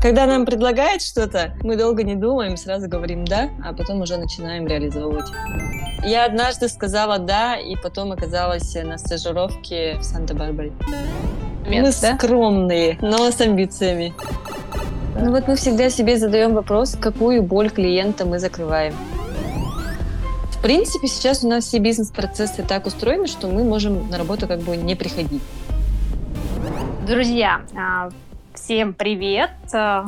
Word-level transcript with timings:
Когда 0.00 0.26
нам 0.26 0.46
предлагают 0.46 1.02
что-то, 1.02 1.54
мы 1.62 1.76
долго 1.76 2.04
не 2.04 2.14
думаем, 2.14 2.56
сразу 2.56 2.88
говорим 2.88 3.24
«да», 3.24 3.50
а 3.64 3.72
потом 3.72 4.00
уже 4.00 4.16
начинаем 4.16 4.64
реализовывать. 4.66 5.26
Я 6.04 6.24
однажды 6.24 6.68
сказала 6.68 7.18
«да», 7.18 7.56
и 7.56 7.74
потом 7.74 8.12
оказалась 8.12 8.74
на 8.76 8.96
стажировке 8.96 9.96
в 9.98 10.04
Санта-Барбаре. 10.04 10.72
Мы 11.66 11.82
да? 11.82 11.92
скромные, 11.92 12.96
но 13.00 13.28
с 13.28 13.40
амбициями. 13.40 14.14
Ну 15.20 15.32
вот 15.32 15.48
мы 15.48 15.56
всегда 15.56 15.90
себе 15.90 16.16
задаем 16.16 16.54
вопрос, 16.54 16.96
какую 17.00 17.42
боль 17.42 17.68
клиента 17.68 18.24
мы 18.24 18.38
закрываем. 18.38 18.94
В 20.52 20.62
принципе, 20.62 21.08
сейчас 21.08 21.42
у 21.42 21.48
нас 21.48 21.64
все 21.64 21.78
бизнес-процессы 21.78 22.62
так 22.62 22.86
устроены, 22.86 23.26
что 23.26 23.48
мы 23.48 23.64
можем 23.64 24.08
на 24.10 24.18
работу 24.18 24.46
как 24.46 24.60
бы 24.60 24.76
не 24.76 24.94
приходить. 24.94 25.42
Друзья, 27.04 27.62
а, 27.76 28.10
всем 28.62 28.92
привет! 28.92 29.50
А, 29.72 30.06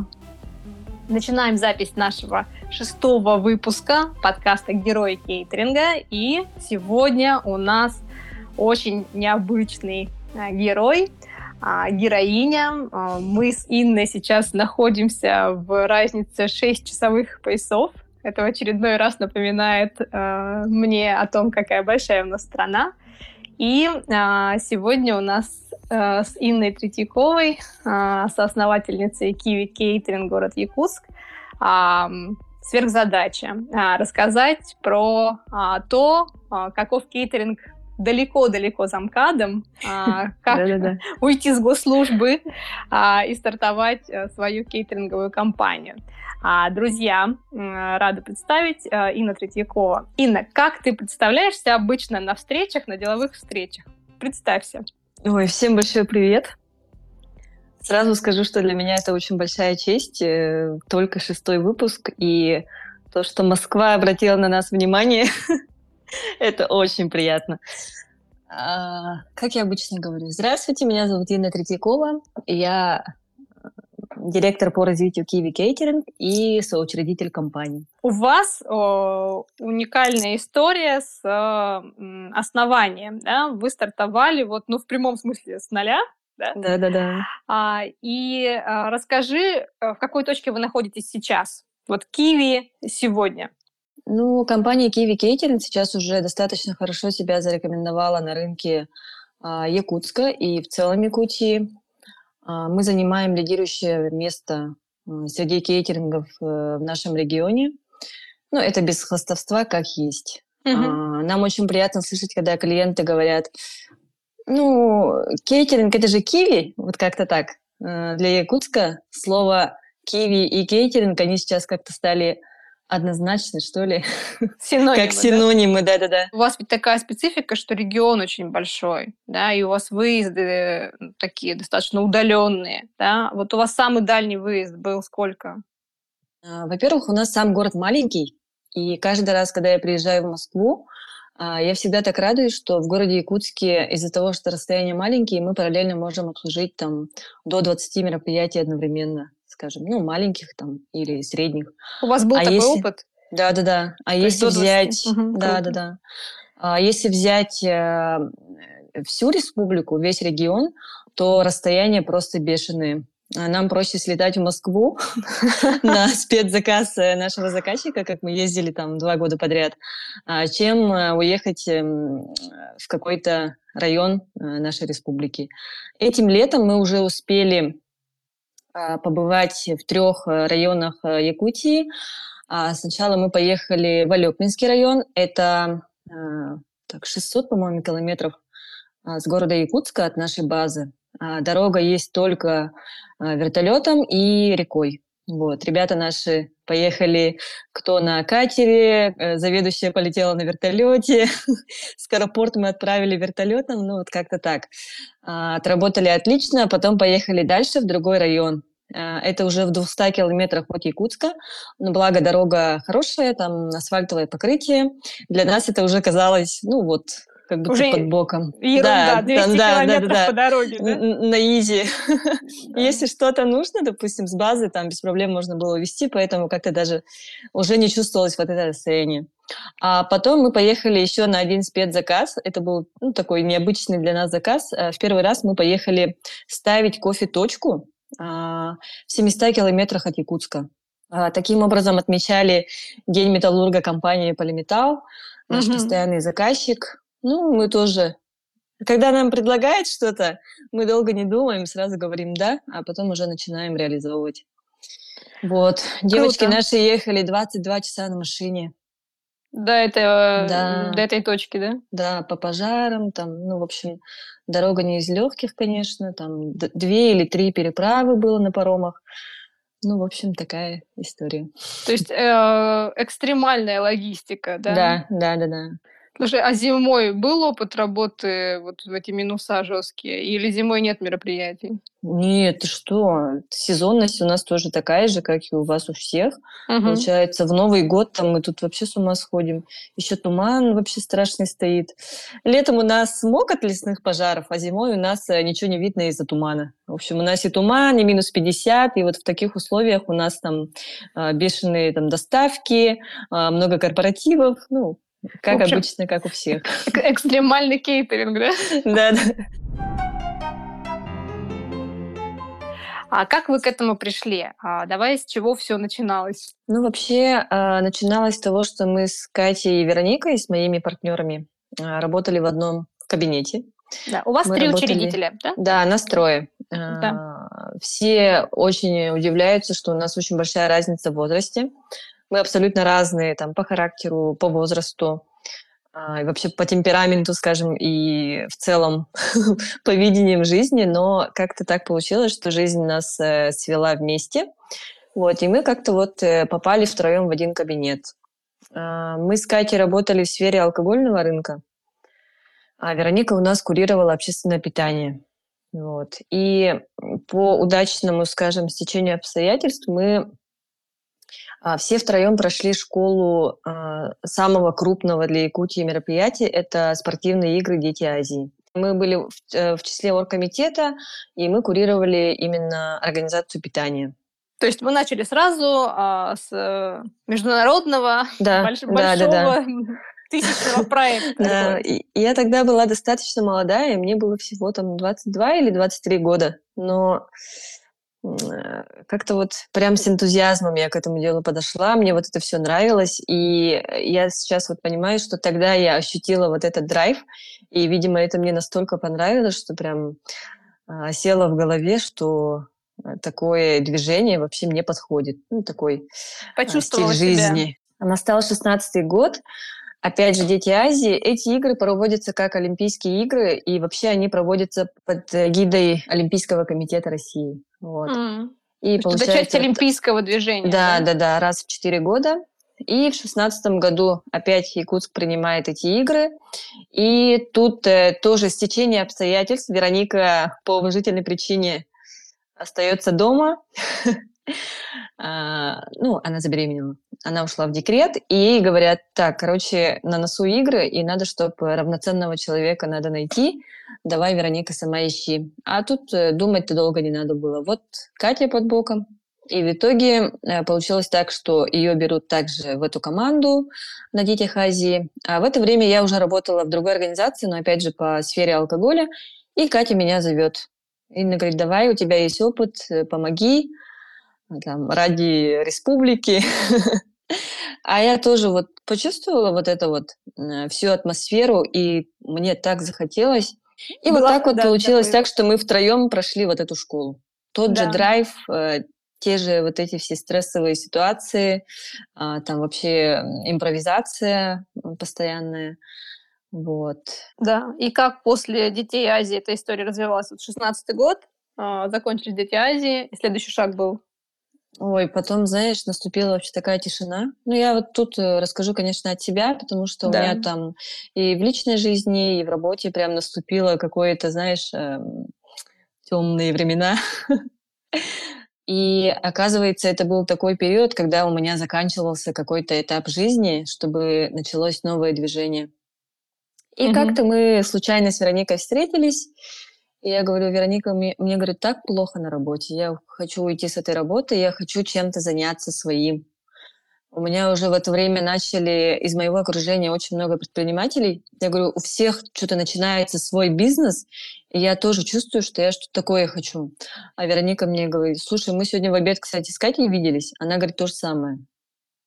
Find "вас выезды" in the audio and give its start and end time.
129.68-130.92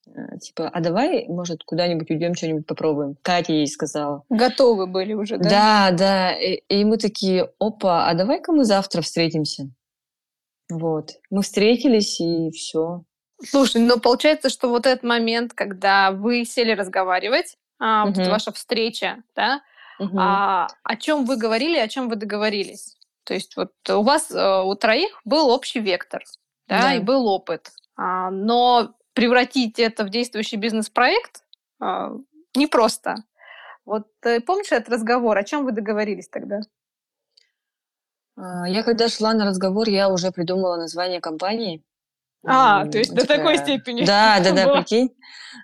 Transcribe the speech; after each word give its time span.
Э, 0.07 0.37
типа, 0.39 0.69
а 0.69 0.79
давай, 0.81 1.25
может, 1.27 1.63
куда-нибудь 1.63 2.09
уйдем, 2.09 2.35
что-нибудь 2.35 2.65
попробуем. 2.65 3.15
Катя 3.21 3.53
ей 3.53 3.67
сказала. 3.67 4.23
Готовы 4.29 4.87
были 4.87 5.13
уже, 5.13 5.37
да? 5.37 5.49
Да, 5.49 5.91
да. 5.91 6.31
И, 6.33 6.61
и 6.69 6.85
мы 6.85 6.97
такие, 6.97 7.49
опа, 7.59 8.07
а 8.07 8.13
давай-ка 8.13 8.51
мы 8.51 8.65
завтра 8.65 9.01
встретимся. 9.01 9.69
Вот. 10.69 11.11
Мы 11.29 11.41
встретились, 11.41 12.19
и 12.19 12.51
все. 12.51 13.03
Слушай, 13.43 13.81
ну 13.81 13.99
получается, 13.99 14.49
что 14.49 14.69
вот 14.69 14.85
этот 14.85 15.03
момент, 15.03 15.53
когда 15.53 16.11
вы 16.11 16.45
сели 16.45 16.71
разговаривать, 16.71 17.57
а, 17.79 18.05
угу. 18.05 18.13
вот 18.15 18.27
ваша 18.27 18.51
встреча, 18.53 19.23
да, 19.35 19.61
угу. 19.99 20.17
а, 20.17 20.67
о 20.83 20.95
чем 20.95 21.25
вы 21.25 21.35
говорили, 21.35 21.77
о 21.77 21.87
чем 21.87 22.07
вы 22.09 22.15
договорились? 22.15 22.97
То 23.25 23.33
есть 23.33 23.55
вот 23.57 23.71
у 23.89 24.01
вас, 24.01 24.31
э, 24.31 24.61
у 24.63 24.75
троих 24.75 25.21
был 25.25 25.49
общий 25.49 25.79
вектор. 25.79 26.23
да, 26.67 26.81
да. 26.81 26.95
и 26.95 26.99
был 26.99 27.27
опыт. 27.27 27.71
А, 27.95 28.29
но 28.31 28.93
превратить 29.13 29.79
это 29.79 30.03
в 30.03 30.09
действующий 30.09 30.57
бизнес-проект 30.57 31.43
а, 31.79 32.13
непросто. 32.55 33.15
Вот 33.85 34.07
э, 34.23 34.39
помнишь 34.41 34.71
этот 34.71 34.89
разговор? 34.89 35.37
О 35.37 35.43
чем 35.43 35.65
вы 35.65 35.71
договорились 35.71 36.29
тогда? 36.29 36.61
А, 38.35 38.67
я 38.67 38.83
когда 38.83 39.09
шла 39.09 39.33
на 39.33 39.45
разговор, 39.45 39.89
я 39.89 40.09
уже 40.09 40.31
придумала 40.31 40.77
название 40.77 41.19
компании. 41.19 41.83
А, 42.45 42.85
то 42.87 42.97
есть 42.97 43.13
до 43.13 43.25
такой 43.25 43.57
степени. 43.57 44.05
Да, 44.05 44.39
да, 44.43 44.51
да, 44.51 44.73
прикинь. 44.73 45.15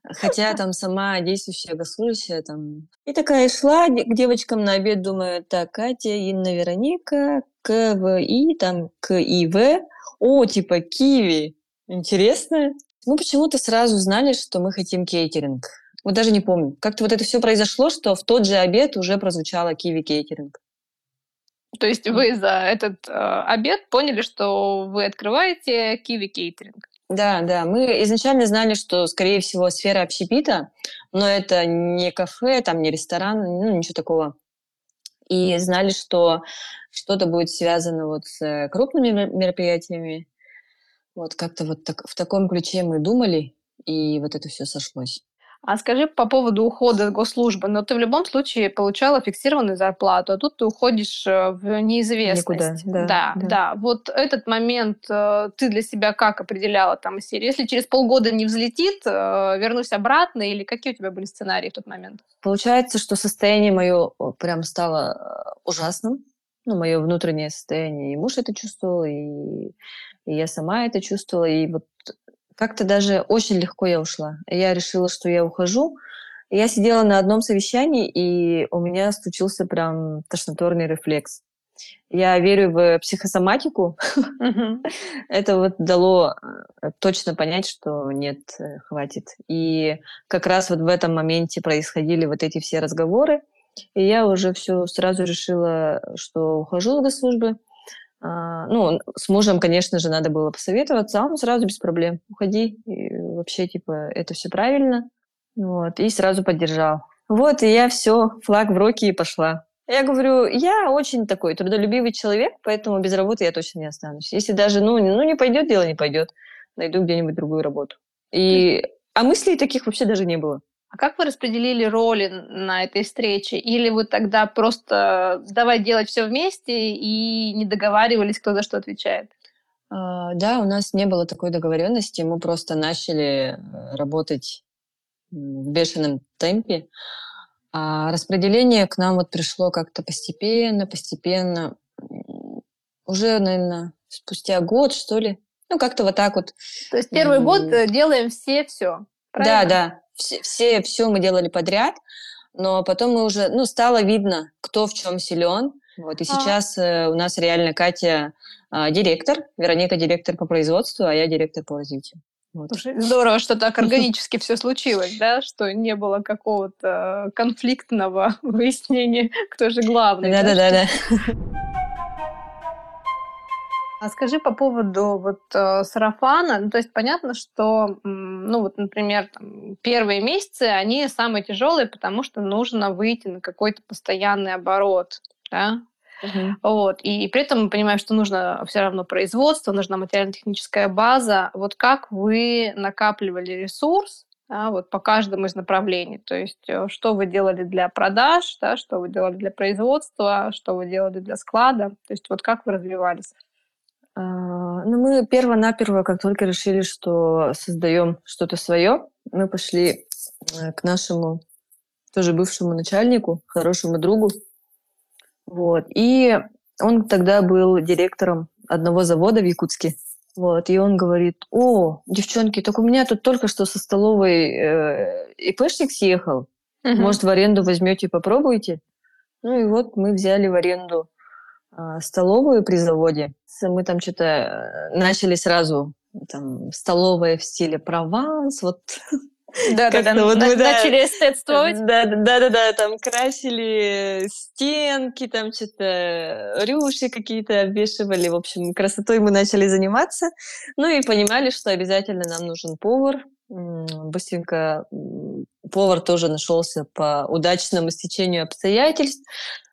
Хотя 0.04 0.54
там 0.54 0.72
сама 0.72 1.20
действующая 1.20 1.76
госслужащая 1.76 2.42
там. 2.42 2.88
И 3.06 3.12
такая 3.12 3.50
шла 3.50 3.88
к 3.88 4.14
девочкам 4.14 4.64
на 4.64 4.74
обед, 4.74 5.02
думаю, 5.02 5.44
так, 5.44 5.74
Катя, 5.74 6.10
Инна, 6.10 6.56
Вероника, 6.56 7.44
КВИ, 7.64 8.56
там, 8.58 8.92
КИВ. 9.06 9.82
О, 10.20 10.46
типа 10.46 10.80
Киви. 10.80 11.58
Интересно. 11.88 12.74
Мы 13.06 13.16
почему-то 13.16 13.58
сразу 13.58 13.98
знали, 13.98 14.34
что 14.34 14.60
мы 14.60 14.72
хотим 14.72 15.06
кейтеринг. 15.06 15.68
Вот 16.04 16.14
даже 16.14 16.32
не 16.32 16.42
помню. 16.42 16.76
Как-то 16.80 17.04
вот 17.04 17.12
это 17.12 17.24
все 17.24 17.40
произошло, 17.42 17.90
что 17.90 18.16
в 18.16 18.24
тот 18.24 18.46
же 18.46 18.56
обед 18.56 18.98
уже 18.98 19.18
прозвучало 19.18 19.76
Киви 19.76 20.02
кейтеринг. 20.02 20.60
То 21.80 21.88
есть 21.88 22.10
вы 22.10 22.36
за 22.36 22.50
этот 22.50 23.08
э, 23.08 23.12
обед 23.12 23.90
поняли, 23.90 24.22
что 24.22 24.86
вы 24.86 25.06
открываете 25.06 25.98
Киви 25.98 26.28
кейтеринг? 26.28 26.88
Да, 27.10 27.42
да. 27.42 27.66
Мы 27.66 28.04
изначально 28.04 28.46
знали, 28.46 28.76
что, 28.76 29.08
скорее 29.08 29.40
всего, 29.42 29.70
сфера 29.70 30.02
общепита, 30.02 30.72
но 31.12 31.28
это 31.28 31.66
не 31.66 32.12
кафе, 32.12 32.62
там 32.62 32.82
не 32.82 32.92
ресторан, 32.92 33.42
ну, 33.42 33.78
ничего 33.78 33.94
такого. 33.94 34.36
И 35.28 35.58
знали, 35.58 35.90
что 35.90 36.42
что-то 36.92 37.26
будет 37.26 37.50
связано 37.50 38.08
вот 38.08 38.26
с 38.26 38.42
э, 38.42 38.70
крупными 38.70 39.26
мероприятиями. 39.26 40.28
Вот 41.16 41.36
как-то 41.36 41.66
вот 41.66 41.84
так, 41.84 42.04
в 42.08 42.16
таком 42.16 42.48
ключе 42.48 42.84
мы 42.84 43.00
думали, 43.00 43.56
и 43.86 44.20
вот 44.20 44.36
это 44.36 44.48
все 44.50 44.66
сошлось. 44.66 45.24
А 45.62 45.78
скажи 45.78 46.08
по 46.08 46.26
поводу 46.26 46.64
ухода 46.64 47.08
с 47.08 47.12
госслужбы. 47.12 47.68
Но 47.68 47.82
ты 47.82 47.94
в 47.94 48.00
любом 48.00 48.26
случае 48.26 48.70
получала 48.70 49.20
фиксированную 49.20 49.76
зарплату, 49.76 50.34
а 50.34 50.38
тут 50.38 50.56
ты 50.56 50.66
уходишь 50.66 51.28
э, 51.28 51.52
в 51.52 51.82
неизвестность. 51.82 52.86
Никуда, 52.86 53.06
да, 53.06 53.06
да, 53.06 53.34
да. 53.36 53.48
да. 53.48 53.74
Вот 53.76 54.08
этот 54.08 54.48
момент 54.48 55.06
э, 55.10 55.50
ты 55.58 55.70
для 55.70 55.82
себя 55.82 56.14
как 56.14 56.40
определяла 56.40 56.96
там 56.96 57.18
из 57.18 57.28
серии? 57.28 57.46
Если 57.46 57.66
через 57.66 57.86
полгода 57.86 58.32
не 58.32 58.46
взлетит, 58.46 59.02
э, 59.06 59.10
вернусь 59.60 59.92
обратно, 59.92 60.50
или 60.50 60.64
какие 60.64 60.94
у 60.94 60.96
тебя 60.96 61.12
были 61.12 61.26
сценарии 61.26 61.70
в 61.70 61.74
тот 61.74 61.88
момент? 61.88 62.22
Получается, 62.42 62.98
что 62.98 63.18
состояние 63.18 63.74
мое 63.74 64.12
прям 64.38 64.64
стало 64.64 65.54
ужасным. 65.66 66.24
Ну, 66.66 66.78
мое 66.78 67.00
внутреннее 67.00 67.50
состояние. 67.50 68.14
И 68.14 68.18
муж 68.18 68.38
это 68.38 68.54
чувствовал, 68.54 69.04
и, 69.04 69.72
и 70.30 70.36
я 70.36 70.46
сама 70.46 70.86
это 70.86 71.02
чувствовала. 71.02 71.46
И 71.46 71.66
вот 71.66 71.86
как-то 72.56 72.84
даже 72.84 73.22
очень 73.22 73.58
легко 73.58 73.88
я 73.88 74.00
ушла. 74.00 74.38
Я 74.48 74.76
решила, 74.76 75.10
что 75.10 75.28
я 75.28 75.44
ухожу. 75.44 75.98
Я 76.52 76.68
сидела 76.68 77.04
на 77.04 77.18
одном 77.18 77.42
совещании, 77.42 78.08
и 78.08 78.68
у 78.70 78.80
меня 78.80 79.12
случился 79.12 79.66
прям 79.66 80.22
тошноторный 80.30 80.88
рефлекс. 80.88 81.42
Я 82.12 82.38
верю 82.40 82.72
в 82.72 83.00
психосоматику. 83.00 83.98
Это 85.30 85.58
вот 85.58 85.76
дало 85.80 86.36
э, 86.82 86.92
точно 87.00 87.34
понять, 87.34 87.68
что 87.68 88.12
нет, 88.12 88.40
э, 88.60 88.80
хватит. 88.80 89.30
И 89.48 89.98
как 90.28 90.46
раз 90.46 90.70
вот 90.70 90.80
в 90.80 90.88
этом 90.88 91.16
моменте 91.16 91.62
происходили 91.62 92.26
вот 92.26 92.44
эти 92.44 92.60
все 92.60 92.80
разговоры. 92.80 93.42
И 93.96 94.06
я 94.06 94.28
уже 94.28 94.54
все 94.54 94.86
сразу 94.86 95.24
решила, 95.24 96.02
что 96.16 96.60
ухожу 96.60 97.00
с 97.00 97.02
госслужбы. 97.02 97.50
А, 97.52 97.56
ну, 98.22 99.00
с 99.16 99.30
мужем, 99.30 99.60
конечно 99.60 100.00
же, 100.00 100.10
надо 100.10 100.30
было 100.30 100.52
посоветоваться, 100.52 101.22
а 101.22 101.26
он 101.26 101.38
сразу 101.38 101.66
без 101.66 101.78
проблем. 101.78 102.20
Уходи, 102.30 102.78
и 102.86 103.16
вообще, 103.18 103.68
типа, 103.68 104.10
это 104.14 104.34
все 104.34 104.50
правильно. 104.50 105.10
Вот, 105.56 106.00
и 106.00 106.10
сразу 106.10 106.44
поддержал. 106.44 107.04
Вот, 107.28 107.64
и 107.64 107.72
я 107.72 107.90
все, 107.90 108.32
флаг 108.44 108.70
в 108.70 108.78
руки 108.78 109.08
и 109.08 109.14
пошла. 109.14 109.66
Я 109.88 110.04
говорю, 110.04 110.46
я 110.46 110.92
очень 110.92 111.26
такой 111.26 111.56
трудолюбивый 111.56 112.12
человек, 112.12 112.54
поэтому 112.62 113.00
без 113.00 113.14
работы 113.14 113.46
я 113.46 113.52
точно 113.52 113.80
не 113.80 113.88
останусь. 113.88 114.32
Если 114.32 114.52
даже, 114.52 114.82
ну, 114.82 115.00
ну 115.00 115.24
не 115.24 115.36
пойдет, 115.36 115.68
дело 115.68 115.88
не 115.88 115.96
пойдет. 115.96 116.30
Найду 116.76 117.04
где-нибудь 117.04 117.36
другую 117.36 117.64
работу. 117.64 117.98
И... 118.32 118.84
А 119.16 119.24
мыслей 119.24 119.58
таких 119.58 119.86
вообще 119.86 120.06
даже 120.06 120.26
не 120.26 120.38
было. 120.38 120.62
А 120.90 120.98
как 120.98 121.18
вы 121.18 121.26
распределили 121.26 121.86
роли 121.86 122.28
на 122.28 122.84
этой 122.84 123.04
встрече? 123.04 123.58
Или 123.58 123.90
вы 123.90 124.06
тогда 124.06 124.48
просто 124.48 125.44
давай 125.48 125.80
делать 125.80 126.10
все 126.10 126.26
вместе 126.26 126.92
и 126.92 127.54
не 127.54 127.66
договаривались, 127.66 128.40
кто 128.40 128.56
за 128.56 128.64
что 128.64 128.78
отвечает? 128.78 129.32
А, 129.92 130.34
да, 130.34 130.60
у 130.60 130.66
нас 130.66 130.94
не 130.94 131.06
было 131.06 131.28
такой 131.28 131.52
договоренности. 131.52 132.24
Мы 132.24 132.40
просто 132.40 132.74
начали 132.76 133.54
э, 133.54 133.96
работать 133.96 134.64
в 135.30 135.70
бешеном 135.70 136.22
темпе. 136.38 136.88
А 137.72 138.12
распределение 138.12 138.88
к 138.88 138.98
нам 138.98 139.16
вот 139.16 139.30
пришло 139.30 139.70
как-то 139.70 140.02
постепенно, 140.02 140.88
постепенно. 140.88 141.78
Уже, 143.06 143.38
наверное, 143.38 143.94
спустя 144.08 144.60
год, 144.60 144.94
что 144.94 145.20
ли. 145.20 145.40
Ну, 145.70 145.78
как-то 145.78 146.04
вот 146.04 146.16
так 146.16 146.36
вот. 146.36 146.56
То 146.90 146.98
есть 146.98 147.12
первый 147.12 147.42
год 147.42 147.62
э, 147.62 147.86
делаем 147.86 148.32
все 148.32 148.66
все. 148.66 149.06
Да, 149.34 149.66
да 149.66 150.02
все, 150.20 150.42
все, 150.42 150.82
все 150.82 151.10
мы 151.10 151.20
делали 151.20 151.48
подряд, 151.48 151.96
но 152.54 152.84
потом 152.84 153.14
мы 153.14 153.24
уже, 153.24 153.50
ну, 153.50 153.66
стало 153.66 154.04
видно, 154.04 154.52
кто 154.62 154.88
в 154.88 154.94
чем 154.94 155.20
силен. 155.20 155.74
Вот, 155.98 156.22
и 156.22 156.24
а. 156.24 156.26
сейчас 156.26 156.78
э, 156.78 157.08
у 157.08 157.16
нас 157.16 157.38
реально 157.38 157.74
Катя 157.74 158.34
э, 158.72 158.92
директор, 158.92 159.46
Вероника 159.58 159.98
директор 159.98 160.38
по 160.38 160.46
производству, 160.46 161.06
а 161.06 161.14
я 161.14 161.28
директор 161.28 161.64
по 161.64 161.78
развитию. 161.78 162.22
Вот. 162.54 162.70
Слушай, 162.70 163.00
здорово, 163.00 163.38
что 163.40 163.56
так 163.56 163.78
органически 163.78 164.38
все 164.38 164.58
случилось, 164.58 165.18
да, 165.18 165.42
что 165.42 165.72
не 165.72 165.96
было 165.96 166.20
какого-то 166.20 167.32
конфликтного 167.36 168.36
выяснения, 168.42 169.30
кто 169.52 169.70
же 169.70 169.82
главный. 169.82 170.32
Да-да-да. 170.32 170.88
А 174.00 174.10
скажи 174.10 174.40
по 174.40 174.54
поводу 174.54 175.18
вот 175.18 175.42
э, 175.54 175.84
сарафана, 175.84 176.60
ну, 176.60 176.70
то 176.70 176.78
есть 176.78 176.94
понятно, 176.94 177.34
что, 177.34 178.00
ну 178.04 178.62
вот, 178.62 178.78
например, 178.78 179.28
там, 179.28 179.76
первые 179.82 180.22
месяцы 180.22 180.64
они 180.64 181.08
самые 181.10 181.44
тяжелые, 181.44 181.86
потому 181.86 182.24
что 182.24 182.40
нужно 182.40 182.92
выйти 182.92 183.28
на 183.28 183.42
какой-то 183.42 183.82
постоянный 183.88 184.54
оборот, 184.54 185.22
да, 185.52 185.82
Uh-huh. 186.22 186.52
Вот. 186.64 187.00
И 187.02 187.30
при 187.30 187.44
этом 187.44 187.64
мы 187.64 187.70
понимаем, 187.70 187.98
что 187.98 188.14
нужно 188.14 188.62
все 188.68 188.82
равно 188.82 189.06
производство, 189.06 189.72
нужна 189.72 189.96
материально-техническая 189.96 190.90
база. 190.90 191.50
Вот 191.54 191.76
как 191.76 192.12
вы 192.12 192.74
накапливали 192.76 193.52
ресурс 193.52 194.26
да, 194.50 194.70
вот 194.70 194.90
по 194.90 195.00
каждому 195.00 195.46
из 195.46 195.56
направлений? 195.56 196.18
То 196.18 196.36
есть 196.36 196.68
э, 196.68 196.90
что 196.90 197.14
вы 197.14 197.26
делали 197.26 197.64
для 197.64 197.88
продаж, 197.88 198.58
да, 198.60 198.76
что 198.76 199.00
вы 199.00 199.08
делали 199.08 199.36
для 199.36 199.52
производства, 199.52 200.52
что 200.54 200.76
вы 200.76 200.88
делали 200.88 201.20
для 201.20 201.38
склада? 201.38 201.92
То 202.08 202.14
есть 202.14 202.30
вот 202.30 202.42
как 202.42 202.66
вы 202.66 202.74
развивались? 202.74 203.34
А, 204.20 204.84
ну, 204.84 205.00
мы 205.00 205.26
перво-наперво, 205.26 206.04
как 206.04 206.22
только 206.22 206.44
решили, 206.44 206.82
что 206.82 207.54
создаем 207.54 208.18
что-то 208.26 208.58
свое, 208.58 209.06
мы 209.32 209.48
пошли 209.48 210.08
э, 210.60 210.74
к 210.74 210.84
нашему 210.84 211.40
тоже 212.14 212.34
бывшему 212.34 212.74
начальнику, 212.74 213.42
хорошему 213.48 213.98
другу. 213.98 214.30
Вот. 215.46 215.86
И 215.96 216.38
он 216.82 217.08
тогда 217.08 217.42
был 217.42 217.80
директором 217.80 218.50
одного 218.68 219.06
завода 219.06 219.40
в 219.40 219.46
Якутске. 219.46 219.96
Вот. 220.36 220.70
И 220.70 220.78
он 220.78 220.98
говорит, 220.98 221.46
о, 221.50 222.02
девчонки, 222.06 222.62
так 222.62 222.78
у 222.78 222.82
меня 222.82 223.06
тут 223.06 223.22
только 223.22 223.48
что 223.48 223.64
со 223.64 223.80
столовой 223.80 224.52
э, 224.52 225.34
ИПшник 225.38 225.94
съехал. 225.94 226.48
Угу. 226.84 226.96
Может, 226.96 227.24
в 227.24 227.30
аренду 227.30 227.64
возьмете, 227.64 228.10
попробуйте? 228.10 228.82
Ну 229.44 229.60
и 229.60 229.64
вот 229.64 229.96
мы 229.96 230.12
взяли 230.12 230.48
в 230.48 230.56
аренду 230.56 231.08
столовую 232.02 232.64
при 232.64 232.78
заводе 232.78 233.34
мы 233.68 233.84
там 233.84 234.00
что-то 234.00 234.24
э, 234.24 234.98
начали 234.98 235.36
сразу 235.36 235.94
там 236.30 236.72
столовая 236.72 237.38
в 237.38 237.44
стиле 237.44 237.78
Прованс, 237.78 238.62
вот 238.62 238.82
да, 239.72 239.90
да, 239.90 240.04
да, 240.04 240.24
вот 240.24 240.38
мы, 240.38 240.56
начали 240.56 241.06
эстетствовать. 241.06 241.84
Да, 241.84 242.06
да, 242.06 242.16
да, 242.18 242.40
да, 242.40 242.50
да, 242.50 242.74
там 242.74 243.00
красили 243.00 244.28
стенки, 244.32 245.26
там 245.26 245.52
что-то 245.52 246.62
рюши 246.66 247.10
какие-то 247.10 247.62
обвешивали. 247.62 248.28
В 248.30 248.36
общем, 248.36 248.76
красотой 248.76 249.18
мы 249.18 249.32
начали 249.32 249.68
заниматься. 249.68 250.30
Ну 250.78 250.88
и 250.88 251.02
понимали, 251.02 251.50
что 251.50 251.72
обязательно 251.72 252.26
нам 252.30 252.46
нужен 252.46 252.78
повар. 252.78 253.24
Быстренько 253.50 254.86
повар 255.72 256.02
тоже 256.02 256.28
нашелся 256.28 256.86
по 256.94 257.26
удачному 257.28 257.90
стечению 257.90 258.44
обстоятельств. 258.44 259.24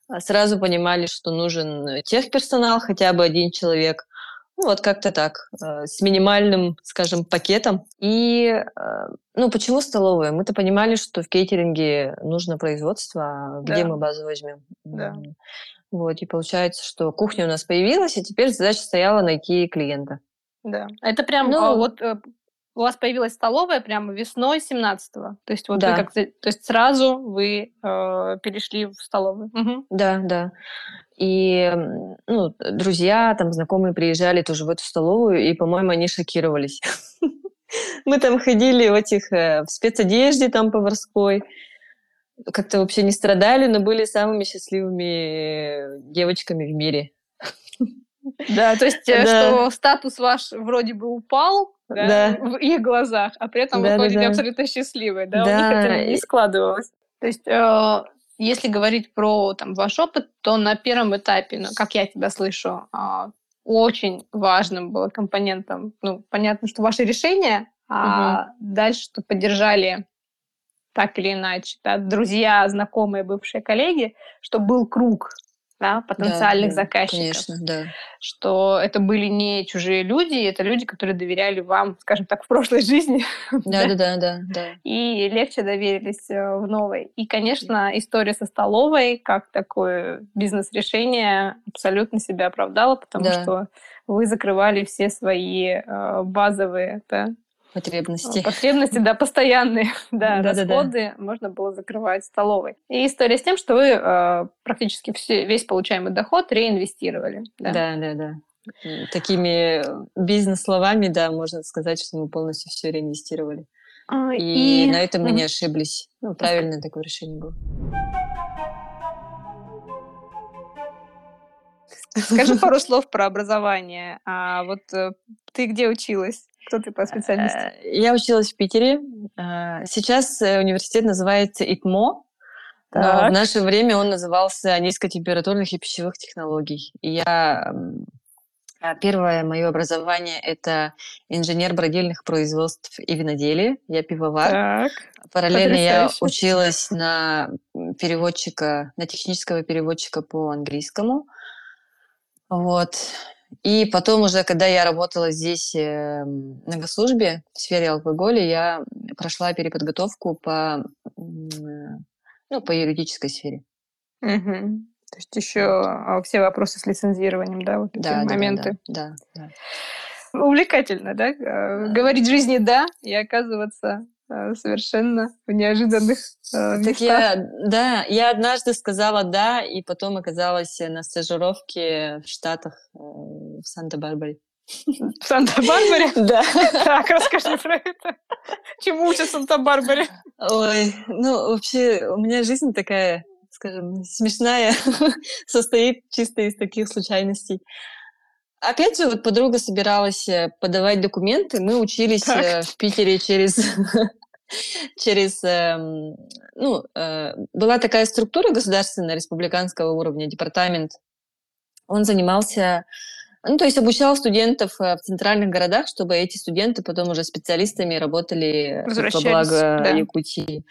А 0.09 0.21
сразу 0.21 0.59
понимали, 0.59 1.07
что 1.07 1.31
нужен 1.31 2.03
техперсонал, 2.05 2.81
хотя 2.81 3.13
бы 3.13 3.25
один 3.25 3.51
человек. 3.51 4.07
Ну, 4.59 4.69
вот 4.69 4.81
как-то 4.81 5.13
так, 5.13 5.51
э, 5.63 5.87
с 5.87 6.01
минимальным, 6.01 6.79
скажем, 6.83 7.25
пакетом. 7.25 7.85
И, 7.99 8.47
э, 8.47 9.09
ну, 9.35 9.51
почему 9.51 9.83
столовая? 9.83 10.33
Мы-то 10.33 10.55
понимали, 10.55 10.95
что 10.95 11.23
в 11.23 11.29
кейтеринге 11.29 12.17
нужно 12.23 12.57
производство, 12.57 13.59
а 13.59 13.61
где 13.63 13.83
да. 13.83 13.89
мы 13.89 13.97
базу 13.99 14.25
возьмем? 14.25 14.65
Да. 14.85 15.15
Вот, 15.91 16.23
и 16.23 16.27
получается, 16.27 16.85
что 16.85 17.13
кухня 17.13 17.45
у 17.45 17.49
нас 17.49 17.65
появилась, 17.65 18.17
и 18.17 18.23
теперь 18.23 18.51
задача 18.51 18.81
стояла 18.81 19.21
найти 19.21 19.69
клиента. 19.69 20.21
Да. 20.65 20.89
Это 21.03 21.23
прям 21.23 21.51
ну, 21.51 21.63
а, 21.63 21.77
вот 21.77 22.01
э, 22.01 22.17
у 22.77 22.81
вас 22.81 22.97
появилась 22.97 23.33
столовая 23.33 23.81
прямо 23.81 24.13
весной 24.13 24.59
17-го. 24.59 25.37
То 25.45 25.53
есть 25.53 25.69
вот 25.69 25.81
да. 25.81 25.91
вы 25.91 25.97
как 25.97 26.13
то 26.13 26.27
то 26.27 26.49
есть 26.49 26.65
сразу 26.65 27.19
вы 27.19 27.73
э, 27.83 28.39
перешли 28.43 28.87
в 28.87 28.95
столовую. 28.95 29.51
Угу. 29.55 29.87
Да, 29.91 30.21
да. 30.23 30.53
И 31.17 31.73
ну, 32.27 32.55
друзья, 32.59 33.35
там 33.35 33.53
знакомые 33.53 33.95
приезжали 33.95 34.43
тоже 34.43 34.67
в 34.67 34.69
эту 34.69 34.85
столовую, 34.85 35.41
и, 35.41 35.55
по-моему, 35.55 35.91
они 35.91 36.07
шокировались. 36.07 36.81
Мы 38.05 38.21
там 38.21 38.39
ходили 38.39 38.89
в 38.91 38.95
этих 38.95 39.33
э, 39.33 39.63
в 39.63 39.71
спецодежде 39.71 40.51
там 40.51 40.71
поварской, 40.71 41.43
как-то 42.53 42.81
вообще 42.81 43.03
не 43.03 43.13
страдали, 43.13 43.67
но 43.67 43.81
были 43.81 44.05
самыми 44.05 44.45
счастливыми 44.45 46.13
девочками 46.13 46.71
в 46.71 46.75
мире. 46.75 47.13
Да, 48.49 48.77
то 48.77 48.85
есть, 48.85 49.09
э, 49.09 49.23
что 49.23 49.71
статус 49.71 50.19
ваш 50.19 50.53
вроде 50.53 50.95
бы 50.95 51.07
упал 51.09 51.75
да, 51.89 52.07
да. 52.07 52.37
в 52.41 52.57
их 52.57 52.81
глазах, 52.81 53.33
а 53.39 53.49
при 53.49 53.63
этом 53.63 53.83
да, 53.83 53.93
вы 53.93 53.97
ходите 53.97 54.21
да, 54.21 54.25
да. 54.25 54.31
абсолютно 54.31 54.67
счастливые, 54.67 55.27
да? 55.27 55.45
да? 55.45 55.51
У 55.51 55.57
них 55.57 55.85
это 55.85 56.05
не 56.07 56.17
складывалось. 56.17 56.91
То 57.21 57.27
есть, 57.27 57.47
э, 57.47 58.05
если 58.39 58.69
говорить 58.69 59.15
про 59.15 59.55
там, 59.55 59.75
ваш 59.75 59.99
опыт, 59.99 60.29
то 60.43 60.57
на 60.57 60.77
первом 60.77 61.17
этапе, 61.17 61.59
ну, 61.59 61.69
как 61.75 61.95
я 61.95 62.07
тебя 62.07 62.31
слышу, 62.31 62.89
э, 62.93 63.31
очень 63.65 64.27
важным 64.33 64.93
было 64.93 65.09
компонентом, 65.09 65.93
ну, 66.03 66.25
понятно, 66.31 66.69
что 66.69 66.83
ваше 66.83 67.05
решение, 67.05 67.69
а 67.89 68.43
угу. 68.43 68.55
дальше, 68.61 69.03
что 69.03 69.23
поддержали 69.23 70.07
так 70.93 71.19
или 71.19 71.35
иначе, 71.35 71.79
да, 71.85 71.99
друзья, 71.99 72.67
знакомые, 72.69 73.23
бывшие 73.23 73.61
коллеги, 73.63 74.15
что 74.41 74.59
был 74.59 74.87
круг 74.87 75.31
да, 75.79 76.03
потенциальных 76.09 76.71
да, 76.71 76.75
заказчиков. 76.75 77.19
Конечно, 77.19 77.57
да. 77.61 77.85
Что 78.19 78.81
это 78.83 78.99
были 78.99 79.27
не 79.27 79.67
чужие 79.67 80.03
люди, 80.03 80.35
это 80.35 80.63
люди, 80.63 80.87
которые 80.87 81.17
доверяли 81.17 81.61
вам, 81.61 81.97
скажем 82.01 82.27
так, 82.27 82.45
в 82.45 82.49
прошлой 82.49 82.83
жизни. 82.83 83.25
Да, 83.65 83.87
да, 83.87 83.95
да, 83.95 84.17
да, 84.17 84.39
да. 84.49 84.67
И 84.85 85.29
легче 85.29 85.63
доверились 85.63 86.31
э, 86.31 86.57
в 86.57 86.67
новой. 86.67 87.11
И, 87.17 87.27
конечно, 87.27 87.91
история 87.97 88.33
со 88.33 88.47
столовой, 88.47 89.19
как 89.19 89.51
такое 89.51 90.25
бизнес-решение, 90.35 91.57
абсолютно 91.69 92.21
себя 92.21 92.47
оправдала, 92.47 92.97
потому 92.97 93.25
да. 93.25 93.43
что 93.43 93.67
вы 94.07 94.27
закрывали 94.27 94.85
все 94.85 95.11
свои 95.11 95.67
э, 95.67 96.23
базовые 96.23 97.03
да, 97.09 97.29
Потребности. 97.77 98.43
Потребности, 98.43 98.99
да, 98.99 99.13
постоянные, 99.13 99.91
да, 100.11 100.41
да 100.41 100.55
расходы 100.55 100.93
да, 100.93 101.15
да. 101.19 101.23
можно 101.23 101.51
было 101.51 101.75
закрывать 101.75 102.25
столовой. 102.25 102.77
И 102.89 103.07
история 103.07 103.37
с 103.37 103.43
тем, 103.43 103.59
что 103.59 103.75
вы 103.75 103.89
э, 103.89 104.47
практически 104.63 105.13
все, 105.13 105.45
весь 105.45 105.65
получаемый 105.65 106.11
доход 106.11 106.51
реинвестировали. 106.53 107.45
Да, 107.59 107.73
да, 107.73 107.97
да. 107.97 108.15
да. 108.15 108.35
Такими 109.13 109.83
бизнес-словами, 110.19 111.09
да, 111.09 111.31
можно 111.31 111.63
сказать, 111.65 112.03
что 112.03 112.17
мы 112.17 112.31
полностью 112.31 112.71
все 112.71 112.91
реинвестировали. 112.91 113.67
А, 114.09 114.33
и, 114.35 114.85
и 114.85 114.91
на 114.91 115.01
этом 115.03 115.23
мы 115.23 115.33
не 115.33 115.43
ошиблись. 115.43 116.09
Ну, 116.23 116.35
правильное 116.35 116.81
такое 116.81 117.03
решение 117.03 117.39
было. 117.39 117.55
Скажи 122.17 122.57
пару 122.61 122.81
слов 122.81 123.11
про 123.11 123.27
образование. 123.27 124.21
А 124.25 124.65
вот 124.65 124.81
э, 124.93 125.13
ты 125.53 125.67
где 125.67 125.89
училась? 125.89 126.49
Кто 126.67 126.79
ты 126.79 126.91
по 126.91 127.07
специальности? 127.07 127.57
Э, 127.57 127.97
я 127.97 128.13
училась 128.13 128.53
в 128.53 128.57
Питере. 128.57 129.01
Э, 129.37 129.85
сейчас 129.87 130.41
университет 130.41 131.05
называется 131.05 131.65
ИТМО. 131.65 132.23
Так. 132.91 133.31
В 133.31 133.33
наше 133.33 133.61
время 133.61 133.97
он 133.97 134.11
назывался 134.11 134.79
низкотемпературных 134.79 135.73
и 135.73 135.79
пищевых 135.79 136.17
технологий. 136.17 136.93
Я 137.03 137.75
Первое 139.01 139.43
мое 139.43 139.69
образование– 139.69 140.39
это 140.43 140.93
инженер 141.29 141.75
бродильных 141.75 142.25
производств 142.25 142.99
и 142.99 143.15
виноделия. 143.15 143.79
Я 143.89 144.03
пивовар. 144.03 144.51
Так. 144.51 144.93
Параллельно 145.33 145.77
я 145.77 146.11
училась 146.21 146.91
на 146.91 147.51
переводчика, 147.99 148.93
на 148.97 149.07
технического 149.07 149.63
переводчика 149.63 150.23
по 150.23 150.51
английскому. 150.51 151.27
Вот. 152.49 152.97
И 153.63 153.87
потом 153.87 154.23
уже, 154.23 154.45
когда 154.45 154.67
я 154.67 154.85
работала 154.85 155.31
здесь 155.31 155.75
эм, 155.75 156.63
на 156.67 156.77
госслужбе 156.79 157.43
в 157.53 157.61
сфере 157.61 157.91
алкоголя, 157.91 158.43
я 158.45 158.85
прошла 159.17 159.53
переподготовку 159.53 160.35
по, 160.35 160.85
ну, 161.17 162.61
по 162.65 162.73
юридической 162.73 163.31
сфере. 163.31 163.63
Угу. 164.23 164.81
То 165.11 165.19
есть 165.19 165.37
еще 165.37 165.63
а, 165.63 166.21
все 166.23 166.41
вопросы 166.41 166.79
с 166.79 166.87
лицензированием, 166.87 167.63
да, 167.63 167.79
вот 167.79 167.97
эти 167.97 168.03
да, 168.03 168.25
моменты. 168.25 168.79
Да, 168.89 169.15
да, 169.35 169.51
да. 170.33 170.41
Увлекательно, 170.41 171.15
да? 171.15 171.29
Э, 171.29 171.93
говорить 171.93 172.29
жизни 172.29 172.59
«да» 172.59 172.87
и 173.03 173.15
оказываться 173.15 174.07
совершенно 174.29 175.29
в 175.47 175.53
неожиданных 175.53 176.19
э, 176.53 176.83
Так 176.83 177.01
я, 177.01 177.37
да, 177.67 178.05
я 178.09 178.31
однажды 178.31 178.75
сказала 178.75 179.25
«да», 179.25 179.63
и 179.63 179.83
потом 179.83 180.17
оказалась 180.17 180.79
на 180.81 181.03
стажировке 181.03 182.21
в 182.25 182.29
Штатах, 182.29 182.75
э, 182.95 182.99
в 182.99 183.63
Санта-Барбаре. 183.65 184.39
В 184.87 185.25
Санта-Барбаре? 185.25 186.13
Да. 186.17 186.43
Так, 186.85 187.09
расскажи 187.11 187.57
про 187.59 187.77
это. 187.77 188.17
Чему 188.81 189.07
учат 189.07 189.29
в 189.29 189.31
Санта-Барбаре? 189.31 190.07
Ой, 190.39 190.95
ну, 191.07 191.51
вообще, 191.51 192.09
у 192.09 192.17
меня 192.17 192.43
жизнь 192.43 192.73
такая, 192.73 193.25
скажем, 193.51 194.03
смешная, 194.05 194.75
состоит 195.47 196.03
чисто 196.11 196.43
из 196.43 196.57
таких 196.57 196.89
случайностей. 196.89 197.61
Опять 198.61 198.97
же, 198.97 199.07
вот 199.07 199.23
подруга 199.23 199.59
собиралась 199.59 200.29
э, 200.29 200.51
подавать 200.61 201.01
документы. 201.01 201.61
Мы 201.61 201.79
учились 201.79 202.23
так. 202.23 202.45
Э, 202.45 202.63
в 202.63 202.77
Питере 202.77 203.19
через 203.19 203.59
через, 204.99 205.43
эм, 205.45 206.17
ну, 206.55 206.85
э, 206.95 207.35
была 207.53 207.79
такая 207.79 208.07
структура 208.07 208.53
государственная 208.53 209.15
республиканского 209.15 209.93
уровня, 209.93 210.27
департамент. 210.27 210.93
Он 211.87 212.05
занимался, 212.05 212.85
ну, 213.47 213.57
то 213.57 213.65
есть 213.65 213.79
обучал 213.79 214.17
студентов 214.17 214.77
в 214.79 214.99
центральных 215.03 215.51
городах, 215.51 215.87
чтобы 215.89 216.17
эти 216.17 216.37
студенты 216.37 216.83
потом 216.83 217.11
уже 217.11 217.25
специалистами 217.25 217.97
работали 217.97 218.85
во 218.87 219.21
благо 219.21 219.81
да. 219.85 219.91
Якутии. 219.91 220.65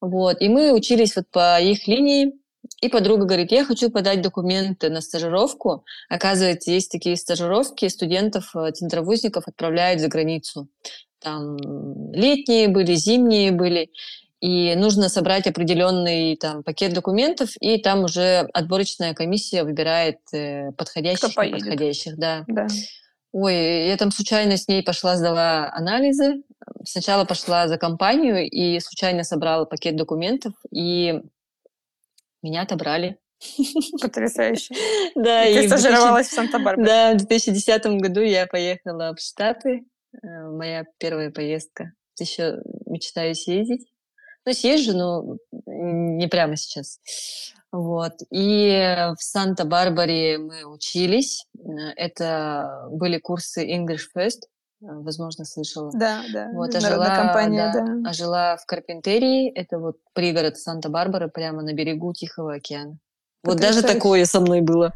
Вот. 0.00 0.40
И 0.40 0.48
мы 0.48 0.72
учились 0.72 1.16
вот 1.16 1.30
по 1.30 1.60
их 1.60 1.86
линии. 1.86 2.32
И 2.80 2.88
подруга 2.88 3.26
говорит, 3.26 3.52
я 3.52 3.64
хочу 3.64 3.90
подать 3.90 4.22
документы 4.22 4.88
на 4.88 5.02
стажировку. 5.02 5.84
Оказывается, 6.08 6.70
есть 6.70 6.90
такие 6.90 7.16
стажировки, 7.16 7.86
студентов, 7.88 8.56
э, 8.56 8.70
центровузников 8.72 9.46
отправляют 9.46 10.00
за 10.00 10.08
границу. 10.08 10.68
Там 11.18 11.58
летние 12.12 12.68
были, 12.68 12.94
зимние 12.94 13.52
были. 13.52 13.90
И 14.40 14.74
нужно 14.74 15.10
собрать 15.10 15.46
определенный 15.46 16.34
там 16.36 16.62
пакет 16.62 16.94
документов, 16.94 17.50
и 17.60 17.76
там 17.76 18.04
уже 18.04 18.48
отборочная 18.54 19.12
комиссия 19.12 19.64
выбирает 19.64 20.20
э, 20.32 20.72
подходящих 20.72 21.30
и 21.30 21.50
подходящих. 21.50 22.16
Да. 22.16 22.44
да. 22.48 22.66
Ой, 23.32 23.88
я 23.88 23.96
там 23.98 24.10
случайно 24.10 24.56
с 24.56 24.66
ней 24.66 24.82
пошла, 24.82 25.16
сдала 25.16 25.70
анализы. 25.74 26.42
Сначала 26.84 27.26
пошла 27.26 27.68
за 27.68 27.76
компанию 27.76 28.48
и 28.48 28.80
случайно 28.80 29.22
собрала 29.22 29.66
пакет 29.66 29.96
документов. 29.96 30.54
И 30.72 31.20
меня 32.42 32.62
отобрали. 32.62 33.18
Потрясающе. 34.00 34.74
Да, 35.14 35.46
и, 35.46 35.54
ты 35.54 35.68
стажировалась 35.68 36.28
в 36.28 36.32
Санта-Барбаре. 36.32 36.86
Да, 36.86 37.14
в 37.14 37.16
2010 37.18 37.86
году 38.00 38.20
я 38.20 38.46
поехала 38.46 39.14
в 39.14 39.20
Штаты. 39.20 39.84
Э, 40.22 40.48
моя 40.50 40.84
первая 40.98 41.30
поездка. 41.30 41.92
Еще 42.18 42.58
мечтаю 42.86 43.34
съездить. 43.34 43.86
Ну, 44.44 44.52
съезжу, 44.52 44.96
но 44.96 45.36
не 45.66 46.26
прямо 46.28 46.56
сейчас. 46.56 47.00
Вот. 47.72 48.14
И 48.30 48.70
в 49.16 49.22
Санта-Барбаре 49.22 50.38
мы 50.38 50.64
учились. 50.64 51.46
Э, 51.56 51.92
это 51.96 52.88
были 52.90 53.18
курсы 53.18 53.66
English 53.66 54.06
First. 54.14 54.40
Э, 54.82 54.86
возможно, 54.92 55.44
слышала. 55.44 55.90
Да, 55.92 56.22
да. 56.32 56.50
Вот, 56.52 56.74
а 56.74 56.80
жила, 56.80 57.16
компания, 57.16 57.70
да, 57.72 57.82
да. 57.82 58.10
А 58.10 58.12
жила 58.12 58.56
в 58.56 58.64
Карпентерии, 58.66 59.50
это 59.50 59.78
вот 59.78 59.96
пригород 60.14 60.56
Санта-Барбара, 60.56 61.28
прямо 61.28 61.62
на 61.62 61.72
берегу 61.72 62.12
Тихого 62.12 62.54
океана. 62.54 62.98
Вот 63.42 63.58
даже 63.58 63.82
такое 63.82 64.24
со 64.24 64.40
мной 64.40 64.60
было. 64.60 64.92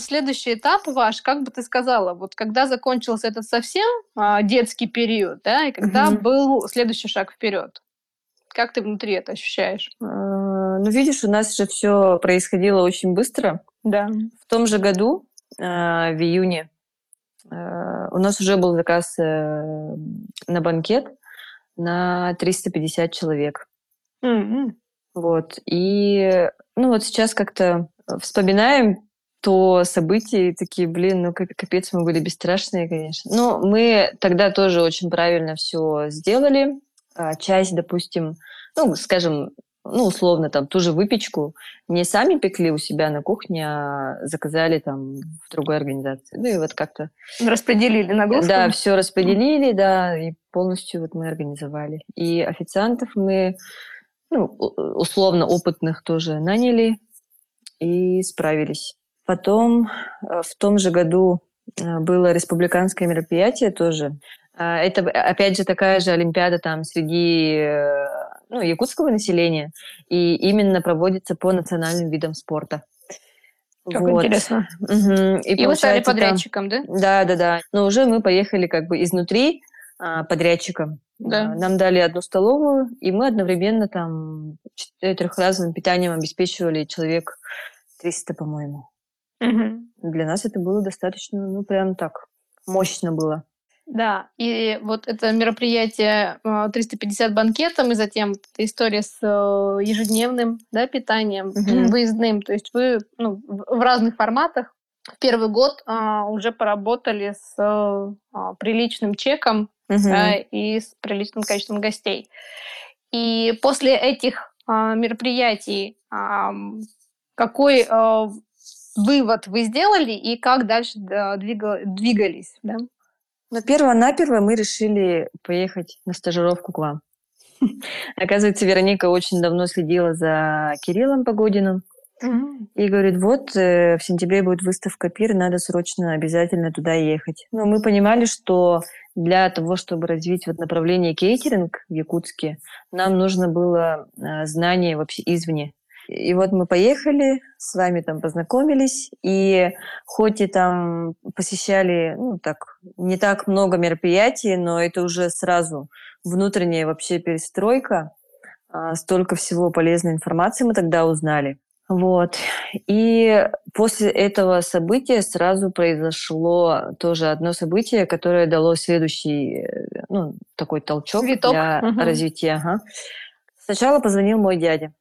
Следующий 0.00 0.54
этап 0.54 0.86
ваш, 0.86 1.20
как 1.20 1.42
бы 1.42 1.50
ты 1.50 1.62
сказала, 1.62 2.14
вот 2.14 2.34
когда 2.34 2.66
закончился 2.66 3.28
этот 3.28 3.44
совсем 3.44 3.86
а, 4.14 4.42
детский 4.42 4.86
период, 4.86 5.40
да, 5.44 5.66
и 5.66 5.72
когда 5.72 6.08
угу. 6.08 6.18
был 6.18 6.68
следующий 6.68 7.08
шаг 7.08 7.30
вперед, 7.30 7.82
как 8.48 8.72
ты 8.72 8.80
внутри 8.80 9.12
это 9.12 9.32
ощущаешь? 9.32 9.90
А, 10.00 10.78
ну, 10.78 10.90
видишь, 10.90 11.24
у 11.24 11.30
нас 11.30 11.54
же 11.54 11.66
все 11.66 12.18
происходило 12.20 12.80
очень 12.80 13.12
быстро. 13.12 13.62
Да. 13.84 14.08
В 14.40 14.46
том 14.48 14.66
же 14.66 14.78
году 14.78 15.25
в 15.58 15.62
июне 15.62 16.70
а, 17.50 18.08
у 18.10 18.18
нас 18.18 18.40
уже 18.40 18.56
был 18.56 18.74
заказ 18.74 19.18
э, 19.18 19.94
на 20.46 20.60
банкет 20.60 21.06
на 21.76 22.34
350 22.34 23.12
человек. 23.12 23.68
Mm-hmm. 24.24 24.72
Вот. 25.14 25.58
И 25.66 26.50
ну 26.74 26.88
вот 26.88 27.04
сейчас 27.04 27.34
как-то 27.34 27.88
вспоминаем 28.20 29.06
то 29.40 29.84
события 29.84 30.54
такие, 30.58 30.88
блин, 30.88 31.22
ну 31.22 31.32
капец, 31.32 31.92
мы 31.92 32.04
были 32.04 32.18
бесстрашные, 32.18 32.88
конечно. 32.88 33.34
Но 33.34 33.58
мы 33.60 34.12
тогда 34.18 34.50
тоже 34.50 34.82
очень 34.82 35.10
правильно 35.10 35.54
все 35.54 36.06
сделали. 36.08 36.80
А, 37.14 37.34
часть, 37.36 37.74
допустим, 37.74 38.34
ну, 38.76 38.94
скажем, 38.96 39.50
ну, 39.92 40.04
условно, 40.04 40.50
там, 40.50 40.66
ту 40.66 40.80
же 40.80 40.92
выпечку 40.92 41.54
не 41.88 42.04
сами 42.04 42.38
пекли 42.38 42.70
у 42.70 42.78
себя 42.78 43.10
на 43.10 43.22
кухне, 43.22 43.66
а 43.66 44.18
заказали 44.22 44.78
там 44.78 45.16
в 45.16 45.50
другой 45.50 45.76
организации. 45.76 46.36
Ну, 46.36 46.46
и 46.46 46.58
вот 46.58 46.74
как-то... 46.74 47.10
Распределили 47.44 48.12
нагрузку? 48.12 48.48
Да, 48.48 48.68
все 48.70 48.96
распределили, 48.96 49.72
да, 49.72 50.18
и 50.18 50.34
полностью 50.50 51.00
вот 51.00 51.14
мы 51.14 51.28
организовали. 51.28 52.00
И 52.14 52.42
официантов 52.42 53.10
мы, 53.14 53.56
ну, 54.30 54.44
условно 54.44 55.46
опытных 55.46 56.02
тоже 56.02 56.40
наняли 56.40 56.98
и 57.78 58.22
справились. 58.22 58.96
Потом 59.26 59.88
э, 59.88 60.42
в 60.42 60.56
том 60.56 60.78
же 60.78 60.90
году 60.90 61.40
э, 61.78 61.98
было 61.98 62.32
республиканское 62.32 63.08
мероприятие 63.08 63.70
тоже. 63.70 64.12
А, 64.56 64.78
это, 64.78 65.02
опять 65.10 65.56
же, 65.56 65.64
такая 65.64 66.00
же 66.00 66.12
Олимпиада 66.12 66.58
там 66.58 66.84
среди 66.84 67.56
э, 67.56 68.06
ну, 68.48 68.60
якутского 68.60 69.10
населения, 69.10 69.70
и 70.08 70.36
именно 70.36 70.80
проводится 70.82 71.34
по 71.34 71.52
национальным 71.52 72.10
видам 72.10 72.34
спорта. 72.34 72.82
Как 73.90 74.02
вот. 74.02 74.24
интересно. 74.24 74.68
Угу. 74.80 75.40
И, 75.44 75.54
и 75.54 75.66
вы 75.66 75.76
стали 75.76 76.02
подрядчиком, 76.02 76.68
там, 76.68 76.86
да? 76.86 77.00
Да, 77.00 77.24
да, 77.24 77.36
да. 77.36 77.60
Но 77.72 77.86
уже 77.86 78.04
мы 78.04 78.20
поехали 78.20 78.66
как 78.66 78.88
бы 78.88 79.02
изнутри 79.02 79.62
а, 79.98 80.24
подрядчиком. 80.24 81.00
Да. 81.18 81.54
Нам 81.54 81.78
дали 81.78 81.98
одну 82.00 82.20
столовую, 82.20 82.90
и 83.00 83.10
мы 83.10 83.28
одновременно 83.28 83.88
там 83.88 84.58
трехразовым 85.00 85.72
питанием 85.72 86.12
обеспечивали 86.12 86.84
человек 86.84 87.38
300, 88.00 88.34
по-моему. 88.34 88.88
Угу. 89.40 90.10
Для 90.10 90.26
нас 90.26 90.44
это 90.44 90.58
было 90.58 90.82
достаточно, 90.82 91.46
ну, 91.46 91.62
прям 91.62 91.94
так, 91.94 92.26
мощно 92.66 93.12
было. 93.12 93.44
Да, 93.86 94.30
и 94.36 94.80
вот 94.82 95.06
это 95.06 95.30
мероприятие 95.30 96.40
350 96.42 97.30
а, 97.30 97.34
банкетом, 97.34 97.92
и 97.92 97.94
затем 97.94 98.34
история 98.58 99.02
с 99.02 99.18
э, 99.22 99.78
ежедневным 99.82 100.58
да, 100.72 100.88
питанием, 100.88 101.50
угу. 101.50 101.90
выездным. 101.90 102.42
То 102.42 102.52
есть 102.52 102.70
вы 102.74 102.98
ну, 103.16 103.40
в 103.46 103.80
разных 103.80 104.16
форматах 104.16 104.74
в 105.04 105.18
первый 105.20 105.48
год 105.48 105.82
а, 105.86 106.26
уже 106.26 106.50
поработали 106.50 107.34
с 107.40 107.54
а, 107.58 108.54
приличным 108.58 109.14
чеком 109.14 109.70
угу. 109.88 110.02
да, 110.02 110.34
и 110.34 110.80
с 110.80 110.94
приличным 111.00 111.44
количеством 111.44 111.80
гостей. 111.80 112.28
И 113.12 113.58
после 113.62 113.96
этих 113.96 114.52
а, 114.66 114.94
мероприятий 114.94 115.96
а, 116.10 116.52
какой 117.34 117.86
а, 117.88 118.30
вывод 118.96 119.46
вы 119.46 119.62
сделали 119.62 120.12
и 120.12 120.36
как 120.36 120.66
дальше 120.66 120.98
двигались? 120.98 122.56
Да? 122.62 122.76
Ну, 123.50 123.62
перво-наперво 123.62 124.40
мы 124.40 124.54
решили 124.54 125.28
поехать 125.42 125.98
на 126.04 126.12
стажировку 126.12 126.72
к 126.72 126.78
вам. 126.78 127.00
Оказывается, 128.16 128.66
Вероника 128.66 129.08
очень 129.08 129.40
давно 129.40 129.66
следила 129.66 130.14
за 130.14 130.74
Кириллом 130.82 131.24
Погодиным. 131.24 131.82
И 132.74 132.88
говорит, 132.88 133.18
вот 133.18 133.54
э, 133.56 133.98
в 133.98 134.02
сентябре 134.02 134.42
будет 134.42 134.62
выставка 134.62 135.10
пир, 135.10 135.34
надо 135.34 135.58
срочно 135.58 136.14
обязательно 136.14 136.72
туда 136.72 136.94
ехать. 136.94 137.46
Но 137.52 137.66
мы 137.66 137.82
понимали, 137.82 138.24
что 138.24 138.80
для 139.14 139.50
того, 139.50 139.76
чтобы 139.76 140.06
развить 140.06 140.46
вот 140.46 140.56
направление 140.56 141.14
кейтеринг 141.14 141.84
в 141.90 141.92
Якутске, 141.92 142.56
нам 142.90 143.18
нужно 143.18 143.48
было 143.48 144.08
э, 144.16 144.46
знание 144.46 144.96
вообще 144.96 145.22
извне. 145.26 145.74
И 146.08 146.34
вот 146.34 146.52
мы 146.52 146.66
поехали, 146.66 147.40
с 147.58 147.74
вами 147.74 148.00
там 148.00 148.20
познакомились, 148.20 149.10
и 149.22 149.70
хоть 150.04 150.40
и 150.40 150.46
там 150.46 151.14
посещали, 151.34 152.14
ну 152.16 152.38
так, 152.38 152.78
не 152.96 153.16
так 153.16 153.46
много 153.46 153.76
мероприятий, 153.76 154.56
но 154.56 154.82
это 154.82 155.02
уже 155.02 155.30
сразу 155.30 155.88
внутренняя 156.24 156.86
вообще 156.86 157.18
перестройка, 157.18 158.12
а, 158.68 158.94
столько 158.94 159.36
всего 159.36 159.70
полезной 159.70 160.12
информации 160.12 160.64
мы 160.64 160.74
тогда 160.74 161.06
узнали. 161.06 161.58
Вот. 161.88 162.36
И 162.88 163.48
после 163.72 164.10
этого 164.10 164.60
события 164.60 165.22
сразу 165.22 165.70
произошло 165.70 166.92
тоже 166.98 167.30
одно 167.30 167.52
событие, 167.52 168.06
которое 168.06 168.46
дало 168.46 168.74
следующий, 168.74 169.60
э, 169.60 169.86
ну, 170.08 170.34
такой 170.56 170.80
толчок 170.80 171.22
Цветок. 171.22 171.52
для 171.52 171.80
угу. 171.84 172.00
развития. 172.00 172.54
Ага. 172.54 172.80
Сначала 173.56 174.00
позвонил 174.00 174.38
мой 174.38 174.56
дядя. 174.56 174.92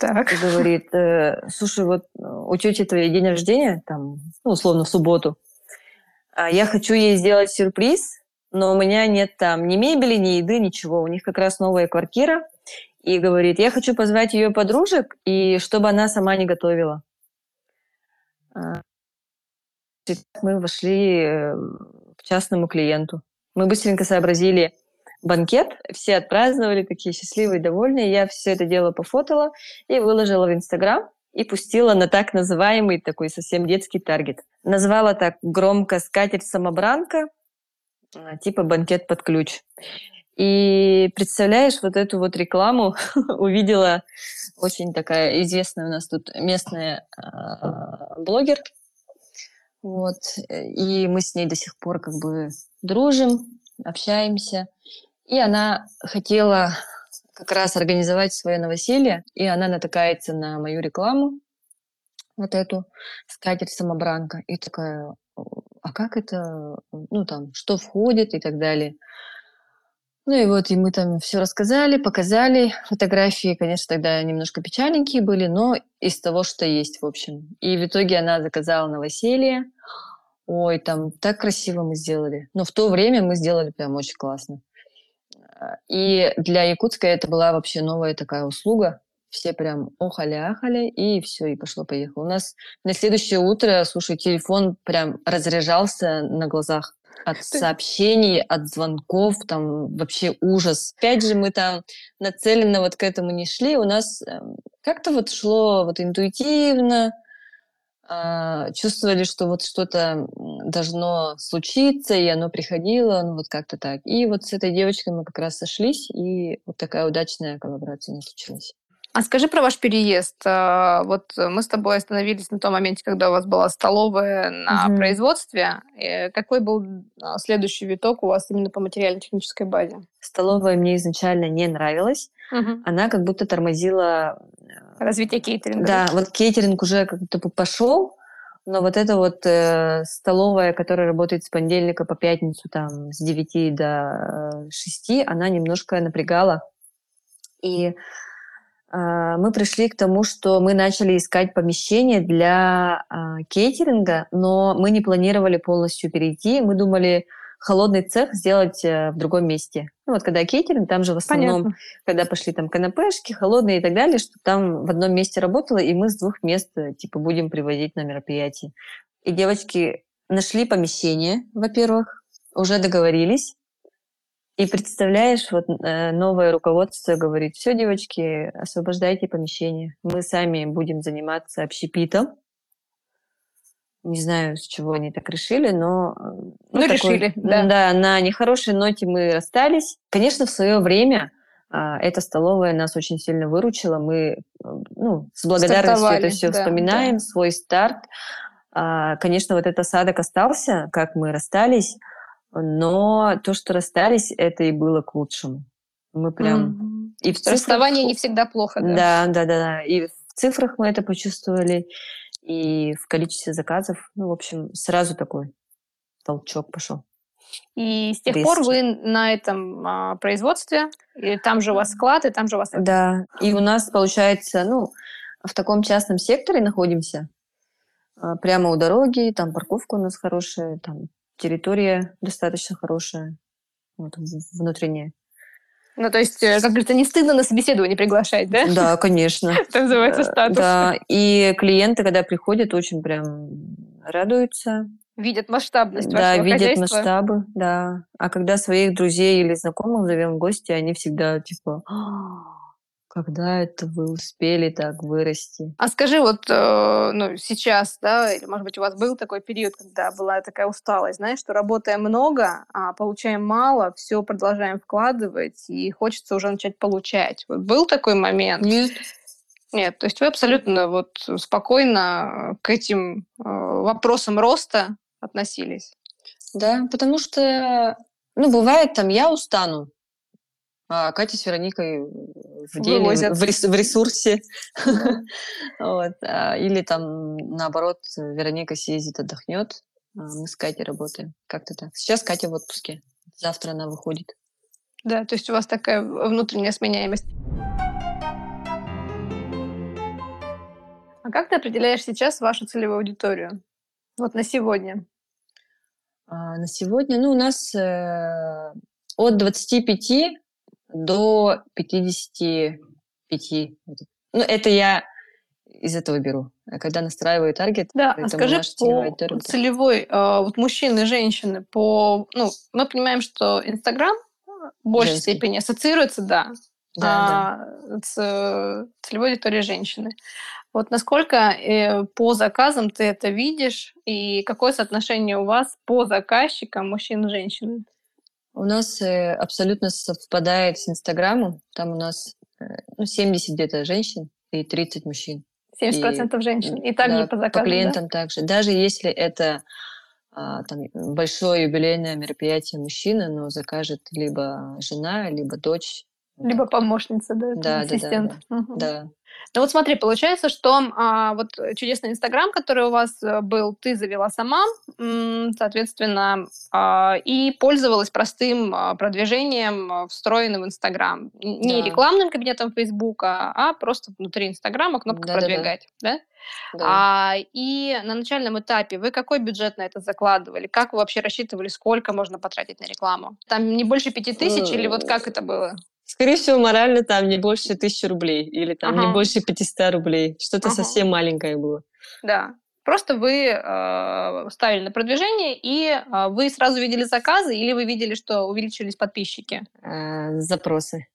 Так. 0.00 0.32
И 0.32 0.36
говорит, 0.36 0.94
э, 0.94 1.46
слушай, 1.50 1.84
вот 1.84 2.06
у 2.14 2.56
тети 2.56 2.84
твоей 2.86 3.10
день 3.10 3.28
рождения, 3.28 3.82
там, 3.86 4.16
ну, 4.44 4.52
условно, 4.52 4.84
в 4.84 4.88
субботу. 4.88 5.36
А 6.32 6.48
я 6.48 6.64
хочу 6.64 6.94
ей 6.94 7.16
сделать 7.16 7.52
сюрприз, 7.52 8.18
но 8.50 8.72
у 8.72 8.80
меня 8.80 9.06
нет 9.06 9.36
там 9.36 9.68
ни 9.68 9.76
мебели, 9.76 10.16
ни 10.16 10.38
еды, 10.38 10.58
ничего. 10.58 11.02
У 11.02 11.06
них 11.06 11.22
как 11.22 11.36
раз 11.36 11.58
новая 11.58 11.86
квартира. 11.86 12.48
И 13.02 13.18
говорит, 13.18 13.58
я 13.58 13.70
хочу 13.70 13.94
позвать 13.94 14.32
ее 14.32 14.50
подружек, 14.50 15.18
и 15.26 15.58
чтобы 15.58 15.90
она 15.90 16.08
сама 16.08 16.34
не 16.36 16.46
готовила. 16.46 17.02
А, 18.54 18.80
мы 20.40 20.60
вошли 20.60 21.24
э, 21.24 21.54
к 22.16 22.22
частному 22.22 22.68
клиенту. 22.68 23.20
Мы 23.54 23.66
быстренько 23.66 24.04
сообразили, 24.04 24.72
банкет, 25.22 25.68
все 25.92 26.16
отпраздновали, 26.16 26.82
такие 26.82 27.12
счастливые, 27.12 27.60
довольные. 27.60 28.10
Я 28.10 28.26
все 28.26 28.52
это 28.52 28.64
дело 28.64 28.92
пофотала 28.92 29.52
и 29.88 29.98
выложила 29.98 30.46
в 30.46 30.52
Инстаграм 30.52 31.08
и 31.32 31.44
пустила 31.44 31.94
на 31.94 32.08
так 32.08 32.34
называемый 32.34 33.00
такой 33.00 33.28
совсем 33.28 33.66
детский 33.66 33.98
таргет. 33.98 34.40
Назвала 34.64 35.14
так 35.14 35.36
громко 35.42 36.00
«Скатерть-самобранка», 36.00 37.28
а, 38.16 38.36
типа 38.36 38.64
банкет 38.64 39.06
под 39.06 39.22
ключ. 39.22 39.60
И 40.36 41.10
представляешь, 41.14 41.82
вот 41.82 41.96
эту 41.96 42.18
вот 42.18 42.36
рекламу 42.36 42.94
увидела 43.38 44.02
очень 44.56 44.92
такая 44.92 45.42
известная 45.42 45.86
у 45.86 45.90
нас 45.90 46.08
тут 46.08 46.30
местная 46.34 47.06
э, 47.16 48.22
блогер. 48.22 48.58
Вот. 49.82 50.18
И 50.48 51.06
мы 51.08 51.20
с 51.20 51.34
ней 51.34 51.46
до 51.46 51.56
сих 51.56 51.78
пор 51.78 52.00
как 52.00 52.14
бы 52.14 52.48
дружим, 52.82 53.60
общаемся. 53.84 54.68
И 55.30 55.38
она 55.38 55.86
хотела 56.00 56.72
как 57.34 57.52
раз 57.52 57.76
организовать 57.76 58.34
свое 58.34 58.58
новоселье, 58.58 59.22
и 59.34 59.46
она 59.46 59.68
натыкается 59.68 60.32
на 60.34 60.58
мою 60.58 60.80
рекламу, 60.80 61.38
вот 62.36 62.56
эту 62.56 62.84
скатерть-самобранка, 63.28 64.42
и 64.48 64.56
такая, 64.56 65.14
а 65.36 65.92
как 65.92 66.16
это, 66.16 66.78
ну 66.90 67.24
там, 67.24 67.52
что 67.54 67.76
входит 67.76 68.34
и 68.34 68.40
так 68.40 68.58
далее. 68.58 68.96
Ну 70.26 70.34
и 70.34 70.46
вот, 70.46 70.70
и 70.70 70.76
мы 70.76 70.90
там 70.90 71.20
все 71.20 71.38
рассказали, 71.38 71.96
показали. 71.96 72.74
Фотографии, 72.88 73.54
конечно, 73.54 73.94
тогда 73.94 74.20
немножко 74.24 74.60
печальненькие 74.60 75.22
были, 75.22 75.46
но 75.46 75.76
из 76.00 76.20
того, 76.20 76.42
что 76.42 76.66
есть, 76.66 77.00
в 77.00 77.06
общем. 77.06 77.56
И 77.60 77.76
в 77.76 77.86
итоге 77.86 78.18
она 78.18 78.42
заказала 78.42 78.88
новоселье. 78.88 79.64
Ой, 80.46 80.80
там 80.80 81.12
так 81.12 81.38
красиво 81.40 81.84
мы 81.84 81.94
сделали. 81.94 82.48
Но 82.52 82.64
в 82.64 82.72
то 82.72 82.88
время 82.88 83.22
мы 83.22 83.36
сделали 83.36 83.70
прям 83.70 83.94
очень 83.94 84.16
классно. 84.18 84.60
И 85.88 86.32
для 86.36 86.64
Якутска 86.64 87.06
это 87.06 87.28
была 87.28 87.52
вообще 87.52 87.82
новая 87.82 88.14
такая 88.14 88.44
услуга. 88.44 89.00
Все 89.30 89.52
прям 89.52 89.90
охали-ахали, 90.00 90.88
и 90.88 91.20
все, 91.20 91.46
и 91.46 91.56
пошло-поехало. 91.56 92.24
У 92.24 92.28
нас 92.28 92.56
на 92.84 92.94
следующее 92.94 93.38
утро, 93.38 93.84
слушай, 93.84 94.16
телефон 94.16 94.76
прям 94.82 95.20
разряжался 95.24 96.22
на 96.22 96.48
глазах 96.48 96.96
от 97.24 97.44
сообщений, 97.44 98.40
от 98.40 98.68
звонков, 98.68 99.36
там 99.46 99.94
вообще 99.96 100.36
ужас. 100.40 100.94
Опять 100.98 101.24
же, 101.24 101.34
мы 101.34 101.50
там 101.50 101.82
нацеленно 102.18 102.80
вот 102.80 102.96
к 102.96 103.02
этому 103.02 103.30
не 103.30 103.46
шли, 103.46 103.76
у 103.76 103.84
нас 103.84 104.22
эм, 104.22 104.56
как-то 104.82 105.12
вот 105.12 105.30
шло 105.30 105.84
вот 105.84 106.00
интуитивно, 106.00 107.12
а, 108.12 108.72
чувствовали, 108.72 109.22
что 109.22 109.46
вот 109.46 109.62
что-то 109.62 110.26
должно 110.64 111.36
случиться, 111.38 112.14
и 112.14 112.26
оно 112.26 112.50
приходило, 112.50 113.22
ну 113.22 113.36
вот 113.36 113.46
как-то 113.48 113.78
так. 113.78 114.00
И 114.04 114.26
вот 114.26 114.42
с 114.42 114.52
этой 114.52 114.72
девочкой 114.72 115.12
мы 115.12 115.24
как 115.24 115.38
раз 115.38 115.58
сошлись, 115.58 116.10
и 116.10 116.58
вот 116.66 116.76
такая 116.76 117.06
удачная 117.06 117.60
коллаборация 117.60 118.16
не 118.16 118.22
случилась. 118.22 118.74
А 119.12 119.22
скажи 119.22 119.46
про 119.46 119.62
ваш 119.62 119.78
переезд. 119.78 120.42
А, 120.44 121.04
вот 121.04 121.32
мы 121.36 121.62
с 121.62 121.68
тобой 121.68 121.98
остановились 121.98 122.50
на 122.50 122.58
том 122.58 122.72
моменте, 122.72 123.04
когда 123.04 123.28
у 123.28 123.32
вас 123.32 123.46
была 123.46 123.68
столовая 123.68 124.50
на 124.50 124.86
угу. 124.88 124.96
производстве. 124.96 125.80
И 125.96 126.30
какой 126.34 126.58
был 126.58 126.84
а, 127.22 127.38
следующий 127.38 127.86
виток 127.86 128.24
у 128.24 128.26
вас 128.26 128.50
именно 128.50 128.70
по 128.70 128.80
материально-технической 128.80 129.66
базе? 129.66 130.00
Столовая 130.18 130.76
мне 130.76 130.96
изначально 130.96 131.48
не 131.48 131.68
нравилась. 131.68 132.30
Угу. 132.52 132.82
Она 132.84 133.08
как 133.08 133.24
будто 133.24 133.46
тормозила 133.46 134.38
развитие 134.98 135.40
кейтеринга. 135.40 135.86
Да, 135.86 136.06
вот 136.12 136.30
кейтеринг 136.30 136.82
уже 136.82 137.06
как 137.06 137.20
будто 137.20 137.38
бы 137.38 137.50
пошел, 137.50 138.16
но 138.66 138.80
вот 138.80 138.96
эта 138.96 139.16
вот 139.16 139.44
э, 139.46 140.04
столовая, 140.04 140.72
которая 140.72 141.06
работает 141.06 141.44
с 141.44 141.48
понедельника 141.48 142.04
по 142.04 142.14
пятницу 142.14 142.68
там 142.70 143.12
с 143.12 143.18
9 143.18 143.74
до 143.74 144.66
6, 144.70 145.26
она 145.26 145.48
немножко 145.48 146.00
напрягала. 146.00 146.62
И 147.62 147.94
А, 148.90 149.36
мы 149.38 149.52
пришли 149.52 149.88
к 149.88 149.96
тому, 149.96 150.24
что 150.24 150.60
мы 150.60 150.74
начали 150.74 151.16
искать 151.16 151.54
помещение 151.54 152.20
для 152.20 153.04
а, 153.08 153.36
кейтеринга, 153.48 154.26
но 154.32 154.74
мы 154.74 154.90
не 154.90 155.00
планировали 155.00 155.58
полностью 155.58 156.10
перейти. 156.10 156.60
Мы 156.60 156.74
думали 156.74 157.26
холодный 157.60 158.02
цех 158.02 158.34
сделать 158.34 158.84
э, 158.84 159.10
в 159.12 159.16
другом 159.16 159.46
месте. 159.46 159.90
Ну 160.06 160.14
вот 160.14 160.22
когда 160.22 160.44
кейтеринг, 160.44 160.88
там 160.88 161.04
же 161.04 161.14
в 161.14 161.18
основном, 161.18 161.62
Понятно. 161.62 161.78
когда 162.04 162.24
пошли 162.24 162.52
там 162.52 162.68
канапешки, 162.68 163.32
холодные 163.32 163.78
и 163.78 163.82
так 163.82 163.94
далее, 163.94 164.18
что 164.18 164.32
там 164.42 164.84
в 164.84 164.90
одном 164.90 165.14
месте 165.14 165.40
работало, 165.40 165.78
и 165.78 165.94
мы 165.94 166.08
с 166.08 166.18
двух 166.18 166.42
мест 166.42 166.70
э, 166.76 166.94
типа 166.94 167.18
будем 167.18 167.50
привозить 167.50 167.94
на 167.94 168.02
мероприятие. 168.02 168.72
И 169.22 169.30
девочки 169.30 170.04
нашли 170.28 170.64
помещение, 170.64 171.44
во-первых, 171.52 172.24
уже 172.54 172.78
договорились, 172.78 173.54
и 174.60 174.66
представляешь, 174.66 175.50
вот 175.52 175.64
э, 175.68 176.12
новое 176.12 176.52
руководство 176.52 177.16
говорит, 177.16 177.56
все, 177.56 177.74
девочки, 177.74 178.50
освобождайте 178.54 179.26
помещение. 179.26 179.94
Мы 180.02 180.20
сами 180.20 180.66
будем 180.66 181.00
заниматься 181.00 181.62
общепитом. 181.62 182.36
Не 184.02 184.20
знаю, 184.20 184.56
с 184.56 184.66
чего 184.66 184.92
они 184.92 185.12
так 185.12 185.28
решили, 185.28 185.70
но... 185.70 186.14
Э, 186.18 186.22
ну, 186.22 186.54
ну 186.72 186.80
такой, 186.80 186.94
решили, 186.94 187.32
да. 187.36 187.64
Да, 187.64 187.92
на 187.92 188.20
нехорошей 188.20 188.72
ноте 188.72 189.06
мы 189.06 189.32
расстались. 189.32 189.98
Конечно, 190.08 190.46
в 190.46 190.50
свое 190.50 190.78
время 190.78 191.32
а, 191.70 191.98
эта 191.98 192.20
столовая 192.20 192.72
нас 192.72 192.96
очень 192.96 193.18
сильно 193.18 193.48
выручила. 193.48 193.98
Мы 193.98 194.38
ну, 194.62 195.28
с 195.34 195.44
благодарностью 195.44 196.08
это 196.08 196.28
все 196.30 196.50
да, 196.50 196.60
вспоминаем, 196.60 197.14
да. 197.14 197.20
свой 197.20 197.52
старт. 197.52 197.98
А, 198.72 199.16
конечно, 199.16 199.54
вот 199.54 199.66
этот 199.66 199.80
осадок 199.80 200.18
остался, 200.18 200.88
как 200.92 201.14
мы 201.14 201.30
расстались. 201.30 201.96
Но 202.52 203.38
то, 203.44 203.54
что 203.54 203.72
расстались, 203.72 204.32
это 204.36 204.64
и 204.64 204.72
было 204.72 205.02
к 205.02 205.14
лучшему. 205.14 205.62
Мы 206.12 206.32
прям... 206.32 206.70
Mm-hmm. 206.70 207.28
И 207.28 207.32
в 207.32 207.36
цифрах... 207.36 207.54
Расставание 207.54 208.04
не 208.04 208.14
всегда 208.14 208.46
плохо, 208.46 208.80
да? 208.80 208.94
Да, 208.94 209.26
да, 209.26 209.44
да, 209.44 209.58
да. 209.58 209.82
И 209.82 210.06
в 210.06 210.34
цифрах 210.34 210.74
мы 210.78 210.88
это 210.88 211.02
почувствовали, 211.02 211.86
и 212.42 212.94
в 212.94 213.06
количестве 213.06 213.52
заказов. 213.52 214.10
Ну, 214.14 214.28
в 214.28 214.32
общем, 214.32 214.72
сразу 214.74 215.14
такой 215.14 215.52
толчок 216.24 216.70
пошел. 216.70 217.04
И 217.74 218.12
с 218.14 218.20
тех 218.20 218.36
Резкий. 218.36 218.44
пор 218.44 218.62
вы 218.62 218.82
на 218.82 219.32
этом 219.32 219.86
а, 219.86 220.16
производстве, 220.16 220.90
и 221.16 221.36
там 221.38 221.60
же 221.60 221.72
у 221.72 221.74
вас 221.74 221.90
склад, 221.90 222.24
и 222.24 222.30
там 222.30 222.46
же 222.46 222.56
у 222.56 222.58
вас... 222.58 222.70
Да, 222.72 223.24
и 223.40 223.52
у 223.52 223.60
нас, 223.60 223.90
получается, 223.90 224.64
ну, 224.64 224.92
в 225.42 225.54
таком 225.54 225.82
частном 225.82 226.18
секторе 226.18 226.60
находимся, 226.60 227.28
а, 228.16 228.36
прямо 228.36 228.70
у 228.70 228.76
дороги, 228.76 229.32
там 229.34 229.52
парковка 229.52 229.96
у 229.96 229.98
нас 229.98 230.16
хорошая, 230.16 230.78
там 230.78 231.08
территория 231.36 232.16
достаточно 232.20 232.76
хорошая, 232.76 233.36
вот, 233.96 234.16
внутренняя. 234.52 235.12
Ну, 235.96 236.10
то 236.10 236.18
есть, 236.18 236.42
э, 236.42 236.60
как 236.60 236.70
говорится, 236.70 236.94
не 236.94 237.04
стыдно 237.04 237.34
на 237.34 237.42
собеседование 237.42 237.96
приглашать, 237.96 238.48
да? 238.48 238.66
Да, 238.66 238.96
конечно. 238.96 239.50
Это 239.68 239.82
называется 239.82 240.24
статус. 240.24 240.56
Да, 240.56 240.94
и 241.08 241.54
клиенты, 241.58 242.02
когда 242.04 242.22
приходят, 242.22 242.72
очень 242.74 243.02
прям 243.02 243.50
радуются. 244.04 244.88
Видят 245.16 245.50
масштабность 245.50 246.08
Да, 246.08 246.38
видят 246.38 246.60
хозяйства. 246.60 246.96
масштабы, 246.96 247.44
да. 247.54 248.04
А 248.18 248.30
когда 248.30 248.56
своих 248.56 248.94
друзей 248.94 249.42
или 249.42 249.54
знакомых 249.54 250.06
зовем 250.06 250.34
в 250.34 250.38
гости, 250.38 250.72
они 250.72 250.94
всегда 250.94 251.40
типа 251.40 251.82
когда 253.10 253.60
это 253.60 253.86
вы 253.86 254.10
успели 254.10 254.70
так 254.70 255.02
вырасти? 255.02 255.74
А 255.78 255.88
скажи, 255.88 256.20
вот 256.20 256.48
э, 256.48 257.10
ну, 257.12 257.36
сейчас, 257.36 257.98
да, 258.00 258.32
или, 258.32 258.44
может 258.44 258.64
быть, 258.64 258.78
у 258.78 258.80
вас 258.80 258.94
был 258.94 259.16
такой 259.16 259.40
период, 259.40 259.74
когда 259.76 260.12
была 260.12 260.40
такая 260.40 260.66
усталость, 260.66 261.16
знаешь, 261.16 261.40
что 261.40 261.52
работаем 261.52 262.02
много, 262.02 262.64
а 262.72 262.92
получаем 262.92 263.44
мало, 263.44 263.92
все 263.96 264.22
продолжаем 264.22 264.78
вкладывать, 264.78 265.68
и 265.68 265.90
хочется 265.90 266.36
уже 266.36 266.50
начать 266.50 266.78
получать. 266.78 267.44
Вот 267.48 267.58
был 267.60 267.84
такой 267.84 268.14
момент? 268.14 268.64
Нет. 268.64 268.92
Нет, 269.72 269.98
то 269.98 270.06
есть 270.06 270.20
вы 270.20 270.26
абсолютно 270.26 270.88
вот 270.88 271.18
спокойно 271.36 272.56
к 272.62 272.70
этим 272.70 273.26
э, 273.38 273.42
вопросам 273.44 274.38
роста 274.38 274.96
относились? 275.20 275.94
Да, 276.54 276.86
потому 276.90 277.18
что, 277.18 277.96
ну, 278.36 278.50
бывает 278.50 278.94
там, 278.94 279.08
я 279.08 279.30
устану, 279.32 279.90
а 280.92 281.12
Катя 281.12 281.36
с 281.36 281.46
Вероникой 281.46 282.00
в 282.00 282.80
деле, 282.80 282.98
Вывозят. 282.98 283.38
в, 283.38 283.42
рес, 283.44 283.62
в 283.62 283.72
ресурсе. 283.72 284.42
вот. 285.78 286.14
А, 286.20 286.56
или 286.56 286.82
там, 286.82 287.36
наоборот, 287.36 287.98
Вероника 288.16 288.74
съездит, 288.74 289.20
отдохнет, 289.20 289.84
а 290.18 290.22
мы 290.22 290.48
с 290.48 290.56
Катей 290.56 290.84
работаем. 290.84 291.32
Как-то 291.46 291.74
так. 291.74 291.90
Сейчас 291.94 292.24
Катя 292.24 292.48
в 292.48 292.54
отпуске. 292.54 293.02
Завтра 293.36 293.70
она 293.70 293.86
выходит. 293.86 294.34
Да, 295.04 295.24
то 295.24 295.36
есть 295.36 295.48
у 295.48 295.52
вас 295.52 295.68
такая 295.68 296.02
внутренняя 296.02 296.72
сменяемость. 296.72 297.26
А 301.22 301.30
как 301.30 301.50
ты 301.50 301.54
определяешь 301.54 302.02
сейчас 302.02 302.40
вашу 302.40 302.66
целевую 302.66 302.98
аудиторию? 302.98 303.62
Вот 304.18 304.34
на 304.34 304.42
сегодня. 304.42 305.06
А, 306.26 306.58
на 306.58 306.66
сегодня, 306.66 307.20
ну, 307.20 307.30
у 307.30 307.36
нас 307.36 307.72
э, 307.76 308.72
от 309.16 309.36
25 309.36 310.39
до 310.92 311.62
55. 311.74 313.70
Ну, 314.32 314.40
это 314.40 314.68
я 314.68 315.04
из 315.66 315.96
этого 315.96 316.18
беру. 316.18 316.50
А 316.70 316.78
когда 316.78 317.00
настраиваю 317.00 317.54
таргет, 317.54 317.90
да, 317.94 318.12
а 318.12 318.28
скажи 318.28 318.60
по 318.78 319.16
целевой, 319.40 320.00
э, 320.08 320.38
вот 320.40 320.56
мужчины 320.56 321.06
женщины, 321.06 321.64
по, 321.70 322.28
ну, 322.34 322.50
мы 322.72 322.86
понимаем, 322.86 323.20
что 323.22 323.62
Инстаграм 323.64 324.14
в 324.84 324.88
большей 324.88 325.14
Женский. 325.14 325.32
степени 325.32 325.58
ассоциируется, 325.58 326.22
да, 326.22 326.52
да, 326.96 327.06
а, 327.06 327.66
да. 327.88 328.00
с 328.04 328.88
целевой 329.02 329.30
аудиторией 329.30 329.62
женщины. 329.62 330.16
Вот 330.72 330.90
насколько 330.90 331.36
э, 331.36 332.04
по 332.14 332.34
заказам 332.34 332.90
ты 332.90 333.04
это 333.04 333.30
видишь, 333.30 333.94
и 334.04 334.42
какое 334.42 334.72
соотношение 334.72 335.38
у 335.38 335.44
вас 335.44 335.76
по 335.84 336.04
заказчикам 336.04 336.90
мужчин 336.90 337.26
и 337.26 337.30
женщин? 337.30 337.86
У 338.54 338.64
нас 338.64 339.00
э, 339.00 339.32
абсолютно 339.34 339.90
совпадает 339.90 340.78
с 340.78 340.88
Инстаграмом. 340.88 341.60
Там 341.74 341.92
у 341.92 341.96
нас 341.96 342.36
э, 342.60 342.64
ну, 342.96 343.06
70 343.06 343.54
где-то 343.54 343.84
женщин 343.84 344.30
и 344.50 344.64
30 344.64 345.04
мужчин. 345.04 345.44
70% 345.82 346.38
и, 346.38 346.42
женщин. 346.42 346.76
И 346.76 346.92
также 346.92 347.18
да, 347.18 347.26
по 347.26 347.36
заказам, 347.36 347.64
По 347.64 347.70
клиентам 347.70 348.02
да? 348.04 348.08
также. 348.08 348.42
Даже 348.42 348.70
если 348.70 349.10
это 349.10 349.62
а, 350.32 350.62
там, 350.64 350.84
большое 350.94 351.64
юбилейное 351.64 352.16
мероприятие 352.16 352.80
мужчины, 352.80 353.28
но 353.28 353.50
закажет 353.50 354.00
либо 354.12 354.76
жена, 354.80 355.30
либо 355.30 355.56
дочь. 355.56 356.04
Либо 356.40 356.66
помощница, 356.66 357.34
да, 357.34 357.54
да 357.54 357.80
ассистент. 357.80 358.32
Да, 358.32 358.56
да, 358.56 358.56
угу. 358.56 358.76
да. 358.76 359.08
Ну 359.54 359.62
вот 359.62 359.70
смотри, 359.70 359.96
получается, 359.96 360.48
что 360.48 360.80
а, 360.96 361.34
вот 361.34 361.50
чудесный 361.76 362.10
Инстаграм, 362.10 362.52
который 362.52 362.84
у 362.84 362.90
вас 362.90 363.22
э, 363.22 363.40
был, 363.40 363.74
ты 363.74 363.96
завела 363.96 364.28
сама, 364.28 364.62
соответственно, 364.96 366.46
а, 366.72 367.16
и 367.24 367.52
пользовалась 367.52 368.10
простым 368.10 368.72
а, 368.74 368.94
продвижением, 368.94 369.92
а, 369.92 370.08
встроенным 370.08 370.62
в 370.62 370.66
Инстаграм. 370.66 371.30
Не 371.34 371.80
да. 371.80 371.86
рекламным 371.86 372.30
кабинетом 372.30 372.72
Фейсбука, 372.72 373.52
а 373.54 373.72
просто 373.72 374.12
внутри 374.18 374.48
Инстаграма 374.48 375.00
кнопка 375.00 375.26
да, 375.26 375.34
«Продвигать». 375.34 375.88
Да, 376.00 376.12
да. 376.12 376.18
да? 376.18 376.24
Да. 376.72 376.84
А, 376.88 377.34
и 377.52 377.98
на 378.04 378.14
начальном 378.14 378.58
этапе 378.58 378.98
вы 378.98 379.10
какой 379.10 379.40
бюджет 379.40 379.76
на 379.76 379.82
это 379.82 380.00
закладывали? 380.00 380.66
Как 380.66 380.92
вы 380.92 380.98
вообще 380.98 381.20
рассчитывали, 381.20 381.68
сколько 381.68 382.12
можно 382.12 382.38
потратить 382.38 382.80
на 382.80 382.84
рекламу? 382.84 383.36
Там 383.46 383.76
не 383.76 383.84
больше 383.84 384.10
пяти 384.10 384.32
тысяч 384.32 384.70
или 384.70 384.86
вот 384.86 385.04
как 385.04 385.28
это 385.28 385.42
было? 385.42 385.76
Скорее 386.10 386.34
всего, 386.34 386.58
морально 386.58 387.04
там 387.04 387.28
не 387.28 387.38
больше 387.38 387.76
тысячи 387.76 388.04
рублей 388.04 388.42
или 388.42 388.74
там 388.74 388.98
ага. 388.98 389.06
не 389.06 389.12
больше 389.12 389.40
500 389.40 389.92
рублей. 389.92 390.36
Что-то 390.40 390.66
ага. 390.66 390.74
совсем 390.74 391.08
маленькое 391.08 391.56
было. 391.56 391.84
Да. 392.24 392.54
Просто 392.82 393.14
вы 393.14 393.46
э, 393.46 394.50
ставили 394.50 394.82
на 394.82 394.90
продвижение, 394.90 395.56
и 395.56 395.86
э, 395.86 396.28
вы 396.30 396.50
сразу 396.50 396.80
видели 396.80 397.04
заказы, 397.04 397.56
или 397.56 397.72
вы 397.72 397.84
видели, 397.84 398.14
что 398.14 398.42
увеличились 398.42 398.96
подписчики? 398.96 399.62
Э, 399.84 400.40
запросы. 400.40 401.06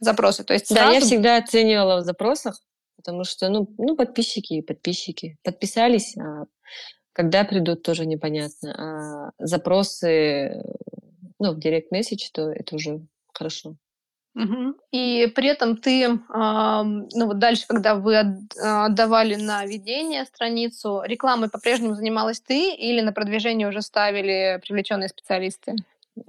Запросы, 0.00 0.44
то 0.44 0.54
есть 0.54 0.68
сразу... 0.68 0.86
Да, 0.86 0.94
я 0.94 1.00
всегда 1.00 1.36
оценивала 1.36 2.00
в 2.00 2.04
запросах, 2.04 2.58
потому 2.96 3.24
что, 3.24 3.50
ну, 3.50 3.68
ну 3.76 3.96
подписчики 3.96 4.54
и 4.54 4.62
подписчики. 4.62 5.36
Подписались, 5.44 6.16
а 6.16 6.44
когда 7.12 7.44
придут, 7.44 7.82
тоже 7.82 8.06
непонятно. 8.06 9.32
А 9.38 9.44
запросы, 9.44 10.62
ну, 11.38 11.52
в 11.52 11.60
директ 11.60 11.92
месседж, 11.92 12.30
то 12.32 12.48
это 12.50 12.76
уже 12.76 13.00
хорошо. 13.34 13.76
Угу. 14.34 14.74
И 14.92 15.32
при 15.34 15.48
этом 15.48 15.76
ты, 15.76 16.04
э, 16.04 16.08
ну 16.08 17.26
вот 17.26 17.38
дальше, 17.38 17.64
когда 17.66 17.94
вы 17.96 18.16
а, 18.16 18.86
отдавали 18.86 19.34
на 19.34 19.64
ведение 19.64 20.24
страницу, 20.26 21.02
рекламой 21.04 21.50
по-прежнему 21.50 21.94
занималась 21.94 22.40
ты 22.40 22.74
или 22.74 23.00
на 23.00 23.12
продвижение 23.12 23.68
уже 23.68 23.82
ставили 23.82 24.60
привлеченные 24.62 25.08
специалисты? 25.08 25.74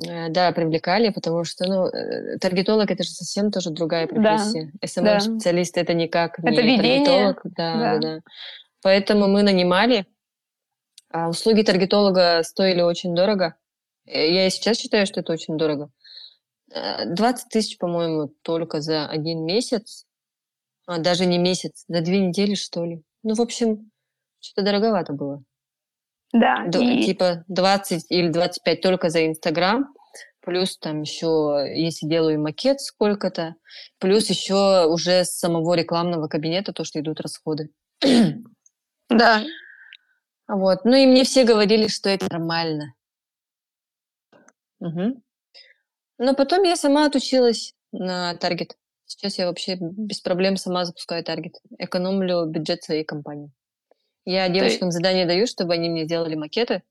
Э, 0.08 0.30
да, 0.30 0.52
привлекали, 0.52 1.10
потому 1.10 1.44
что, 1.44 1.66
ну, 1.68 1.88
э, 1.88 2.38
таргетолог 2.38 2.90
это 2.92 3.04
же 3.04 3.10
совсем 3.10 3.52
тоже 3.52 3.72
другая 3.72 4.08
профессия. 4.08 4.72
Да. 4.74 4.88
SMM-специалист 4.88 5.76
да. 5.76 5.82
это 5.82 5.94
никак 5.94 6.40
это 6.40 6.50
не 6.50 6.78
ведение. 6.78 7.06
таргетолог. 7.06 7.42
Да, 7.44 7.76
да. 7.76 7.98
да. 7.98 8.20
Поэтому 8.82 9.28
мы 9.28 9.44
нанимали. 9.44 10.06
А 11.12 11.28
услуги 11.30 11.64
таргетолога 11.64 12.42
стоили 12.44 12.82
очень 12.82 13.16
дорого. 13.16 13.56
Э, 14.06 14.32
я 14.32 14.48
и 14.48 14.50
сейчас 14.50 14.78
считаю, 14.78 15.06
что 15.06 15.22
это 15.22 15.34
очень 15.34 15.58
дорого. 15.58 15.90
20 16.70 17.50
тысяч, 17.50 17.78
по-моему, 17.78 18.34
только 18.42 18.82
за 18.82 19.08
один 19.08 19.46
месяц. 19.46 20.06
А, 20.86 21.00
даже 21.00 21.26
не 21.26 21.38
месяц, 21.38 21.86
за 21.88 22.02
две 22.02 22.20
недели, 22.20 22.56
что 22.56 22.84
ли. 22.86 23.04
Ну, 23.24 23.36
в 23.36 23.42
общем, 23.42 23.92
что-то 24.40 24.64
дороговато 24.64 25.14
было. 25.14 25.44
Да. 26.34 26.66
Д- 26.68 26.84
и... 26.84 27.04
Типа 27.06 27.44
20 27.48 28.06
или 28.10 28.30
25 28.30 28.82
только 28.82 29.10
за 29.10 29.28
Инстаграм, 29.28 29.94
плюс 30.42 30.78
там 30.78 31.02
еще, 31.02 31.66
если 31.76 32.08
делаю 32.08 32.42
макет 32.42 32.82
сколько-то, 32.82 33.56
плюс 34.00 34.30
еще 34.30 34.86
уже 34.88 35.26
с 35.26 35.38
самого 35.38 35.74
рекламного 35.74 36.28
кабинета 36.28 36.74
то, 36.74 36.84
что 36.84 37.00
идут 37.00 37.22
расходы. 37.22 37.70
Да. 39.12 39.44
Вот. 40.48 40.86
Ну 40.86 40.96
и 40.96 41.08
мне 41.08 41.24
все 41.24 41.44
говорили, 41.44 41.88
что 41.88 42.10
это 42.10 42.28
нормально. 42.32 42.94
Угу. 44.80 45.20
Но 46.20 46.36
потом 46.36 46.64
я 46.64 46.76
сама 46.76 47.06
отучилась 47.06 47.74
на 47.92 48.36
таргет. 48.36 48.78
Сейчас 49.06 49.40
я 49.40 49.48
вообще 49.48 49.78
без 49.80 50.22
проблем 50.22 50.58
сама 50.58 50.86
запускаю 50.86 51.24
таргет. 51.24 51.56
Экономлю 51.80 52.46
бюджет 52.46 52.84
своей 52.84 53.04
компании. 53.04 53.52
Я 54.26 54.48
девочкам 54.50 54.90
Ты... 54.90 54.94
задание 54.94 55.26
даю, 55.26 55.48
чтобы 55.48 55.74
они 55.74 55.90
мне 55.90 56.06
сделали 56.06 56.36
макеты. 56.36 56.84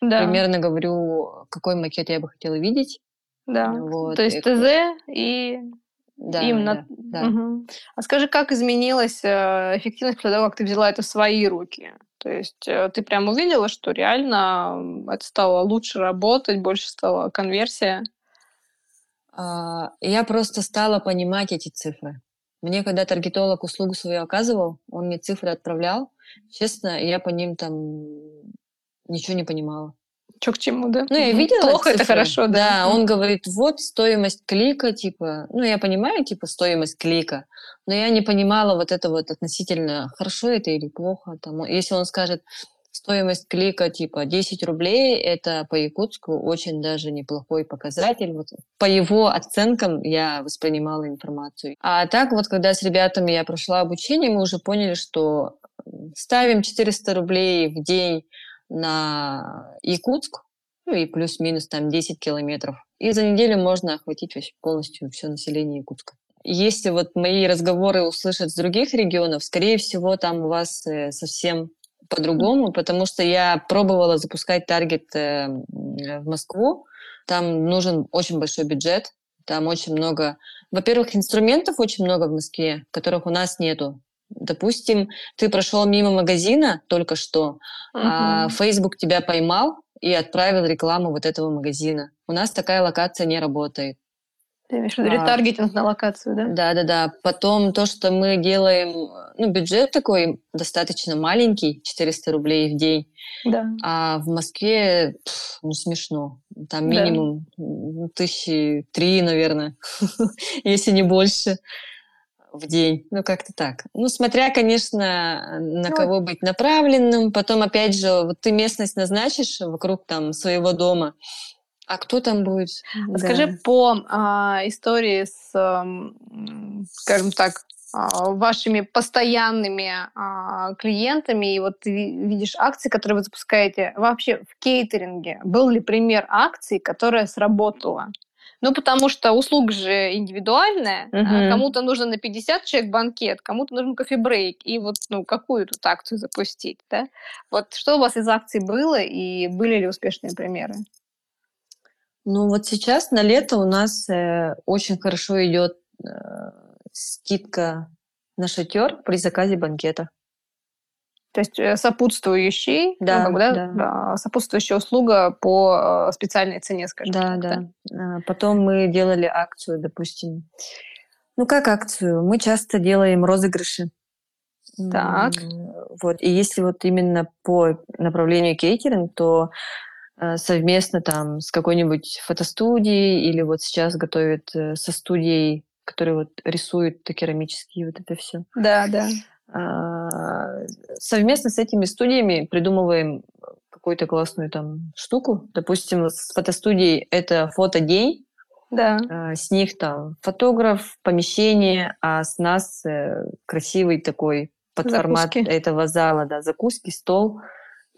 Да. 0.00 0.22
Примерно 0.22 0.58
говорю, 0.58 1.46
какой 1.50 1.74
макет 1.74 2.08
я 2.08 2.20
бы 2.20 2.28
хотела 2.28 2.58
видеть. 2.58 3.00
Да. 3.46 3.72
Вот. 3.72 4.16
То 4.16 4.22
есть 4.22 4.36
и... 4.36 4.40
ТЗ 4.40 4.64
и 5.08 5.60
да, 6.16 6.42
им 6.42 6.64
да, 6.64 6.74
на... 6.74 6.86
да. 6.88 7.28
Угу. 7.28 7.66
А 7.96 8.02
скажи, 8.02 8.28
как 8.28 8.52
изменилась 8.52 9.20
э, 9.24 9.74
эффективность 9.76 10.18
после 10.18 10.30
того, 10.30 10.48
как 10.48 10.56
ты 10.56 10.64
взяла 10.64 10.88
это 10.88 11.02
в 11.02 11.06
свои 11.06 11.46
руки? 11.46 11.92
То 12.18 12.28
есть 12.30 12.66
э, 12.66 12.90
ты 12.92 13.02
прям 13.02 13.28
увидела, 13.28 13.68
что 13.68 13.92
реально 13.92 15.04
это 15.10 15.24
стало 15.24 15.62
лучше 15.62 15.98
работать, 15.98 16.60
больше 16.60 16.88
стала 16.88 17.30
конверсия? 17.30 18.02
А, 19.38 19.92
я 20.00 20.24
просто 20.24 20.62
стала 20.62 20.98
понимать 20.98 21.52
эти 21.52 21.68
цифры. 21.68 22.20
Мне, 22.60 22.82
когда 22.82 23.04
таргетолог 23.04 23.62
услугу 23.62 23.94
свою 23.94 24.22
оказывал, 24.22 24.80
он 24.90 25.06
мне 25.06 25.18
цифры 25.18 25.50
отправлял. 25.50 26.10
Честно, 26.50 27.00
я 27.00 27.20
по 27.20 27.28
ним 27.28 27.54
там 27.54 27.72
ничего 29.06 29.36
не 29.36 29.44
понимала. 29.44 29.94
Что 30.40 30.52
к 30.52 30.58
чему, 30.58 30.88
да? 30.88 31.06
Ну, 31.08 31.16
я 31.16 31.32
видела 31.32 31.62
Плохо 31.62 31.90
цифры. 31.90 31.94
это 31.94 32.04
хорошо, 32.04 32.46
да? 32.48 32.52
Да, 32.52 32.88
он 32.88 33.06
говорит, 33.06 33.46
вот 33.46 33.80
стоимость 33.80 34.42
клика, 34.44 34.92
типа, 34.92 35.46
ну, 35.50 35.62
я 35.62 35.78
понимаю, 35.78 36.24
типа, 36.24 36.46
стоимость 36.46 36.98
клика, 36.98 37.46
но 37.86 37.94
я 37.94 38.08
не 38.10 38.22
понимала 38.22 38.74
вот 38.74 38.90
это 38.90 39.08
вот 39.08 39.30
относительно, 39.30 40.10
хорошо 40.16 40.48
это 40.50 40.70
или 40.70 40.88
плохо. 40.88 41.38
Там, 41.40 41.64
если 41.64 41.94
он 41.94 42.04
скажет, 42.04 42.42
стоимость 43.08 43.48
клика 43.48 43.88
типа 43.88 44.26
10 44.26 44.62
рублей, 44.64 45.18
это 45.18 45.66
по 45.70 45.76
Якутску 45.76 46.38
очень 46.38 46.82
даже 46.82 47.10
неплохой 47.10 47.64
показатель. 47.64 48.32
Вот 48.32 48.48
по 48.76 48.84
его 48.84 49.28
оценкам 49.28 50.02
я 50.02 50.42
воспринимала 50.42 51.08
информацию. 51.08 51.76
А 51.80 52.06
так 52.06 52.32
вот, 52.32 52.48
когда 52.48 52.74
с 52.74 52.82
ребятами 52.82 53.32
я 53.32 53.44
прошла 53.44 53.80
обучение, 53.80 54.30
мы 54.30 54.42
уже 54.42 54.58
поняли, 54.58 54.92
что 54.92 55.56
ставим 56.14 56.60
400 56.60 57.14
рублей 57.14 57.68
в 57.68 57.82
день 57.82 58.24
на 58.68 59.74
Якутск, 59.82 60.42
ну 60.84 60.92
и 60.92 61.06
плюс-минус 61.06 61.66
там 61.66 61.88
10 61.88 62.18
километров. 62.18 62.76
И 62.98 63.12
за 63.12 63.24
неделю 63.24 63.56
можно 63.56 63.94
охватить 63.94 64.34
полностью 64.60 65.10
все 65.10 65.28
население 65.28 65.78
Якутска. 65.78 66.14
Если 66.44 66.90
вот 66.90 67.14
мои 67.14 67.46
разговоры 67.46 68.02
услышать 68.02 68.50
с 68.50 68.54
других 68.54 68.92
регионов, 68.92 69.44
скорее 69.44 69.78
всего, 69.78 70.16
там 70.16 70.40
у 70.40 70.48
вас 70.48 70.86
э, 70.86 71.10
совсем 71.10 71.70
по-другому, 72.08 72.72
потому 72.72 73.06
что 73.06 73.22
я 73.22 73.62
пробовала 73.68 74.18
запускать 74.18 74.66
таргет 74.66 75.14
э, 75.14 75.48
в 75.48 76.24
Москву. 76.24 76.86
Там 77.26 77.66
нужен 77.66 78.06
очень 78.10 78.38
большой 78.38 78.64
бюджет, 78.64 79.12
там 79.44 79.66
очень 79.66 79.92
много... 79.92 80.36
Во-первых, 80.70 81.14
инструментов 81.16 81.78
очень 81.78 82.04
много 82.04 82.24
в 82.24 82.32
Москве, 82.32 82.84
которых 82.90 83.26
у 83.26 83.30
нас 83.30 83.58
нету. 83.58 84.00
Допустим, 84.30 85.08
ты 85.36 85.48
прошел 85.48 85.86
мимо 85.86 86.10
магазина 86.10 86.82
только 86.88 87.16
что, 87.16 87.58
uh-huh. 87.96 88.00
а 88.02 88.48
Facebook 88.50 88.96
тебя 88.96 89.22
поймал 89.22 89.76
и 90.00 90.12
отправил 90.12 90.66
рекламу 90.66 91.10
вот 91.10 91.24
этого 91.24 91.50
магазина. 91.50 92.10
У 92.26 92.32
нас 92.32 92.50
такая 92.50 92.82
локация 92.82 93.26
не 93.26 93.40
работает. 93.40 93.96
Ты 94.68 94.76
имеешь 94.76 94.94
в 94.94 94.98
виду 94.98 95.10
ретаргетинг 95.10 95.72
на 95.72 95.82
локацию, 95.82 96.36
да? 96.36 96.46
Да, 96.48 96.74
да, 96.74 96.82
да. 96.84 97.12
Потом 97.22 97.72
то, 97.72 97.86
что 97.86 98.10
мы 98.10 98.36
делаем, 98.36 99.10
ну, 99.38 99.50
бюджет 99.50 99.92
такой 99.92 100.42
достаточно 100.52 101.16
маленький, 101.16 101.80
400 101.82 102.32
рублей 102.32 102.74
в 102.74 102.76
день. 102.76 103.10
Да. 103.46 103.66
А 103.82 104.18
в 104.18 104.26
Москве, 104.26 105.16
пф, 105.24 105.58
ну, 105.62 105.72
смешно. 105.72 106.40
Там 106.68 106.88
минимум 106.88 107.46
да. 107.56 108.08
тысячи 108.14 108.86
три, 108.92 109.22
наверное, 109.22 109.74
если 110.64 110.90
не 110.90 111.02
больше 111.02 111.56
в 112.52 112.66
день. 112.66 113.06
Ну, 113.10 113.22
как-то 113.22 113.52
так. 113.54 113.84
Ну, 113.94 114.08
смотря, 114.08 114.50
конечно, 114.50 115.58
на 115.60 115.88
ну, 115.88 115.96
кого 115.96 116.20
быть 116.20 116.42
направленным. 116.42 117.32
Потом, 117.32 117.62
опять 117.62 117.94
же, 117.94 118.24
вот 118.24 118.40
ты 118.40 118.52
местность 118.52 118.96
назначишь 118.96 119.60
вокруг 119.60 120.04
там 120.06 120.32
своего 120.34 120.72
дома, 120.72 121.14
а 121.88 121.98
кто 121.98 122.20
там 122.20 122.44
будет? 122.44 122.68
Да. 123.08 123.18
Скажи 123.18 123.58
по 123.64 124.04
а, 124.08 124.60
истории 124.66 125.24
с, 125.24 125.50
а, 125.54 125.86
скажем 126.92 127.32
так, 127.32 127.64
а, 127.94 128.30
вашими 128.30 128.82
постоянными 128.82 129.90
а, 130.14 130.74
клиентами, 130.74 131.54
и 131.54 131.58
вот 131.58 131.80
ты 131.80 131.90
видишь 131.90 132.54
акции, 132.58 132.90
которые 132.90 133.16
вы 133.16 133.22
запускаете, 133.22 133.94
вообще 133.96 134.42
в 134.48 134.58
кейтеринге 134.58 135.40
был 135.42 135.70
ли 135.70 135.80
пример 135.80 136.26
акции, 136.28 136.78
которая 136.78 137.26
сработала? 137.26 138.08
Ну, 138.60 138.74
потому 138.74 139.08
что 139.08 139.32
услуга 139.32 139.72
же 139.72 140.14
индивидуальная. 140.14 141.08
Uh-huh. 141.10 141.48
Кому-то 141.50 141.80
нужно 141.80 142.06
на 142.06 142.18
50 142.18 142.64
человек 142.64 142.90
банкет, 142.90 143.40
кому-то 143.40 143.74
нужен 143.74 143.94
кофе-брейк. 143.94 144.58
И 144.64 144.80
вот, 144.80 144.96
ну, 145.10 145.24
какую 145.24 145.66
тут 145.66 145.84
акцию 145.86 146.18
запустить, 146.18 146.80
да? 146.90 147.06
Вот 147.52 147.74
что 147.74 147.96
у 147.96 148.00
вас 148.00 148.16
из 148.16 148.26
акций 148.26 148.60
было, 148.60 149.00
и 149.00 149.46
были 149.46 149.76
ли 149.76 149.86
успешные 149.86 150.34
примеры? 150.34 150.74
Ну 152.24 152.48
вот 152.48 152.66
сейчас 152.66 153.10
на 153.10 153.22
лето 153.22 153.58
у 153.58 153.64
нас 153.64 154.08
э, 154.08 154.54
очень 154.66 154.98
хорошо 154.98 155.44
идет 155.44 155.78
э, 156.04 156.08
скидка 156.92 157.90
на 158.36 158.48
шатер 158.48 159.02
при 159.04 159.16
заказе 159.16 159.56
банкета. 159.56 160.10
То 161.32 161.40
есть 161.40 161.58
э, 161.58 161.76
сопутствующий, 161.76 162.96
да, 163.00 163.18
ну, 163.18 163.24
как 163.24 163.32
бы, 163.32 163.38
да, 163.38 163.72
да. 163.74 164.16
сопутствующая 164.16 164.76
услуга 164.76 165.30
по 165.30 166.08
э, 166.08 166.12
специальной 166.12 166.60
цене, 166.60 166.88
скажем 166.88 167.12
да, 167.12 167.20
так. 167.20 167.40
Да, 167.40 167.68
да. 167.84 168.16
А 168.16 168.20
потом 168.26 168.60
мы 168.60 168.88
делали 168.88 169.26
акцию, 169.26 169.78
допустим. 169.78 170.48
Ну 171.36 171.46
как 171.46 171.68
акцию? 171.68 172.24
Мы 172.24 172.38
часто 172.38 172.78
делаем 172.78 173.24
розыгрыши. 173.24 173.90
Так. 174.90 175.34
Вот. 176.02 176.22
И 176.22 176.30
если 176.30 176.62
вот 176.62 176.84
именно 176.84 177.28
по 177.42 177.78
направлению 177.98 178.56
кейтеринг, 178.56 179.14
то 179.14 179.50
совместно 180.36 181.00
там 181.00 181.40
с 181.40 181.50
какой-нибудь 181.50 182.20
фотостудией 182.24 183.28
или 183.28 183.42
вот 183.42 183.62
сейчас 183.62 183.96
готовят 183.96 184.50
э, 184.54 184.74
со 184.74 184.92
студией, 184.92 185.64
которые 185.84 186.14
вот 186.16 186.40
рисуют 186.44 187.02
керамические 187.04 187.86
вот 187.86 188.00
это 188.00 188.14
все. 188.14 188.44
Да, 188.54 188.86
да. 188.88 189.08
А, 189.50 190.66
совместно 190.94 191.50
с 191.50 191.58
этими 191.58 191.84
студиями 191.84 192.46
придумываем 192.50 193.22
какую-то 193.70 194.06
классную 194.06 194.50
там 194.50 194.92
штуку. 194.94 195.48
Допустим, 195.54 196.08
с 196.08 196.32
фотостудией 196.34 197.06
это 197.10 197.48
фотодень. 197.54 198.26
Да. 198.70 198.98
А, 199.08 199.34
с 199.34 199.50
них 199.50 199.78
там 199.78 200.16
фотограф, 200.20 200.98
помещение, 201.02 201.96
а 202.00 202.22
с 202.24 202.38
нас 202.38 202.84
э, 202.84 203.24
красивый 203.46 204.00
такой 204.00 204.52
под 204.74 204.90
закуски. 204.90 205.02
формат 205.02 205.36
этого 205.36 205.86
зала, 205.86 206.26
да, 206.26 206.42
закуски, 206.42 206.90
стол. 206.90 207.40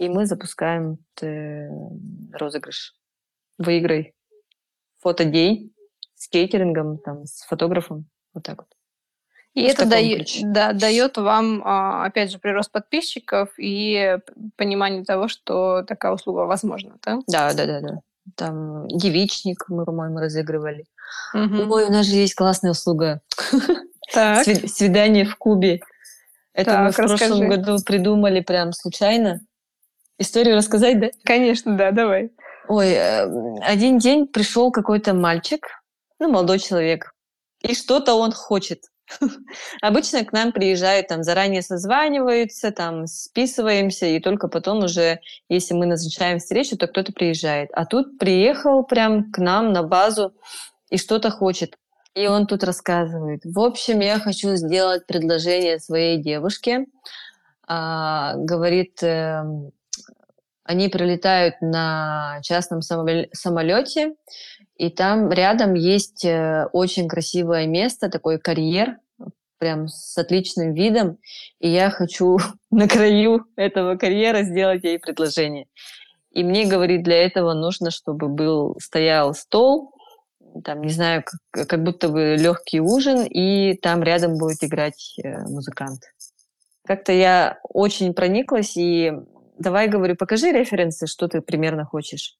И 0.00 0.08
мы 0.08 0.24
запускаем 0.24 0.96
э, 1.20 1.68
розыгрыш. 2.32 2.94
Выиграй 3.58 4.14
фотодень 4.98 5.74
с 6.14 6.26
кейтерингом, 6.26 6.96
там, 6.98 7.26
с 7.26 7.42
фотографом. 7.42 8.06
Вот 8.32 8.44
так 8.44 8.58
вот. 8.58 8.68
И 9.52 9.62
это 9.62 9.84
дает, 9.84 10.28
да, 10.42 10.72
дает 10.72 11.18
вам, 11.18 11.60
а, 11.64 12.06
опять 12.06 12.30
же, 12.30 12.38
прирост 12.38 12.70
подписчиков 12.70 13.50
и 13.58 14.16
понимание 14.56 15.04
того, 15.04 15.28
что 15.28 15.82
такая 15.82 16.12
услуга 16.12 16.40
возможна, 16.46 16.96
да? 17.04 17.18
Да, 17.26 17.52
да, 17.52 17.66
да, 17.66 17.80
да. 17.80 18.00
Там 18.36 18.88
девичник 18.88 19.68
мы, 19.68 19.84
по-моему, 19.84 20.18
разыгрывали. 20.18 20.86
Угу. 21.34 21.74
Ой, 21.74 21.84
у 21.84 21.90
нас 21.90 22.06
же 22.06 22.14
есть 22.14 22.34
классная 22.34 22.70
услуга. 22.70 23.20
Так. 24.12 24.44
Свидание 24.44 25.24
в 25.24 25.36
Кубе. 25.36 25.82
Это 26.52 26.70
так, 26.72 26.80
мы 26.80 26.90
в 26.90 26.98
расскажи. 26.98 27.16
прошлом 27.16 27.48
году 27.48 27.76
придумали 27.86 28.40
прям 28.40 28.72
случайно. 28.72 29.40
Историю 30.20 30.56
рассказать, 30.56 31.00
да? 31.00 31.08
Конечно, 31.24 31.78
да, 31.78 31.92
давай. 31.92 32.30
Ой, 32.68 32.88
э, 32.90 33.56
один 33.62 33.96
день 33.96 34.26
пришел 34.26 34.70
какой-то 34.70 35.14
мальчик, 35.14 35.66
ну, 36.18 36.30
молодой 36.30 36.58
человек, 36.58 37.14
и 37.62 37.74
что-то 37.74 38.14
он 38.14 38.30
хочет. 38.32 38.82
Обычно 39.80 40.22
к 40.26 40.32
нам 40.34 40.52
приезжают, 40.52 41.08
там, 41.08 41.22
заранее 41.22 41.62
созваниваются, 41.62 42.70
там, 42.70 43.06
списываемся, 43.06 44.04
и 44.04 44.20
только 44.20 44.48
потом 44.48 44.84
уже, 44.84 45.20
если 45.48 45.72
мы 45.72 45.86
назначаем 45.86 46.38
встречу, 46.38 46.76
то 46.76 46.86
кто-то 46.86 47.14
приезжает. 47.14 47.70
А 47.72 47.86
тут 47.86 48.18
приехал 48.18 48.84
прям 48.84 49.32
к 49.32 49.38
нам 49.38 49.72
на 49.72 49.82
базу 49.82 50.34
и 50.90 50.98
что-то 50.98 51.30
хочет. 51.30 51.78
И 52.14 52.26
он 52.26 52.46
тут 52.46 52.62
рассказывает. 52.62 53.40
В 53.44 53.58
общем, 53.58 54.00
я 54.00 54.18
хочу 54.18 54.54
сделать 54.56 55.06
предложение 55.06 55.78
своей 55.78 56.18
девушке. 56.18 56.84
А, 57.66 58.34
говорит, 58.36 59.02
э, 59.02 59.44
они 60.70 60.88
прилетают 60.88 61.56
на 61.60 62.38
частном 62.42 62.80
самолете, 62.80 64.14
и 64.76 64.88
там 64.88 65.28
рядом 65.32 65.74
есть 65.74 66.24
э, 66.24 66.66
очень 66.72 67.08
красивое 67.08 67.66
место, 67.66 68.08
такой 68.08 68.38
карьер, 68.38 68.98
прям 69.58 69.88
с 69.88 70.16
отличным 70.16 70.72
видом, 70.72 71.18
и 71.58 71.68
я 71.68 71.90
хочу 71.90 72.38
на 72.70 72.86
краю 72.86 73.46
этого 73.56 73.96
карьера 73.96 74.44
сделать 74.44 74.84
ей 74.84 75.00
предложение. 75.00 75.66
И 76.30 76.44
мне, 76.44 76.66
говорит, 76.66 77.02
для 77.02 77.16
этого 77.24 77.52
нужно, 77.52 77.90
чтобы 77.90 78.28
был, 78.28 78.76
стоял 78.78 79.34
стол, 79.34 79.90
там, 80.64 80.82
не 80.82 80.92
знаю, 80.92 81.24
как, 81.50 81.68
как 81.68 81.82
будто 81.82 82.08
бы 82.10 82.36
легкий 82.38 82.80
ужин, 82.80 83.24
и 83.24 83.74
там 83.74 84.04
рядом 84.04 84.38
будет 84.38 84.62
играть 84.62 85.16
э, 85.18 85.42
музыкант. 85.48 86.02
Как-то 86.86 87.10
я 87.10 87.58
очень 87.64 88.14
прониклась, 88.14 88.76
и 88.76 89.12
давай, 89.60 89.88
говорю, 89.88 90.16
покажи 90.16 90.50
референсы, 90.50 91.06
что 91.06 91.28
ты 91.28 91.40
примерно 91.40 91.84
хочешь. 91.84 92.36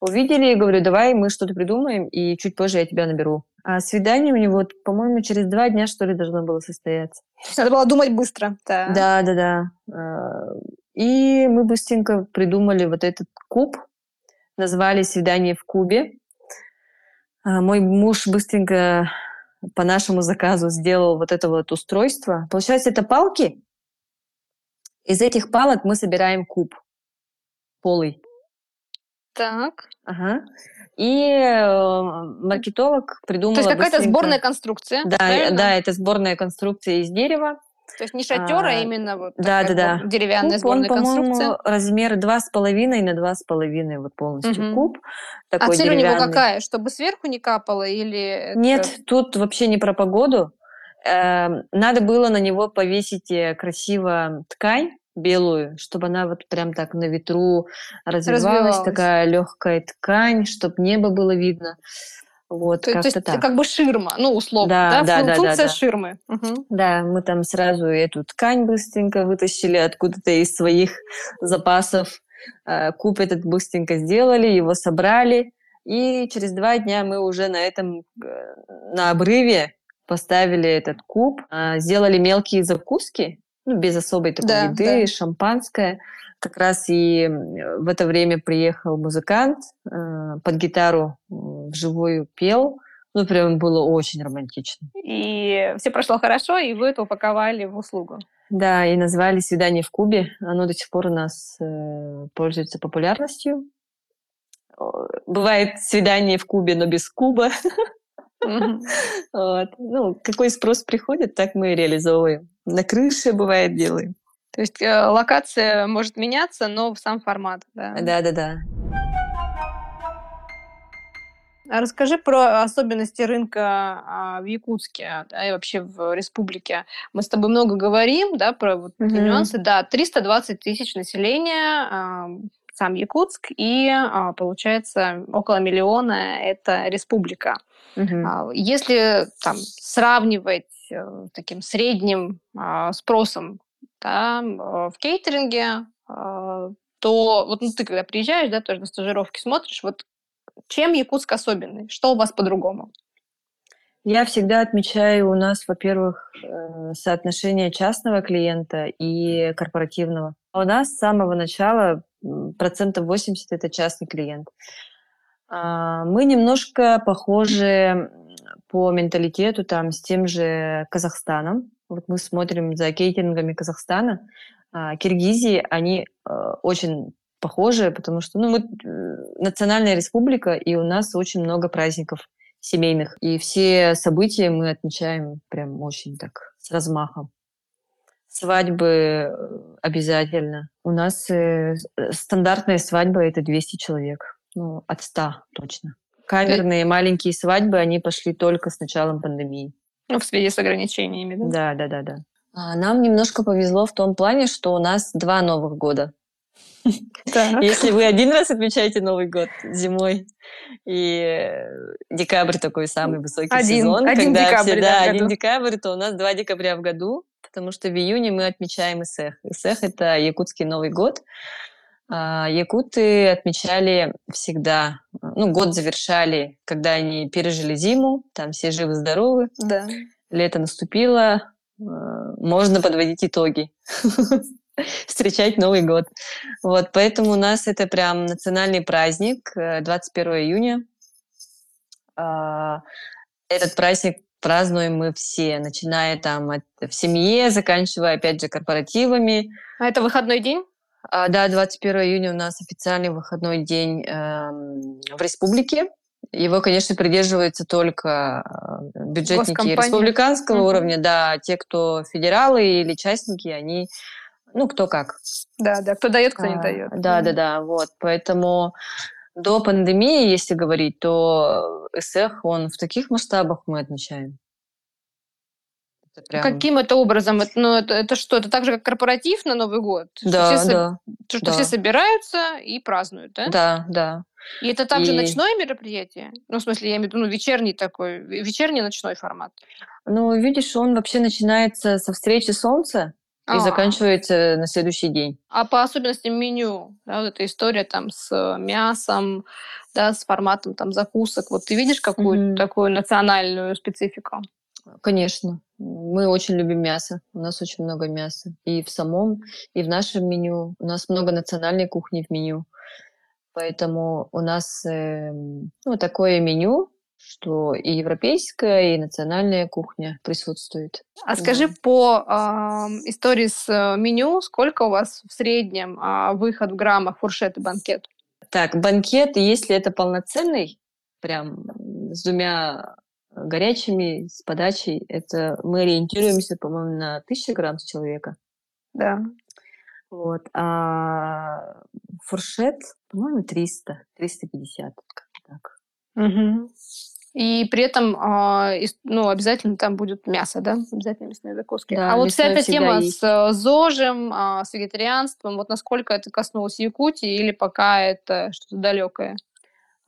Увидели, 0.00 0.54
говорю, 0.54 0.80
давай 0.82 1.12
мы 1.12 1.28
что-то 1.28 1.54
придумаем, 1.54 2.06
и 2.06 2.36
чуть 2.38 2.54
позже 2.54 2.78
я 2.78 2.86
тебя 2.86 3.06
наберу. 3.06 3.44
А 3.64 3.80
свидание 3.80 4.32
у 4.32 4.36
него, 4.36 4.62
по-моему, 4.84 5.20
через 5.20 5.46
два 5.46 5.68
дня, 5.68 5.86
что 5.86 6.04
ли, 6.04 6.14
должно 6.14 6.44
было 6.44 6.60
состояться. 6.60 7.22
Надо 7.56 7.70
было 7.70 7.84
думать 7.84 8.12
быстро. 8.12 8.56
Да, 8.66 8.88
да, 8.94 9.22
да. 9.22 9.34
да. 9.34 9.70
А, 9.92 10.54
и 10.94 11.48
мы 11.48 11.64
быстренько 11.64 12.26
придумали 12.32 12.86
вот 12.86 13.02
этот 13.02 13.26
куб, 13.48 13.76
назвали 14.56 15.02
«Свидание 15.02 15.54
в 15.54 15.64
кубе». 15.64 16.12
А, 17.42 17.60
мой 17.60 17.80
муж 17.80 18.28
быстренько 18.28 19.10
по 19.74 19.82
нашему 19.82 20.22
заказу 20.22 20.70
сделал 20.70 21.18
вот 21.18 21.32
это 21.32 21.48
вот 21.48 21.72
устройство. 21.72 22.46
Получается, 22.50 22.90
это 22.90 23.02
палки. 23.02 23.60
Из 25.08 25.22
этих 25.22 25.50
палок 25.50 25.84
мы 25.84 25.94
собираем 25.94 26.44
куб 26.44 26.74
полый. 27.80 28.20
Так. 29.32 29.88
Ага. 30.04 30.42
И 30.98 31.30
э, 31.30 32.22
маркетолог 32.40 33.20
придумал. 33.26 33.54
То 33.54 33.60
есть 33.62 33.70
какая-то 33.70 34.02
сборная 34.02 34.38
конструкция. 34.38 35.04
Да, 35.06 35.16
правильно? 35.16 35.56
да, 35.56 35.74
это 35.74 35.92
сборная 35.92 36.36
конструкция 36.36 36.96
из 36.96 37.08
дерева. 37.08 37.58
То 37.96 38.04
есть 38.04 38.12
не 38.12 38.22
шатер, 38.22 38.62
а, 38.62 38.68
а 38.68 38.72
именно 38.82 39.16
вот 39.16 39.32
да, 39.38 39.64
да, 39.64 39.72
да. 39.72 40.00
деревянная 40.04 40.58
куб, 40.58 40.60
сборная 40.60 40.90
он, 40.90 40.96
конструкция. 40.98 41.58
размер 41.64 42.16
два 42.16 42.40
с 42.40 42.50
половиной 42.50 43.00
на 43.00 43.14
два 43.14 43.34
с 43.34 43.42
половиной 43.42 43.98
вот 43.98 44.14
полностью 44.14 44.72
угу. 44.72 44.74
куб. 44.74 44.98
А 44.98 45.58
такой 45.58 45.74
а 45.74 45.78
цель 45.78 45.90
у 45.90 45.94
него 45.94 46.18
какая? 46.18 46.60
Чтобы 46.60 46.90
сверху 46.90 47.28
не 47.28 47.38
капало 47.38 47.84
или? 47.84 48.52
Нет, 48.56 48.80
это... 48.80 49.04
тут 49.04 49.36
вообще 49.36 49.68
не 49.68 49.78
про 49.78 49.94
погоду. 49.94 50.52
Э, 51.06 51.62
надо 51.72 52.02
было 52.02 52.28
на 52.28 52.40
него 52.40 52.68
повесить 52.68 53.30
э, 53.30 53.54
красиво 53.54 54.44
ткань 54.48 54.97
белую, 55.20 55.76
чтобы 55.78 56.06
она 56.06 56.26
вот 56.26 56.46
прям 56.48 56.72
так 56.72 56.94
на 56.94 57.08
ветру 57.08 57.66
развивалась, 58.04 58.44
развивалась. 58.44 58.82
такая 58.82 59.24
легкая 59.26 59.80
ткань, 59.80 60.46
чтобы 60.46 60.74
небо 60.78 61.10
было 61.10 61.34
видно. 61.34 61.76
Вот, 62.50 62.82
то, 62.82 62.92
то 62.92 63.06
есть 63.06 63.22
так. 63.24 63.42
как 63.42 63.56
бы 63.56 63.64
ширма, 63.64 64.14
ну, 64.16 64.34
условно, 64.34 64.70
да? 64.70 65.02
да? 65.02 65.22
да 65.22 65.34
Функция 65.34 65.56
да, 65.56 65.62
да, 65.64 65.68
ширмы. 65.68 66.18
Угу. 66.28 66.66
Да, 66.70 67.02
мы 67.02 67.20
там 67.20 67.44
сразу 67.44 67.86
эту 67.86 68.24
ткань 68.24 68.64
быстренько 68.64 69.26
вытащили 69.26 69.76
откуда-то 69.76 70.30
из 70.30 70.54
своих 70.54 70.92
запасов, 71.42 72.22
э, 72.64 72.92
куб 72.92 73.20
этот 73.20 73.44
быстренько 73.44 73.98
сделали, 73.98 74.46
его 74.46 74.72
собрали, 74.72 75.52
и 75.84 76.26
через 76.32 76.52
два 76.52 76.78
дня 76.78 77.04
мы 77.04 77.18
уже 77.18 77.48
на 77.48 77.58
этом, 77.58 78.00
э, 78.22 78.54
на 78.94 79.10
обрыве 79.10 79.74
поставили 80.06 80.70
этот 80.70 81.02
куб, 81.06 81.42
э, 81.50 81.80
сделали 81.80 82.16
мелкие 82.16 82.64
закуски, 82.64 83.40
ну, 83.68 83.76
без 83.76 83.94
особой 83.96 84.32
такой 84.32 84.48
да, 84.48 84.64
еды, 84.64 85.00
да. 85.02 85.06
шампанское. 85.06 86.00
Как 86.38 86.56
раз 86.56 86.88
и 86.88 87.28
в 87.28 87.86
это 87.86 88.06
время 88.06 88.38
приехал 88.38 88.96
музыкант, 88.96 89.58
э, 89.84 90.36
под 90.42 90.54
гитару 90.54 91.18
вживую 91.28 92.26
пел. 92.34 92.78
Ну, 93.14 93.26
прям 93.26 93.58
было 93.58 93.84
очень 93.84 94.22
романтично. 94.22 94.88
И 95.04 95.74
все 95.78 95.90
прошло 95.90 96.18
хорошо, 96.18 96.56
и 96.56 96.72
вы 96.72 96.86
это 96.88 97.02
упаковали 97.02 97.66
в 97.66 97.76
услугу. 97.76 98.20
Да, 98.48 98.86
и 98.86 98.96
назвали 98.96 99.40
«Свидание 99.40 99.82
в 99.82 99.90
Кубе». 99.90 100.28
Оно 100.40 100.66
до 100.66 100.72
сих 100.72 100.88
пор 100.88 101.08
у 101.08 101.14
нас 101.14 101.58
э, 101.60 102.26
пользуется 102.32 102.78
популярностью. 102.78 103.64
Бывает 105.26 105.78
свидание 105.80 106.38
в 106.38 106.46
Кубе, 106.46 106.74
но 106.74 106.86
без 106.86 107.10
Куба. 107.10 107.50
Вот. 109.32 109.68
Ну, 109.78 110.14
какой 110.14 110.50
спрос 110.50 110.82
приходит, 110.82 111.34
так 111.34 111.54
мы 111.54 111.72
и 111.72 111.74
реализовываем. 111.74 112.48
На 112.64 112.84
крыше, 112.84 113.32
бывает, 113.32 113.76
делаем. 113.76 114.14
То 114.50 114.62
есть 114.62 114.80
э, 114.82 115.06
локация 115.06 115.86
может 115.86 116.16
меняться, 116.16 116.68
но 116.68 116.94
сам 116.94 117.20
формат, 117.20 117.62
да? 117.74 117.94
Да-да-да. 118.00 118.58
А 121.70 121.80
расскажи 121.80 122.16
про 122.16 122.62
особенности 122.62 123.22
рынка 123.22 124.02
а, 124.06 124.40
в 124.40 124.46
Якутске 124.46 125.26
да, 125.28 125.46
и 125.46 125.52
вообще 125.52 125.82
в 125.82 126.14
республике. 126.14 126.86
Мы 127.12 127.22
с 127.22 127.28
тобой 127.28 127.50
много 127.50 127.76
говорим, 127.76 128.38
да, 128.38 128.52
про 128.52 128.76
вот 128.76 128.94
угу. 128.98 129.08
нюансы. 129.08 129.58
Да, 129.58 129.82
320 129.82 130.60
тысяч 130.60 130.94
населения, 130.94 131.86
а, 131.90 132.28
сам 132.78 132.94
Якутск, 132.94 133.48
и 133.56 133.88
а, 133.88 134.32
получается 134.32 135.24
около 135.32 135.58
миллиона 135.60 136.38
это 136.40 136.88
республика. 136.88 137.58
Угу. 137.96 138.52
Если 138.52 139.26
там 139.42 139.56
сравнивать 139.56 140.70
э, 140.90 141.26
таким 141.32 141.62
средним 141.62 142.40
спросом 142.92 143.60
да, 144.00 144.40
в 144.42 144.94
кейтеринге, 144.98 145.86
а, 146.06 146.70
то 147.00 147.46
вот 147.46 147.60
ну, 147.60 147.70
ты 147.76 147.84
когда 147.84 148.04
приезжаешь, 148.04 148.50
да, 148.50 148.60
тоже 148.60 148.80
на 148.80 148.86
стажировке 148.86 149.40
смотришь, 149.40 149.82
вот 149.82 150.04
чем 150.68 150.92
Якутск 150.92 151.32
особенный? 151.32 151.88
Что 151.88 152.12
у 152.12 152.16
вас 152.16 152.32
по-другому? 152.32 152.90
Я 154.04 154.24
всегда 154.24 154.62
отмечаю 154.62 155.30
у 155.30 155.34
нас, 155.34 155.66
во-первых, 155.68 156.32
э, 156.42 156.94
соотношение 156.94 157.70
частного 157.70 158.22
клиента 158.22 158.86
и 158.86 159.52
корпоративного. 159.54 160.34
А 160.58 160.62
у 160.62 160.64
нас 160.64 160.88
с 160.88 160.98
самого 160.98 161.36
начала 161.36 162.02
процентов 162.58 163.06
80 163.06 163.52
это 163.52 163.70
частный 163.70 164.08
клиент. 164.08 164.48
А, 165.48 166.04
мы 166.04 166.24
немножко 166.24 167.00
похожи 167.06 168.10
по 168.66 168.90
менталитету 168.90 169.64
там 169.64 169.92
с 169.92 170.02
тем 170.02 170.26
же 170.26 170.86
Казахстаном. 170.90 171.70
Вот 171.88 172.04
мы 172.08 172.18
смотрим 172.18 172.76
за 172.76 172.90
кейтерингами 172.90 173.52
Казахстана. 173.52 174.26
А, 174.72 174.96
Киргизии, 174.96 175.64
они 175.70 176.08
а, 176.24 176.54
очень 176.54 177.14
похожи, 177.38 177.92
потому 177.92 178.20
что 178.20 178.40
ну, 178.40 178.50
мы 178.50 178.58
э, 178.58 179.40
национальная 179.40 179.94
республика, 179.94 180.54
и 180.54 180.74
у 180.74 180.82
нас 180.82 181.14
очень 181.14 181.44
много 181.44 181.68
праздников 181.68 182.28
семейных. 182.58 183.16
И 183.20 183.38
все 183.38 183.94
события 183.94 184.50
мы 184.50 184.70
отмечаем 184.70 185.40
прям 185.50 185.80
очень 185.82 186.16
так 186.16 186.52
с 186.58 186.72
размахом. 186.72 187.30
Свадьбы 188.38 188.86
э, 188.86 189.36
обязательно. 189.82 190.68
У 190.84 190.92
нас 190.92 191.28
э, 191.28 191.74
стандартная 192.12 192.78
свадьба 192.78 193.24
это 193.24 193.42
200 193.42 193.76
человек. 193.78 194.38
Ну, 194.54 194.84
от 194.86 195.02
100 195.02 195.42
точно. 195.54 195.96
Камерные 196.24 196.84
маленькие 196.84 197.32
свадьбы, 197.32 197.78
они 197.78 197.98
пошли 197.98 198.32
только 198.32 198.70
с 198.70 198.78
началом 198.78 199.20
пандемии. 199.20 199.72
Ну, 200.08 200.20
в 200.20 200.24
связи 200.24 200.50
с 200.50 200.58
ограничениями, 200.58 201.34
да? 201.34 201.74
Да, 201.74 201.74
да, 201.74 201.88
да, 201.88 202.02
да. 202.02 202.16
А 202.52 202.76
нам 202.76 203.02
немножко 203.02 203.42
повезло 203.42 203.86
в 203.86 203.92
том 203.92 204.14
плане, 204.14 204.46
что 204.46 204.72
у 204.72 204.78
нас 204.78 205.10
два 205.14 205.42
Новых 205.42 205.76
года. 205.76 206.12
Если 206.84 207.90
вы 207.90 208.04
один 208.04 208.30
раз 208.30 208.52
отмечаете 208.52 209.00
Новый 209.00 209.26
год 209.26 209.48
зимой, 209.64 210.26
и 210.86 211.60
декабрь 212.10 212.58
такой 212.58 212.86
самый 212.86 213.18
высокий 213.18 213.48
один, 213.50 213.78
сезон, 213.78 214.06
один 214.06 214.32
когда 214.32 214.50
декабрь, 214.50 214.70
все, 214.70 214.80
да, 214.80 215.02
один 215.02 215.28
декабрь, 215.28 215.76
то 215.76 215.92
у 215.92 215.96
нас 215.96 216.14
два 216.14 216.34
декабря 216.34 216.76
в 216.76 216.80
году, 216.80 217.24
потому 217.48 217.72
что 217.72 217.88
в 217.88 217.96
июне 217.96 218.30
мы 218.30 218.46
отмечаем 218.46 219.02
Исех. 219.02 219.34
Исех— 219.42 219.78
это 219.82 220.16
якутский 220.18 220.64
Новый 220.64 220.90
год. 220.90 221.22
А, 222.10 222.48
якуты 222.48 223.28
отмечали 223.28 224.14
всегда, 224.32 225.00
ну, 225.20 225.52
год 225.52 225.74
завершали, 225.74 226.58
когда 226.64 226.92
они 226.92 227.28
пережили 227.28 227.74
зиму, 227.74 228.24
там 228.32 228.52
все 228.52 228.70
живы-здоровы. 228.70 229.48
Да. 229.58 229.86
Лето 230.30 230.58
наступило, 230.58 231.52
а, 231.80 231.84
можно 232.38 232.80
подводить 232.80 233.22
итоги, 233.22 233.70
встречать 235.06 235.58
Новый 235.58 235.82
год. 235.82 236.06
Вот, 236.62 236.92
поэтому 236.92 237.32
у 237.32 237.36
нас 237.36 237.66
это 237.66 237.86
прям 237.86 238.24
национальный 238.24 238.80
праздник, 238.80 239.52
21 239.54 240.32
э, 240.32 240.42
июня. 240.44 240.84
А, 242.16 242.82
этот 243.48 243.74
праздник 243.74 244.18
празднуем 244.40 244.96
мы 244.96 245.12
все, 245.12 245.58
начиная 245.58 246.16
там 246.16 246.50
от, 246.50 246.62
в 246.80 246.92
семье, 246.92 247.50
заканчивая, 247.50 248.14
опять 248.14 248.40
же, 248.40 248.48
корпоративами. 248.48 249.50
А 249.78 249.86
это 249.86 250.02
выходной 250.02 250.40
день? 250.40 250.64
А, 251.10 251.28
да, 251.28 251.48
21 251.48 251.96
июня 252.02 252.32
у 252.32 252.36
нас 252.36 252.60
официальный 252.60 253.10
выходной 253.10 253.64
день 253.64 254.04
э, 254.04 254.50
в 255.16 255.20
республике. 255.20 255.88
Его, 256.32 256.60
конечно, 256.60 256.94
придерживаются 256.94 257.64
только 257.64 258.42
э, 258.94 259.04
бюджетники 259.06 259.68
республиканского 259.68 260.58
угу. 260.58 260.68
уровня, 260.68 260.98
да, 260.98 261.38
те, 261.38 261.56
кто 261.56 262.04
федералы 262.04 262.64
или 262.64 262.94
частники, 262.94 263.48
они, 263.48 263.88
ну, 264.52 264.68
кто 264.68 264.88
как. 264.88 265.16
Да, 265.58 265.80
да, 265.80 265.94
кто 265.94 266.08
дает, 266.08 266.34
кто 266.34 266.44
а, 266.44 266.48
не 266.48 266.60
дает. 266.60 266.90
Да, 266.90 267.22
да, 267.22 267.32
да, 267.32 267.60
вот, 267.62 267.88
поэтому 267.98 268.74
до 269.38 269.60
пандемии, 269.60 270.28
если 270.28 270.54
говорить, 270.54 270.98
то 270.98 271.88
СЭХ, 271.98 272.44
он 272.44 272.68
в 272.68 272.76
таких 272.76 273.10
масштабах 273.10 273.62
мы 273.66 273.80
отмечаем. 273.80 274.38
Это 276.12 276.22
прям... 276.28 276.42
Каким 276.42 276.78
это 276.78 276.96
образом? 276.96 277.40
Это, 277.40 277.52
ну, 277.54 277.74
это, 277.74 277.94
это 277.94 278.16
что? 278.16 278.36
Это 278.36 278.50
так 278.50 278.64
же, 278.64 278.72
как 278.72 278.82
корпоратив 278.82 279.44
на 279.44 279.54
Новый 279.54 279.80
год? 279.80 280.08
Да, 280.22 280.46
что 280.46 280.58
все, 280.58 280.68
да. 280.68 280.98
Что, 281.28 281.46
да. 281.46 281.52
все 281.52 281.64
собираются 281.64 282.58
и 282.58 282.80
празднуют, 282.80 283.32
да? 283.34 283.48
Да, 283.48 283.86
да. 283.88 284.22
И 284.62 284.68
это 284.68 284.86
также 284.86 285.12
и... 285.12 285.16
ночное 285.16 285.56
мероприятие? 285.56 286.32
Ну, 286.48 286.58
в 286.58 286.62
смысле, 286.62 286.90
я 286.90 286.96
имею 286.96 287.10
в 287.10 287.14
виду, 287.14 287.24
ну, 287.24 287.30
вечерний 287.30 287.74
такой, 287.74 288.18
вечерний 288.20 288.82
ночной 288.82 289.14
формат. 289.14 289.52
Ну, 290.04 290.34
видишь, 290.34 290.74
он 290.74 290.94
вообще 290.94 291.20
начинается 291.20 291.98
со 291.98 292.12
встречи 292.12 292.50
солнца 292.50 293.12
и 293.48 293.56
а. 293.56 293.60
заканчивается 293.60 294.56
на 294.58 294.66
следующий 294.66 295.08
день. 295.08 295.38
А 295.48 295.64
по 295.64 295.82
особенностям 295.82 296.38
меню, 296.38 296.94
да, 297.06 297.22
вот 297.22 297.28
эта 297.28 297.44
история 297.44 297.84
там 297.84 298.10
с 298.10 298.56
мясом, 298.58 299.44
да, 299.94 300.12
с 300.12 300.24
форматом 300.24 300.74
там 300.74 300.92
закусок, 300.92 301.50
вот 301.50 301.64
ты 301.64 301.74
видишь 301.74 302.00
какую-то 302.00 302.44
mm-hmm. 302.44 302.56
такую 302.56 302.92
национальную 302.92 303.74
специфику? 303.74 304.42
Конечно. 305.00 305.60
Мы 305.78 306.26
очень 306.26 306.56
любим 306.56 306.80
мясо. 306.80 307.20
У 307.32 307.38
нас 307.38 307.62
очень 307.62 307.84
много 307.84 308.08
мяса. 308.08 308.52
И 308.64 308.82
в 308.82 308.90
самом, 308.90 309.42
и 309.74 309.82
в 309.82 309.88
нашем 309.88 310.28
меню. 310.28 310.74
У 310.78 310.86
нас 310.86 311.08
много 311.08 311.32
национальной 311.32 311.88
кухни 311.88 312.24
в 312.28 312.32
меню. 312.32 312.64
Поэтому 313.52 314.28
у 314.32 314.40
нас 314.40 314.84
э, 314.86 315.32
ну, 315.32 315.96
такое 315.98 316.40
меню, 316.40 316.90
что 317.28 317.74
и 317.74 317.92
европейская, 317.92 318.94
и 318.94 318.98
национальная 318.98 319.68
кухня 319.68 320.18
присутствует. 320.22 321.02
А 321.26 321.36
скажи 321.36 321.68
по 321.68 322.24
э, 322.26 322.30
истории 323.08 323.48
с 323.48 323.68
э, 323.68 323.96
меню, 323.98 324.40
сколько 324.40 324.84
у 324.84 324.90
вас 324.90 325.22
в 325.28 325.32
среднем 325.32 326.00
э, 326.00 326.32
выход 326.34 326.72
в 326.72 326.76
граммах 326.76 327.18
фуршет 327.18 327.58
и 327.58 327.60
банкет? 327.60 328.06
Так, 328.48 328.80
банкет, 328.80 329.36
если 329.36 329.76
это 329.76 329.90
полноценный, 329.90 330.80
прям 331.20 331.64
с 332.14 332.22
двумя 332.22 332.96
горячими, 333.30 334.26
с 334.28 334.42
подачей, 334.42 335.04
это 335.08 335.58
мы 335.62 335.82
ориентируемся, 335.82 336.56
по-моему, 336.56 336.98
на 336.98 337.16
1000 337.16 337.52
грамм 337.52 337.78
с 337.78 337.84
человека. 337.84 338.36
Да. 338.94 339.20
Вот. 340.10 340.48
А 340.54 341.82
фуршет, 342.24 342.80
по-моему, 343.10 343.42
300, 343.42 344.06
350, 344.16 344.94
как-то 345.14 345.40
так. 345.46 345.78
Угу. 346.16 346.70
И 347.34 347.66
при 347.70 347.84
этом, 347.84 348.16
э, 348.16 348.86
ну, 349.04 349.28
обязательно 349.28 349.76
там 349.76 349.96
будет 349.96 350.26
мясо, 350.26 350.60
да? 350.60 350.78
Обязательно 350.90 351.28
мясные 351.28 351.54
закуски. 351.54 351.94
Да, 351.94 352.12
а 352.12 352.16
вот 352.16 352.32
вся 352.32 352.44
эта 352.44 352.62
тема 352.62 353.00
есть. 353.00 353.18
с 353.18 353.22
э, 353.22 353.52
ЗОЖем, 353.52 354.32
э, 354.32 354.64
с 354.64 354.72
вегетарианством, 354.72 355.56
вот 355.56 355.68
насколько 355.68 356.14
это 356.14 356.30
коснулось 356.30 356.80
Якутии 356.80 357.36
или 357.36 357.50
пока 357.50 358.00
это 358.00 358.50
что-то 358.52 358.76
далекое? 358.76 359.36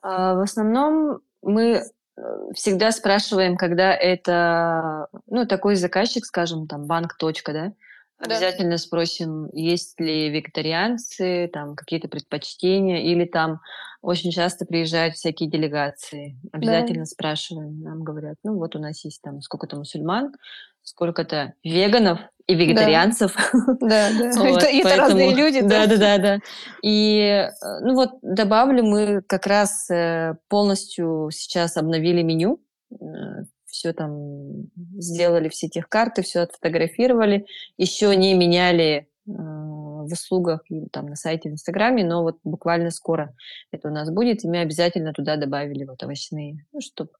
А, 0.02 0.34
в 0.34 0.40
основном 0.40 1.20
мы 1.42 1.82
э, 2.16 2.22
всегда 2.54 2.90
спрашиваем, 2.90 3.56
когда 3.56 3.94
это, 3.94 5.08
ну, 5.26 5.46
такой 5.46 5.76
заказчик, 5.76 6.24
скажем, 6.24 6.66
там, 6.66 6.86
банк, 6.86 7.16
точка, 7.16 7.52
да, 7.52 7.72
Обязательно 8.20 8.72
да. 8.72 8.78
спросим, 8.78 9.48
есть 9.54 9.98
ли 9.98 10.28
вегетарианцы, 10.28 11.48
там 11.52 11.74
какие-то 11.74 12.08
предпочтения, 12.08 12.98
или 12.98 13.24
там 13.24 13.60
очень 14.02 14.30
часто 14.30 14.64
приезжают 14.64 15.14
всякие 15.14 15.50
делегации. 15.50 16.38
Обязательно 16.52 17.00
да. 17.00 17.06
спрашиваем, 17.06 17.80
нам 17.80 18.02
говорят, 18.02 18.36
ну 18.42 18.56
вот 18.56 18.76
у 18.76 18.78
нас 18.78 19.04
есть 19.04 19.20
там 19.22 19.40
сколько-то 19.40 19.76
мусульман, 19.76 20.32
сколько-то 20.82 21.54
веганов 21.62 22.20
и 22.46 22.54
вегетарианцев. 22.54 23.36
Да, 23.80 24.08
да. 24.10 24.32
Вот, 24.36 24.62
это, 24.62 24.66
это 24.66 24.96
разные 24.96 25.34
люди. 25.34 25.60
Да, 25.60 25.86
да, 25.86 25.96
да, 25.96 26.18
да. 26.18 26.38
И 26.82 27.48
ну 27.82 27.94
вот 27.94 28.10
добавлю, 28.22 28.84
мы 28.84 29.22
как 29.22 29.46
раз 29.46 29.90
э, 29.90 30.34
полностью 30.48 31.28
сейчас 31.32 31.76
обновили 31.76 32.22
меню 32.22 32.60
э, 32.90 32.96
все 33.66 33.92
там 33.92 34.68
сделали, 34.98 35.48
все 35.48 35.68
тех 35.68 35.88
карты, 35.88 36.22
все 36.22 36.40
отфотографировали, 36.40 37.46
еще 37.76 38.14
не 38.16 38.34
меняли 38.34 39.08
в 40.06 40.12
услугах 40.12 40.62
там 40.92 41.06
на 41.06 41.16
сайте 41.16 41.50
в 41.50 41.52
Инстаграме, 41.52 42.04
но 42.04 42.22
вот 42.22 42.38
буквально 42.44 42.90
скоро 42.90 43.34
это 43.70 43.88
у 43.88 43.92
нас 43.92 44.10
будет, 44.10 44.44
и 44.44 44.48
мы 44.48 44.60
обязательно 44.60 45.12
туда 45.12 45.36
добавили 45.36 45.84
вот 45.84 46.02
овощные, 46.02 46.66
ну, 46.72 46.80
чтобы 46.80 47.10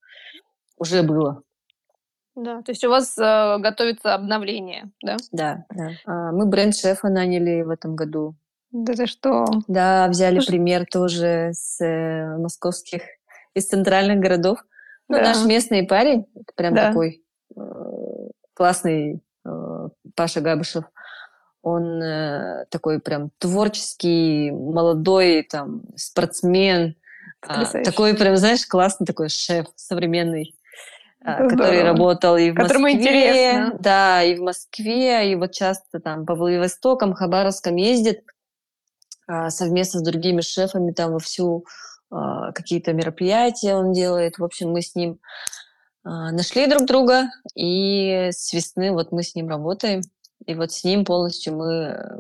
уже 0.79 1.03
было. 1.03 1.43
Да, 2.37 2.63
то 2.63 2.71
есть 2.73 2.85
у 2.85 2.91
вас 2.91 3.19
э, 3.19 3.59
готовится 3.59 4.15
обновление, 4.15 4.91
да? 5.03 5.17
Да, 5.33 5.65
да. 5.71 5.91
А, 6.07 6.33
мы 6.33 6.47
бренд-шефа 6.47 7.09
наняли 7.09 7.63
в 7.63 7.71
этом 7.71 7.97
году. 7.97 8.35
Да 8.73 8.95
ты 8.95 9.07
что? 9.07 9.45
Да, 9.67 10.09
взяли 10.09 10.37
Слушай... 10.37 10.49
пример 10.49 10.87
тоже 10.87 11.51
с 11.53 11.85
э, 11.85 12.37
московских, 12.39 13.03
из 13.55 13.67
центральных 13.67 14.21
городов. 14.21 14.65
Ну, 15.09 15.17
да. 15.17 15.25
наш 15.25 15.45
местный 15.45 15.83
парень, 15.83 16.27
прям 16.55 16.75
да. 16.75 16.89
такой 16.89 17.25
э, 17.57 17.61
классный 18.55 19.21
э, 19.45 19.89
Паша 20.15 20.41
Габышев. 20.41 20.85
Он 21.63 22.03
э, 22.03 22.65
такой 22.71 23.01
прям 23.01 23.31
творческий, 23.39 24.51
молодой 24.51 25.43
там 25.43 25.83
спортсмен. 25.97 26.97
Э, 27.47 27.83
такой 27.85 28.15
прям, 28.15 28.37
знаешь, 28.37 28.67
классный 28.67 29.07
такой 29.07 29.29
шеф 29.29 29.67
современный. 29.77 30.55
Э, 31.25 31.49
который 31.49 31.83
работал 31.83 32.37
и 32.37 32.51
в 32.51 32.55
Которому 32.55 32.85
Москве, 32.85 33.01
интересно. 33.03 33.77
да, 33.79 34.23
и 34.23 34.37
в 34.37 34.41
Москве, 34.41 35.31
и 35.31 35.35
вот 35.35 35.53
часто 35.53 36.01
там 36.01 36.25
по 36.25 36.35
Владивостокам, 36.35 37.13
Хабаровском 37.13 37.77
ездит 37.77 38.25
а, 39.27 39.51
совместно 39.51 40.01
с 40.01 40.03
другими 40.03 40.41
шефами 40.41 40.93
там 40.93 41.13
во 41.13 41.19
всю 41.21 41.65
а, 42.11 42.51
какие-то 42.53 42.93
мероприятия 42.93 43.75
он 43.77 43.93
делает. 43.93 44.39
В 44.39 44.45
общем, 44.45 44.71
мы 44.71 44.83
с 44.83 44.97
ним 44.97 45.21
а, 46.03 46.33
нашли 46.33 46.67
друг 46.67 46.85
друга, 46.85 47.29
и 47.55 48.31
с 48.33 48.53
весны 48.53 48.91
вот 48.91 49.13
мы 49.13 49.23
с 49.23 49.37
ним 49.37 49.49
работаем. 49.49 50.01
И 50.47 50.55
вот 50.55 50.73
с 50.73 50.85
ним 50.85 51.05
полностью 51.05 51.57
мы 51.57 51.73
э, 51.73 52.19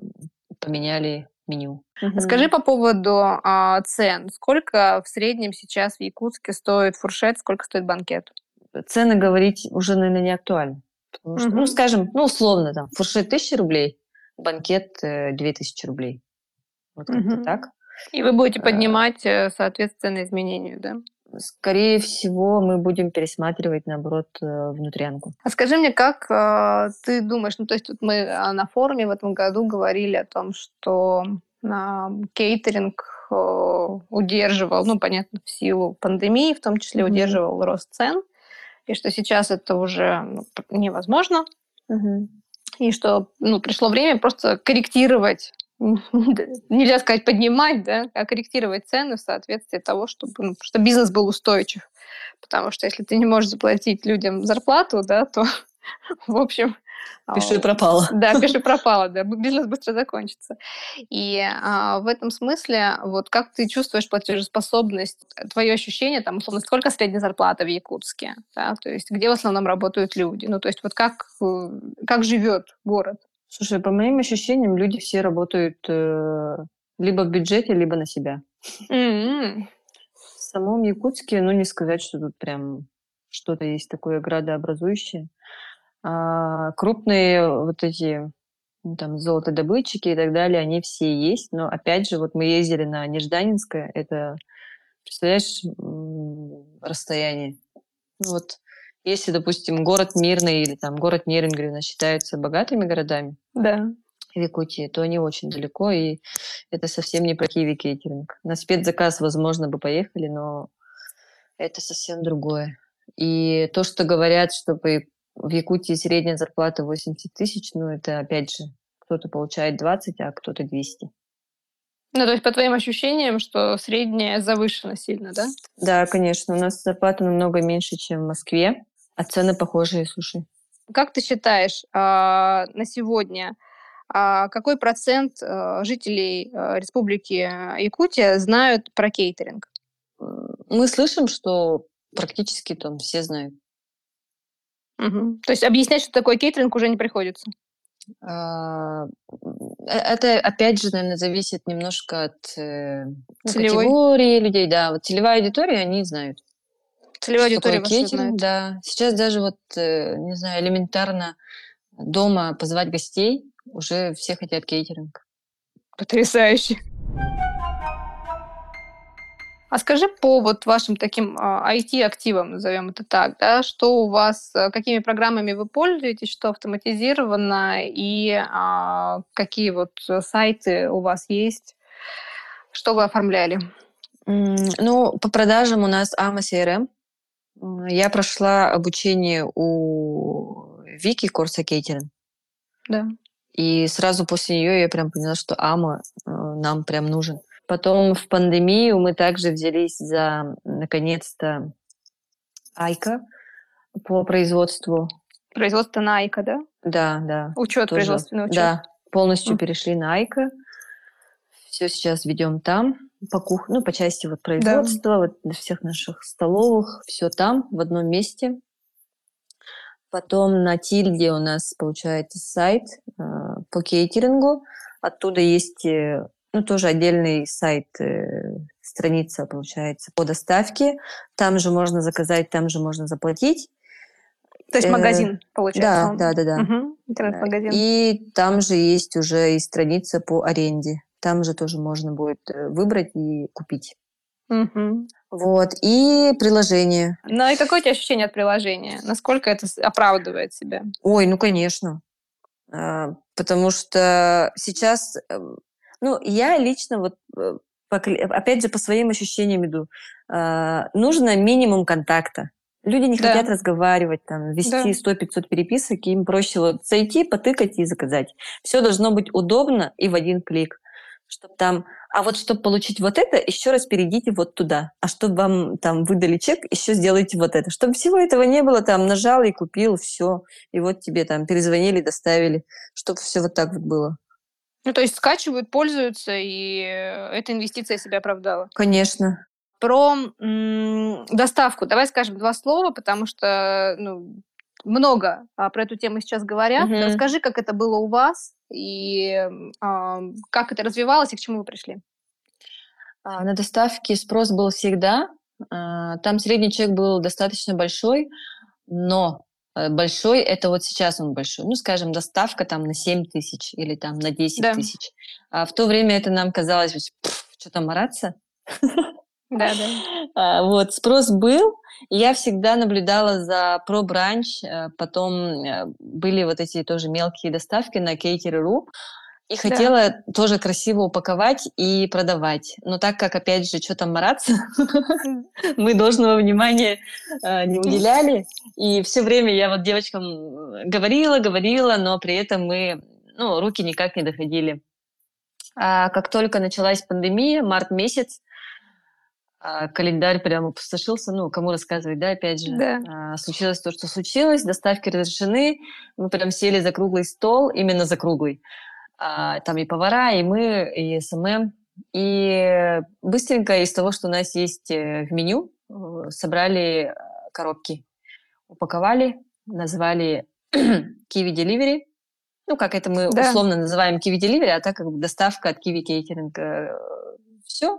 поменяли 0.58 1.28
меню. 1.46 1.82
Uh-huh. 2.02 2.20
Скажи 2.20 2.48
по 2.48 2.60
поводу 2.60 3.18
а, 3.20 3.80
цен. 3.82 4.30
Сколько 4.30 5.02
в 5.04 5.08
среднем 5.08 5.52
сейчас 5.52 5.96
в 5.96 6.00
Якутске 6.00 6.52
стоит 6.52 6.96
фуршет, 6.96 7.38
сколько 7.38 7.64
стоит 7.64 7.84
банкет? 7.84 8.32
Цены 8.86 9.16
говорить 9.16 9.66
уже, 9.70 9.96
наверное, 9.96 10.22
не 10.22 10.34
актуально. 10.34 10.80
Потому 11.10 11.38
что, 11.38 11.48
uh-huh. 11.48 11.54
ну, 11.54 11.66
скажем, 11.66 12.10
ну, 12.14 12.24
условно, 12.24 12.72
там, 12.72 12.88
фуршет 12.96 13.26
1000 13.26 13.56
рублей, 13.56 13.98
банкет 14.36 14.98
2000 15.02 15.84
э, 15.84 15.88
рублей. 15.88 16.22
Вот 16.94 17.06
как-то 17.06 17.42
так. 17.42 17.70
И 18.12 18.22
вы 18.22 18.32
будете 18.32 18.60
э, 18.60 18.62
поднимать, 18.62 19.24
э, 19.26 19.50
соответственно, 19.56 20.24
изменению, 20.24 20.80
да? 20.80 20.96
Скорее 21.38 21.98
всего, 21.98 22.60
мы 22.60 22.78
будем 22.78 23.10
пересматривать, 23.10 23.86
наоборот, 23.86 24.28
э, 24.42 24.70
внутрянку. 24.70 25.32
А 25.44 25.50
скажи 25.50 25.76
мне, 25.76 25.92
как 25.92 26.30
э, 26.30 26.90
ты 27.04 27.20
думаешь, 27.20 27.58
ну, 27.58 27.66
то 27.66 27.74
есть 27.74 27.88
вот 27.88 27.98
мы 28.00 28.24
на 28.52 28.66
форуме 28.66 29.06
в 29.06 29.10
этом 29.10 29.34
году 29.34 29.64
говорили 29.64 30.16
о 30.16 30.24
том, 30.24 30.52
что 30.52 31.24
э, 31.62 31.68
кейтеринг 32.32 33.04
э, 33.30 33.34
удерживал, 34.08 34.84
ну, 34.84 34.98
понятно, 34.98 35.40
в 35.44 35.50
силу 35.50 35.96
пандемии, 36.00 36.54
в 36.54 36.60
том 36.60 36.78
числе 36.78 37.02
mm-hmm. 37.02 37.10
удерживал 37.10 37.64
рост 37.64 37.88
цен, 37.92 38.22
и 38.86 38.94
что 38.94 39.10
сейчас 39.10 39.50
это 39.50 39.76
уже 39.76 40.44
невозможно, 40.70 41.44
mm-hmm. 41.90 42.28
и 42.78 42.92
что 42.92 43.28
ну, 43.38 43.60
пришло 43.60 43.88
время 43.88 44.18
просто 44.18 44.58
корректировать 44.58 45.52
нельзя 46.68 46.98
сказать 46.98 47.24
поднимать, 47.24 47.84
да, 47.84 48.10
а 48.12 48.26
корректировать 48.26 48.86
цены 48.86 49.16
в 49.16 49.20
соответствии 49.20 49.78
того, 49.78 50.06
чтобы, 50.06 50.32
ну, 50.38 50.54
чтобы 50.60 50.84
бизнес 50.84 51.10
был 51.10 51.26
устойчив. 51.26 51.88
Потому 52.40 52.70
что 52.70 52.86
если 52.86 53.02
ты 53.02 53.16
не 53.16 53.24
можешь 53.24 53.50
заплатить 53.50 54.04
людям 54.04 54.44
зарплату, 54.44 55.02
да, 55.02 55.24
то, 55.24 55.44
в 56.26 56.36
общем... 56.36 56.76
Пиши 57.34 57.60
пропало. 57.60 58.08
Да, 58.12 58.38
пиши 58.38 58.60
пропало, 58.60 59.08
да, 59.08 59.22
бизнес 59.24 59.66
быстро 59.66 59.94
закончится. 59.94 60.56
И 61.08 61.40
а, 61.40 62.00
в 62.00 62.08
этом 62.08 62.30
смысле, 62.30 62.98
вот 63.04 63.30
как 63.30 63.52
ты 63.52 63.66
чувствуешь 63.66 64.08
платежеспособность, 64.08 65.26
твое 65.52 65.72
ощущение, 65.72 66.20
там, 66.20 66.38
условно, 66.38 66.60
сколько 66.60 66.90
средняя 66.90 67.20
зарплата 67.20 67.64
в 67.64 67.68
Якутске, 67.68 68.34
да, 68.54 68.74
то 68.74 68.90
есть 68.90 69.10
где 69.10 69.28
в 69.28 69.32
основном 69.32 69.66
работают 69.66 70.16
люди, 70.16 70.46
ну, 70.46 70.60
то 70.60 70.68
есть 70.68 70.82
вот 70.82 70.92
как, 70.92 71.26
э, 71.40 71.70
как 72.06 72.24
живет 72.24 72.76
город? 72.84 73.16
Слушай, 73.50 73.80
по 73.80 73.90
моим 73.90 74.18
ощущениям, 74.18 74.76
люди 74.76 75.00
все 75.00 75.22
работают 75.22 75.78
э, 75.88 76.56
либо 77.00 77.22
в 77.22 77.30
бюджете, 77.30 77.74
либо 77.74 77.96
на 77.96 78.06
себя. 78.06 78.42
Mm-hmm. 78.88 79.64
В 80.14 80.40
самом 80.40 80.82
Якутске, 80.82 81.42
ну, 81.42 81.50
не 81.50 81.64
сказать, 81.64 82.00
что 82.00 82.20
тут 82.20 82.38
прям 82.38 82.86
что-то 83.28 83.64
есть 83.64 83.88
такое 83.88 84.20
градообразующее. 84.20 85.26
А, 86.04 86.70
крупные 86.72 87.48
вот 87.48 87.82
эти 87.82 88.30
ну, 88.84 88.96
там 88.96 89.18
золотодобытчики 89.18 90.10
и 90.10 90.14
так 90.14 90.32
далее, 90.32 90.60
они 90.60 90.80
все 90.80 91.12
есть, 91.12 91.50
но 91.50 91.66
опять 91.66 92.08
же, 92.08 92.18
вот 92.18 92.36
мы 92.36 92.44
ездили 92.44 92.84
на 92.84 93.04
Нежданинское, 93.08 93.90
это, 93.94 94.36
представляешь, 95.02 95.62
расстояние. 96.80 97.56
Вот 98.24 98.59
если, 99.04 99.32
допустим, 99.32 99.84
город 99.84 100.14
Мирный 100.14 100.62
или 100.62 100.74
там 100.74 100.96
город 100.96 101.26
нас 101.26 101.84
считаются 101.84 102.36
богатыми 102.36 102.84
городами, 102.84 103.36
да. 103.54 103.90
в 104.34 104.38
Якутии, 104.38 104.88
то 104.88 105.02
они 105.02 105.18
очень 105.18 105.50
далеко, 105.50 105.90
и 105.90 106.18
это 106.70 106.86
совсем 106.86 107.24
не 107.24 107.34
про 107.34 107.46
киви 107.46 107.74
кейтеринг. 107.74 108.38
На 108.44 108.56
спецзаказ, 108.56 109.20
возможно, 109.20 109.68
бы 109.68 109.78
поехали, 109.78 110.28
но 110.28 110.68
это 111.56 111.80
совсем 111.80 112.22
другое. 112.22 112.76
И 113.16 113.70
то, 113.72 113.84
что 113.84 114.04
говорят, 114.04 114.52
чтобы 114.52 115.06
в 115.34 115.48
Якутии 115.48 115.94
средняя 115.94 116.36
зарплата 116.36 116.84
80 116.84 117.32
тысяч, 117.32 117.70
ну, 117.74 117.88
это, 117.88 118.18
опять 118.18 118.50
же, 118.50 118.64
кто-то 118.98 119.28
получает 119.28 119.76
20, 119.76 120.20
а 120.20 120.32
кто-то 120.32 120.64
200. 120.64 121.10
Ну, 122.12 122.24
то 122.24 122.32
есть, 122.32 122.42
по 122.42 122.52
твоим 122.52 122.72
ощущениям, 122.72 123.38
что 123.38 123.76
средняя 123.76 124.40
завышена 124.40 124.96
сильно, 124.96 125.32
да? 125.32 125.46
Да, 125.76 126.06
конечно. 126.06 126.54
У 126.54 126.58
нас 126.58 126.82
зарплата 126.82 127.24
намного 127.24 127.62
меньше, 127.62 127.96
чем 127.96 128.24
в 128.24 128.26
Москве, 128.28 128.84
а 129.14 129.24
цены 129.24 129.54
похожие, 129.54 130.06
слушай. 130.06 130.44
Как 130.92 131.12
ты 131.12 131.20
считаешь, 131.20 131.84
а, 131.92 132.66
на 132.74 132.84
сегодня 132.84 133.56
а 134.12 134.48
какой 134.48 134.76
процент 134.76 135.40
а, 135.40 135.84
жителей 135.84 136.50
Республики 136.52 137.48
Якутия 137.80 138.40
знают 138.40 138.92
про 138.92 139.08
кейтеринг? 139.08 139.68
Мы 140.18 140.88
слышим, 140.88 141.28
что 141.28 141.86
практически 142.14 142.74
там 142.74 142.98
все 142.98 143.22
знают. 143.22 143.54
Угу. 144.98 145.40
То 145.46 145.52
есть 145.52 145.64
объяснять, 145.64 146.02
что 146.02 146.12
такое 146.12 146.36
кейтеринг, 146.36 146.74
уже 146.74 146.88
не 146.88 146.96
приходится? 146.96 147.50
А, 148.20 149.06
э, 149.86 149.92
это, 149.92 150.38
опять 150.40 150.80
же, 150.80 150.90
наверное, 150.90 151.16
зависит 151.16 151.66
немножко 151.66 152.24
от 152.24 152.56
э, 152.56 153.04
ну, 153.04 153.16
категории 153.44 154.40
людей. 154.40 154.66
Да, 154.66 154.92
вот 154.92 155.04
целевая 155.04 155.40
аудитория, 155.40 155.78
они 155.78 156.04
знают. 156.04 156.38
Целевая 157.20 157.48
аудитория 157.48 157.82
кейтеринг, 157.82 158.38
да. 158.38 158.80
Сейчас 158.82 159.14
даже 159.14 159.40
вот, 159.40 159.58
э, 159.76 160.16
не 160.16 160.34
знаю, 160.34 160.62
элементарно 160.64 161.36
дома 161.92 162.54
позвать 162.54 162.90
гостей, 162.90 163.44
уже 163.66 164.14
все 164.14 164.36
хотят 164.36 164.64
кейтеринг. 164.64 165.26
Потрясающе. 165.96 166.78
А 169.70 169.78
скажи 169.78 170.08
по 170.08 170.40
вот 170.40 170.66
вашим 170.66 170.96
таким 170.96 171.38
IT-активам, 171.38 172.48
а, 172.48 172.50
назовем 172.50 172.88
это 172.90 173.04
так, 173.04 173.38
да, 173.38 173.62
что 173.62 174.02
у 174.02 174.08
вас, 174.08 174.50
э, 174.54 174.70
какими 174.70 174.98
программами 174.98 175.52
вы 175.52 175.66
пользуетесь, 175.66 176.28
что 176.28 176.50
автоматизировано 176.50 177.84
и 177.84 178.32
а, 178.32 179.22
какие 179.32 179.70
вот 179.70 179.92
сайты 180.20 180.90
у 180.90 181.00
вас 181.00 181.26
есть, 181.28 181.76
что 182.72 182.94
вы 182.94 183.04
оформляли? 183.04 183.60
Ну, 184.26 185.18
по 185.18 185.30
продажам 185.30 185.84
у 185.84 185.86
нас 185.86 186.14
AMA 186.18 186.40
CRM. 186.40 186.88
Я 187.88 188.10
прошла 188.10 188.72
обучение 188.72 189.50
у 189.54 190.80
Вики 190.84 191.28
Корса 191.28 191.62
Кейтерин. 191.62 192.10
Да. 192.88 193.06
И 193.52 193.86
сразу 193.88 194.26
после 194.26 194.58
нее 194.58 194.80
я 194.80 194.88
прям 194.88 195.10
поняла, 195.10 195.34
что 195.34 195.54
AMA 195.54 195.98
э, 195.98 196.30
нам 196.30 196.84
прям 196.84 197.06
нужен. 197.06 197.40
Потом 197.70 198.14
в 198.14 198.26
пандемию 198.26 198.98
мы 198.98 199.14
также 199.14 199.52
взялись 199.52 199.96
за, 199.96 200.56
наконец-то, 200.64 201.70
Айка 202.74 203.20
по 204.04 204.24
производству. 204.24 205.08
Производство 205.54 206.00
на 206.00 206.16
Айка, 206.16 206.42
да? 206.42 206.58
Да, 206.82 207.20
да. 207.22 207.52
Учет, 207.54 207.88
тоже, 207.88 208.00
производственный 208.00 208.46
учет. 208.46 208.56
Да, 208.56 208.82
полностью 209.12 209.54
mm. 209.54 209.58
перешли 209.58 209.94
на 209.94 210.14
Айка. 210.14 210.50
Все 211.68 211.88
сейчас 211.88 212.24
ведем 212.24 212.60
там 212.60 212.98
по 213.30 213.38
кухне, 213.38 213.76
ну, 213.76 213.84
по 213.84 213.92
части 213.92 214.26
вот 214.26 214.42
производства, 214.42 215.12
да. 215.12 215.18
вот 215.18 215.38
для 215.44 215.52
всех 215.52 215.84
наших 215.84 216.24
столовых, 216.24 217.04
все 217.06 217.28
там, 217.28 217.68
в 217.70 217.78
одном 217.78 218.08
месте. 218.08 218.58
Потом 220.10 220.64
на 220.64 220.76
Тильде 220.76 221.30
у 221.30 221.38
нас 221.38 221.72
получается 221.74 222.40
сайт 222.40 222.82
э, 223.16 223.22
по 223.70 223.80
кейтерингу. 223.80 224.64
Оттуда 225.00 225.40
есть 225.40 225.86
э, 225.86 226.26
ну, 226.52 226.62
тоже 226.62 226.88
отдельный 226.88 227.46
сайт, 227.46 227.86
э, 228.00 228.56
страница, 228.80 229.46
получается, 229.46 230.10
по 230.14 230.24
доставке. 230.24 230.98
Там 231.36 231.58
же 231.58 231.70
можно 231.70 232.00
заказать, 232.00 232.50
там 232.50 232.68
же 232.68 232.80
можно 232.80 233.06
заплатить. 233.06 233.68
То 234.72 234.78
есть 234.78 234.88
э, 234.88 234.90
магазин, 234.90 235.40
получается? 235.54 236.14
Да, 236.16 236.32
да, 236.32 236.44
да, 236.44 236.56
да. 236.56 236.62
Угу, 236.62 236.96
интернет-магазин. 237.08 237.70
И 237.72 238.30
там 238.34 238.60
же 238.60 238.74
есть 238.74 239.16
уже 239.16 239.54
и 239.54 239.58
страница 239.58 240.20
по 240.20 240.42
аренде. 240.42 241.02
Там 241.20 241.44
же 241.44 241.54
тоже 241.54 241.78
можно 241.78 242.12
будет 242.12 242.40
э, 242.50 242.68
выбрать 242.68 243.10
и 243.14 243.48
купить. 243.52 243.96
Угу. 244.48 245.08
Вот. 245.30 245.74
И 245.82 246.32
приложение. 246.38 247.18
Ну 247.24 247.48
и 247.48 247.56
какое 247.56 247.78
у 247.78 247.82
тебя 247.82 247.92
ощущение 247.92 248.26
от 248.26 248.32
приложения? 248.32 249.00
Насколько 249.04 249.50
это 249.50 249.66
оправдывает 249.80 250.52
себя? 250.52 250.82
Ой, 251.02 251.26
ну 251.26 251.38
конечно. 251.38 252.00
А, 252.72 253.14
потому 253.36 253.70
что 253.70 254.52
сейчас 254.56 255.16
эм, 255.28 255.58
ну, 256.00 256.18
я 256.22 256.58
лично 256.58 256.98
вот 256.98 257.14
э, 257.36 257.58
опять 257.90 258.62
же, 258.62 258.68
по 258.68 258.78
своим 258.78 259.10
ощущениям 259.10 259.66
иду. 259.66 259.86
А, 260.28 260.88
нужно 260.94 261.36
минимум 261.36 261.84
контакта. 261.84 262.50
Люди 262.82 263.04
не 263.04 263.18
да. 263.18 263.28
хотят 263.28 263.50
разговаривать, 263.50 264.24
там, 264.24 264.52
вести 264.52 264.70
да. 264.70 265.12
100-500 265.12 265.48
переписок, 265.48 265.98
им 266.06 266.24
проще 266.24 266.60
вот 266.60 266.86
зайти, 266.86 267.24
потыкать 267.24 267.78
и 267.78 267.84
заказать. 267.84 268.34
Все 268.62 268.80
должно 268.80 269.10
быть 269.10 269.28
удобно 269.34 269.92
и 269.98 270.08
в 270.08 270.14
один 270.14 270.40
клик. 270.40 270.80
Чтобы 271.26 271.54
там, 271.56 271.84
а 272.12 272.22
вот 272.22 272.36
чтобы 272.36 272.62
получить 272.62 272.98
вот 272.98 273.18
это, 273.18 273.36
еще 273.36 273.70
раз 273.70 273.86
перейдите 273.86 274.32
вот 274.32 274.54
туда. 274.54 274.92
А 275.00 275.08
чтобы 275.08 275.36
вам 275.36 275.78
там 275.78 276.04
выдали 276.04 276.38
чек, 276.38 276.60
еще 276.70 276.94
сделайте 276.94 277.38
вот 277.38 277.54
это. 277.54 277.70
Чтобы 277.70 277.92
всего 277.92 278.18
этого 278.18 278.42
не 278.42 278.62
было, 278.62 278.80
там 278.82 279.06
нажал 279.06 279.42
и 279.42 279.52
купил, 279.52 279.96
все. 279.96 280.42
И 280.72 280.80
вот 280.80 281.00
тебе 281.00 281.24
там 281.24 281.46
перезвонили, 281.46 282.00
доставили. 282.00 282.64
Чтобы 282.94 283.20
все 283.20 283.42
вот 283.42 283.54
так 283.54 283.74
вот 283.74 283.82
было. 283.82 284.16
Ну, 284.84 284.92
то 284.92 285.00
есть 285.00 285.16
скачивают, 285.16 285.70
пользуются, 285.70 286.32
и 286.34 286.80
э, 286.80 287.28
эта 287.32 287.52
инвестиция 287.52 287.98
себя 287.98 288.18
оправдала. 288.18 288.70
Конечно. 288.74 289.46
Про 289.78 290.14
м- 290.38 291.26
доставку. 291.26 291.86
Давай 291.86 292.06
скажем 292.06 292.38
два 292.38 292.54
слова, 292.54 292.90
потому 292.90 293.26
что 293.26 293.96
ну, 293.98 294.42
много 294.84 295.46
а, 295.56 295.70
про 295.70 295.82
эту 295.82 295.96
тему 295.96 296.20
сейчас 296.20 296.44
говорят. 296.44 296.86
Угу. 296.86 296.94
Расскажи, 296.94 297.40
как 297.40 297.58
это 297.58 297.72
было 297.72 297.96
у 297.96 298.08
вас, 298.08 298.54
и 298.72 299.48
а, 299.80 300.20
как 300.50 300.72
это 300.72 300.82
развивалось, 300.82 301.32
и 301.32 301.36
к 301.36 301.40
чему 301.40 301.58
вы 301.58 301.64
пришли. 301.64 301.98
А, 303.22 303.44
на 303.44 303.54
доставке 303.54 304.16
спрос 304.16 304.50
был 304.50 304.70
всегда. 304.70 305.28
А, 305.70 306.18
там 306.18 306.38
средний 306.38 306.70
чек 306.70 306.90
был 306.90 307.20
достаточно 307.20 307.74
большой, 307.74 308.30
но 308.86 309.44
большой, 309.88 310.40
это 310.40 310.68
вот 310.68 310.84
сейчас 310.84 311.20
он 311.20 311.32
большой. 311.32 311.64
Ну, 311.64 311.74
скажем, 311.74 312.12
доставка 312.12 312.64
там 312.64 312.84
на 312.84 312.94
7 312.94 313.24
тысяч 313.24 313.72
или 313.74 313.94
там 313.94 314.18
на 314.18 314.30
10 314.30 314.62
да. 314.62 314.74
тысяч. 314.74 315.10
А 315.50 315.64
в 315.64 315.74
то 315.74 315.86
время 315.86 316.16
это 316.16 316.30
нам 316.30 316.52
казалось, 316.52 317.10
что 317.58 317.70
там 317.70 317.86
мараться. 317.86 318.34
Да, 319.50 319.72
да. 319.74 319.86
А, 320.36 320.62
вот, 320.62 320.94
спрос 320.94 321.30
был. 321.30 321.74
Я 322.08 322.34
всегда 322.34 322.76
наблюдала 322.76 323.44
за 323.44 323.82
про-бранч, 323.84 324.62
э, 324.62 324.90
потом 324.96 325.34
э, 325.34 325.86
были 325.98 326.44
вот 326.44 326.60
эти 326.60 326.84
тоже 326.84 327.08
мелкие 327.08 327.50
доставки 327.50 327.98
на 327.98 328.16
кейтеры.ру. 328.16 328.88
И 329.50 329.56
да. 329.56 329.62
хотела 329.62 330.22
тоже 330.32 330.60
красиво 330.60 331.02
упаковать 331.02 331.68
и 331.76 332.06
продавать. 332.06 332.76
Но 332.84 332.98
так 332.98 333.18
как, 333.18 333.34
опять 333.34 333.68
же, 333.68 333.78
что 333.78 333.96
там 333.96 334.12
мараться, 334.12 334.52
мы 335.76 335.94
должного 335.94 336.36
внимания 336.36 337.00
э, 337.42 337.66
не 337.66 337.80
уделяли. 337.80 338.46
И 338.76 339.02
все 339.02 339.22
время 339.22 339.52
я 339.52 339.68
вот 339.68 339.82
девочкам 339.82 340.88
говорила, 340.88 341.40
говорила, 341.40 341.96
но 341.96 342.20
при 342.20 342.36
этом 342.36 342.66
мы, 342.66 343.02
ну, 343.36 343.58
руки 343.58 343.82
никак 343.82 344.14
не 344.14 344.22
доходили. 344.22 344.82
А 345.74 346.10
как 346.10 346.30
только 346.30 346.60
началась 346.60 347.02
пандемия, 347.02 347.64
март 347.64 347.90
месяц, 347.90 348.42
а, 349.58 349.88
календарь 349.88 350.40
прямо 350.40 350.68
опустошился, 350.68 351.32
ну, 351.32 351.50
кому 351.50 351.72
рассказывать, 351.72 352.20
да, 352.20 352.30
опять 352.30 352.64
же. 352.64 352.76
Да. 352.76 353.00
А, 353.08 353.36
случилось 353.36 353.80
то, 353.80 353.90
что 353.90 354.06
случилось, 354.06 354.62
доставки 354.62 355.08
разрешены, 355.08 355.80
мы 356.16 356.30
прям 356.30 356.52
сели 356.52 356.78
за 356.78 356.92
круглый 356.92 357.24
стол, 357.24 357.68
именно 357.68 358.06
за 358.06 358.16
круглый, 358.16 358.62
там 359.20 359.76
и 359.76 359.84
повара, 359.84 360.32
и 360.32 360.42
мы, 360.42 360.90
и 360.96 361.20
СММ. 361.20 361.72
И 362.12 363.00
быстренько 363.22 363.82
из 363.82 363.92
того, 363.92 364.12
что 364.12 364.28
у 364.28 364.30
нас 364.30 364.54
есть 364.54 364.90
э, 364.90 365.26
в 365.26 365.32
меню, 365.32 365.72
э, 365.88 366.30
собрали 366.30 367.12
э, 367.12 367.14
коробки, 367.52 368.04
упаковали, 368.68 369.38
назвали 369.66 370.46
Kiwi 370.74 371.54
Delivery. 371.54 372.00
Ну, 372.66 372.76
как 372.76 372.94
это 372.94 373.10
мы 373.10 373.30
да. 373.30 373.50
условно 373.50 373.76
называем 373.76 374.16
Kiwi 374.16 374.38
Delivery, 374.38 374.70
а 374.70 374.80
так 374.80 374.96
как 374.96 375.18
доставка 375.18 375.70
от 375.70 375.86
Kiwi 375.86 376.02
Catering. 376.02 376.96
Все 377.64 377.98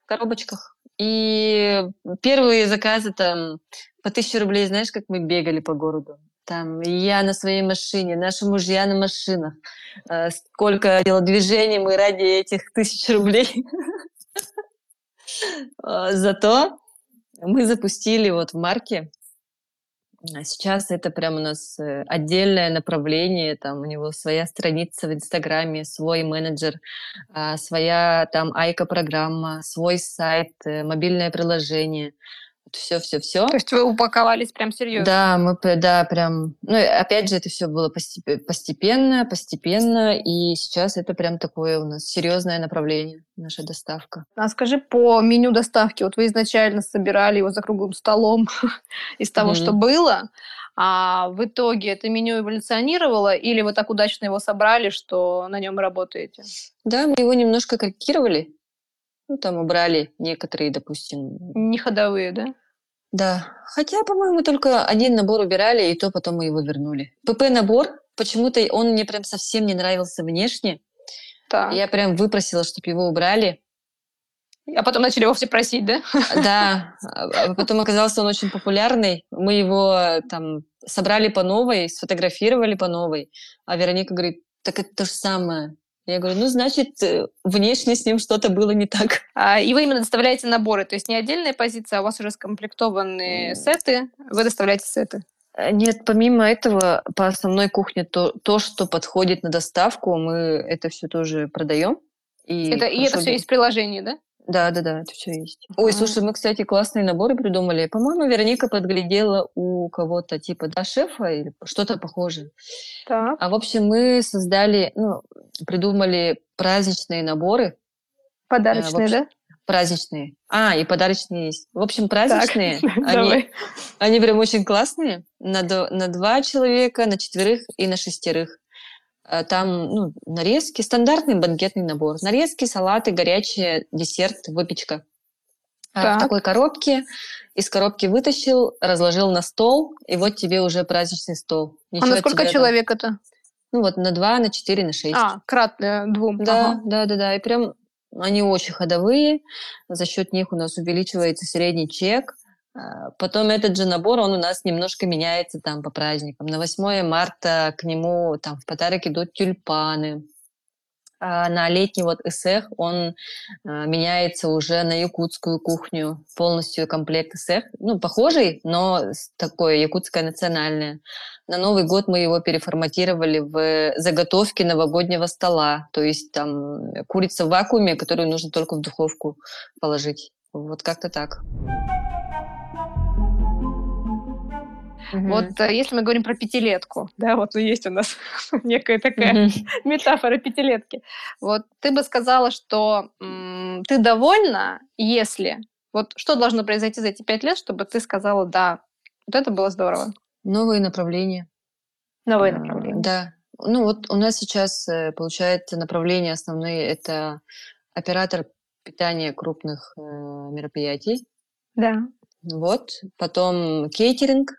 в 0.00 0.06
коробочках. 0.06 0.76
И 0.98 1.84
первые 2.20 2.66
заказы 2.66 3.12
там 3.12 3.58
по 4.02 4.10
тысяче 4.10 4.38
рублей, 4.38 4.66
знаешь, 4.66 4.92
как 4.92 5.04
мы 5.08 5.20
бегали 5.20 5.60
по 5.60 5.74
городу. 5.74 6.18
Там 6.44 6.80
я 6.80 7.22
на 7.22 7.34
своей 7.34 7.62
машине, 7.62 8.16
наши 8.16 8.44
мужья 8.44 8.86
на 8.86 8.96
машинах. 8.96 9.54
Э, 10.10 10.30
сколько 10.30 11.02
телодвижений 11.04 11.78
мы 11.78 11.96
ради 11.96 12.24
этих 12.24 12.72
тысяч 12.72 13.08
рублей. 13.08 13.48
Э, 15.82 16.12
зато 16.12 16.78
Мы 17.40 17.66
запустили 17.66 18.30
вот 18.30 18.52
в 18.52 18.58
марте 18.58 19.10
а 20.34 20.44
сейчас 20.44 20.90
это 20.90 21.10
прям 21.10 21.34
у 21.34 21.38
нас 21.40 21.78
э, 21.80 22.04
отдельное 22.06 22.70
направление, 22.70 23.56
там 23.56 23.80
у 23.80 23.84
него 23.86 24.12
своя 24.12 24.46
страница 24.46 25.08
в 25.08 25.12
Инстаграме, 25.12 25.84
свой 25.84 26.22
менеджер, 26.22 26.74
а, 27.30 27.56
своя 27.56 28.28
там 28.32 28.52
айка-программа, 28.54 29.62
свой 29.62 29.98
сайт, 29.98 30.52
мобильное 30.64 31.30
приложение 31.30 32.12
все, 32.76 32.98
все, 33.00 33.20
все. 33.20 33.46
То 33.46 33.54
есть 33.54 33.72
вы 33.72 33.82
упаковались 33.82 34.52
прям 34.52 34.72
серьезно? 34.72 35.04
Да, 35.04 35.38
мы, 35.38 35.76
да, 35.76 36.04
прям, 36.04 36.56
ну, 36.62 36.76
опять 36.76 37.28
же, 37.28 37.36
это 37.36 37.48
все 37.48 37.66
было 37.66 37.88
постепенно, 37.88 39.24
постепенно, 39.24 40.18
и 40.18 40.54
сейчас 40.54 40.96
это 40.96 41.14
прям 41.14 41.38
такое 41.38 41.78
у 41.78 41.84
нас 41.84 42.04
серьезное 42.04 42.58
направление, 42.58 43.24
наша 43.36 43.62
доставка. 43.64 44.24
А 44.36 44.48
скажи 44.48 44.78
по 44.78 45.20
меню 45.20 45.52
доставки, 45.52 46.02
вот 46.02 46.16
вы 46.16 46.26
изначально 46.26 46.82
собирали 46.82 47.38
его 47.38 47.50
за 47.50 47.62
круглым 47.62 47.92
столом 47.92 48.48
из 49.18 49.30
того, 49.30 49.52
mm-hmm. 49.52 49.62
что 49.62 49.72
было, 49.72 50.30
а 50.74 51.28
в 51.28 51.44
итоге 51.44 51.90
это 51.90 52.08
меню 52.08 52.38
эволюционировало, 52.38 53.34
или 53.34 53.60
вы 53.60 53.72
так 53.72 53.90
удачно 53.90 54.24
его 54.24 54.38
собрали, 54.38 54.90
что 54.90 55.46
на 55.48 55.60
нем 55.60 55.78
работаете? 55.78 56.42
Да, 56.84 57.06
мы 57.06 57.14
его 57.18 57.34
немножко 57.34 57.76
корректировали, 57.76 58.56
ну, 59.28 59.38
там 59.38 59.56
убрали 59.56 60.12
некоторые, 60.18 60.70
допустим... 60.70 61.38
Не 61.54 61.78
ходовые, 61.78 62.32
да? 62.32 62.54
Да. 63.12 63.52
Хотя, 63.66 64.02
по-моему, 64.04 64.42
только 64.42 64.84
один 64.84 65.14
набор 65.14 65.40
убирали, 65.40 65.92
и 65.92 65.94
то 65.94 66.10
потом 66.10 66.36
мы 66.36 66.46
его 66.46 66.60
вернули. 66.60 67.12
ПП-набор, 67.26 68.00
почему-то 68.16 68.60
он 68.70 68.92
мне 68.92 69.04
прям 69.04 69.24
совсем 69.24 69.66
не 69.66 69.74
нравился 69.74 70.24
внешне. 70.24 70.80
Так. 71.48 71.74
Я 71.74 71.86
прям 71.88 72.16
выпросила, 72.16 72.64
чтобы 72.64 72.90
его 72.90 73.06
убрали. 73.06 73.60
А 74.74 74.82
потом 74.82 75.02
начали 75.02 75.24
его 75.24 75.34
все 75.34 75.46
просить, 75.46 75.84
да? 75.84 76.02
Да. 76.34 76.94
А 77.02 77.54
потом 77.54 77.80
оказался 77.80 78.22
он 78.22 78.28
очень 78.28 78.50
популярный. 78.50 79.24
Мы 79.30 79.54
его 79.54 80.20
там 80.30 80.62
собрали 80.86 81.28
по 81.28 81.42
новой, 81.42 81.88
сфотографировали 81.88 82.74
по 82.74 82.88
новой. 82.88 83.30
А 83.66 83.76
Вероника 83.76 84.14
говорит, 84.14 84.42
так 84.62 84.78
это 84.78 84.94
то 84.94 85.04
же 85.04 85.10
самое. 85.10 85.76
Я 86.06 86.18
говорю, 86.18 86.38
ну, 86.38 86.48
значит, 86.48 87.00
э, 87.02 87.28
внешне 87.44 87.94
с 87.94 88.04
ним 88.04 88.18
что-то 88.18 88.48
было 88.48 88.72
не 88.72 88.86
так. 88.86 89.22
А, 89.34 89.60
и 89.60 89.72
вы 89.72 89.84
именно 89.84 90.00
доставляете 90.00 90.48
наборы, 90.48 90.84
то 90.84 90.96
есть 90.96 91.08
не 91.08 91.14
отдельная 91.14 91.52
позиция, 91.52 91.98
а 91.98 92.02
у 92.02 92.04
вас 92.04 92.18
уже 92.18 92.32
скомплектованные 92.32 93.54
сеты, 93.54 94.10
вы 94.30 94.42
доставляете 94.42 94.86
сеты? 94.86 95.22
Э, 95.56 95.70
нет, 95.70 96.04
помимо 96.04 96.44
этого, 96.44 97.04
по 97.14 97.28
основной 97.28 97.68
кухне 97.68 98.04
то, 98.04 98.32
то 98.42 98.58
что 98.58 98.86
подходит 98.86 99.42
на 99.42 99.50
доставку, 99.50 100.16
мы 100.16 100.32
это 100.32 100.88
все 100.88 101.06
тоже 101.06 101.46
продаем. 101.48 101.98
И, 102.46 102.70
это, 102.70 102.86
и 102.86 103.02
это 103.04 103.20
все 103.20 103.32
есть 103.32 103.44
в 103.44 103.48
приложении, 103.48 104.00
да? 104.00 104.18
Да, 104.46 104.70
да, 104.70 104.82
да, 104.82 105.00
это 105.00 105.12
все 105.12 105.32
есть. 105.32 105.66
Ой, 105.76 105.90
а. 105.90 105.94
слушай, 105.94 106.22
мы, 106.22 106.32
кстати, 106.32 106.64
классные 106.64 107.04
наборы 107.04 107.36
придумали. 107.36 107.86
По-моему, 107.86 108.26
Вероника 108.26 108.68
подглядела 108.68 109.48
у 109.54 109.88
кого-то 109.88 110.38
типа, 110.38 110.68
да, 110.68 110.84
шефа 110.84 111.26
или 111.26 111.52
что-то 111.64 111.98
похожее. 111.98 112.50
Так. 113.06 113.36
А 113.38 113.48
в 113.48 113.54
общем, 113.54 113.86
мы 113.86 114.20
создали, 114.22 114.92
ну, 114.96 115.22
придумали 115.66 116.40
праздничные 116.56 117.22
наборы. 117.22 117.76
Подарочные, 118.48 119.02
э, 119.02 119.04
общем, 119.04 119.18
да? 119.20 119.28
Праздничные. 119.64 120.34
А, 120.48 120.76
и 120.76 120.84
подарочные 120.84 121.46
есть. 121.46 121.68
В 121.72 121.80
общем, 121.80 122.08
праздничные. 122.08 122.80
Так, 122.80 122.96
они, 122.96 123.14
давай. 123.14 123.50
они 123.98 124.20
прям 124.20 124.38
очень 124.38 124.64
классные. 124.64 125.24
На, 125.38 125.62
на 125.62 126.08
два 126.08 126.42
человека, 126.42 127.06
на 127.06 127.16
четверых 127.16 127.62
и 127.76 127.86
на 127.86 127.96
шестерых. 127.96 128.58
Э, 129.24 129.44
там 129.44 129.86
ну, 129.86 130.12
нарезки, 130.26 130.82
стандартный 130.82 131.36
банкетный 131.36 131.82
набор. 131.82 132.16
Нарезки, 132.22 132.64
салаты, 132.64 133.10
горячие, 133.10 133.86
десерт, 133.92 134.48
выпечка. 134.48 135.04
А 135.94 136.02
так. 136.02 136.16
В 136.18 136.20
такой 136.22 136.40
коробке. 136.40 137.04
Из 137.54 137.68
коробки 137.68 138.06
вытащил, 138.06 138.76
разложил 138.80 139.30
на 139.30 139.42
стол, 139.42 139.94
и 140.06 140.16
вот 140.16 140.36
тебе 140.36 140.62
уже 140.62 140.84
праздничный 140.84 141.36
стол. 141.36 141.76
А 141.92 141.96
Ничего 141.96 142.12
а 142.12 142.14
на 142.14 142.20
сколько 142.20 142.46
человек 142.46 142.88
там... 142.88 142.96
это? 142.96 143.18
Ну 143.72 143.82
вот 143.82 143.96
на 143.96 144.10
два, 144.12 144.38
на 144.38 144.50
четыре, 144.50 144.84
на 144.84 144.92
шесть. 144.92 145.14
А, 145.14 145.40
кратно 145.46 146.04
двум. 146.08 146.38
Да, 146.38 146.72
ага. 146.72 146.80
да, 146.84 147.06
да, 147.06 147.16
да. 147.16 147.34
И 147.34 147.40
прям 147.40 147.74
они 148.18 148.42
очень 148.42 148.72
ходовые. 148.72 149.40
За 149.88 150.06
счет 150.06 150.32
них 150.32 150.52
у 150.52 150.56
нас 150.56 150.76
увеличивается 150.78 151.46
средний 151.46 151.88
чек. 151.88 152.36
А, 152.74 153.10
потом 153.18 153.50
этот 153.50 153.76
же 153.76 153.84
набор, 153.84 154.18
он 154.20 154.32
у 154.32 154.38
нас 154.38 154.64
немножко 154.64 155.06
меняется 155.06 155.60
там 155.60 155.82
по 155.82 155.90
праздникам. 155.90 156.46
На 156.46 156.58
8 156.58 157.02
марта 157.02 157.74
к 157.76 157.84
нему 157.84 158.36
там 158.38 158.58
в 158.58 158.66
подарок 158.66 159.06
идут 159.06 159.32
тюльпаны. 159.32 160.24
А 161.24 161.48
на 161.48 161.68
летний 161.68 162.02
вот 162.02 162.18
эсэх 162.24 162.66
он 162.76 163.14
а, 163.64 163.86
меняется 163.86 164.48
уже 164.48 164.82
на 164.82 164.94
якутскую 164.94 165.60
кухню. 165.60 166.24
Полностью 166.34 166.88
комплект 166.88 167.34
эсэх. 167.34 167.64
Ну, 167.78 168.00
похожий, 168.00 168.60
но 168.64 169.12
такое 169.36 169.76
якутское 169.76 170.24
национальное. 170.24 171.00
На 171.46 171.58
Новый 171.58 171.84
год 171.84 172.08
мы 172.08 172.20
его 172.20 172.40
переформатировали 172.40 173.40
в 173.40 173.92
заготовки 173.98 174.62
новогоднего 174.62 175.26
стола. 175.26 175.88
То 175.92 176.02
есть 176.02 176.32
там 176.32 176.92
курица 177.06 177.44
в 177.44 177.50
вакууме, 177.50 177.96
которую 177.96 178.28
нужно 178.28 178.50
только 178.50 178.74
в 178.74 178.80
духовку 178.80 179.36
положить. 179.80 180.32
Вот 180.52 180.82
как-то 180.82 181.08
так. 181.08 181.42
Угу. 185.12 185.28
Вот 185.28 185.60
э, 185.60 185.74
если 185.74 185.96
мы 185.96 186.02
говорим 186.02 186.22
про 186.22 186.34
пятилетку, 186.34 187.10
да, 187.16 187.36
вот 187.36 187.54
ну, 187.54 187.60
есть 187.60 187.86
у 187.86 187.90
нас 187.90 188.16
некая 188.62 188.98
такая 188.98 189.46
угу. 189.46 189.52
метафора 189.88 190.38
пятилетки. 190.38 191.02
Вот 191.40 191.62
ты 191.80 191.90
бы 191.90 192.02
сказала, 192.02 192.50
что 192.50 193.10
м- 193.20 193.82
ты 193.86 193.98
довольна, 193.98 194.80
если... 194.96 195.58
Вот 195.92 196.14
что 196.16 196.36
должно 196.36 196.64
произойти 196.64 197.02
за 197.02 197.08
эти 197.08 197.22
пять 197.22 197.44
лет, 197.44 197.58
чтобы 197.58 197.84
ты 197.84 198.00
сказала, 198.00 198.46
да, 198.46 198.80
вот 199.26 199.36
это 199.36 199.50
было 199.50 199.68
здорово? 199.68 200.14
Новые 200.42 200.80
направления. 200.80 201.48
Новые 202.24 202.54
а, 202.54 202.58
направления. 202.58 203.02
Да. 203.02 203.34
Ну 203.58 203.84
вот 203.84 204.10
у 204.10 204.16
нас 204.16 204.36
сейчас, 204.36 204.88
э, 204.88 205.12
получается, 205.12 205.76
направления 205.76 206.32
основные– 206.32 206.86
это 206.88 207.40
оператор 207.94 208.46
питания 208.82 209.32
крупных 209.32 209.92
э, 209.96 210.00
мероприятий. 210.00 211.26
Да. 211.74 212.08
Вот. 212.42 212.90
Потом 213.16 213.88
кейтеринг, 213.90 214.50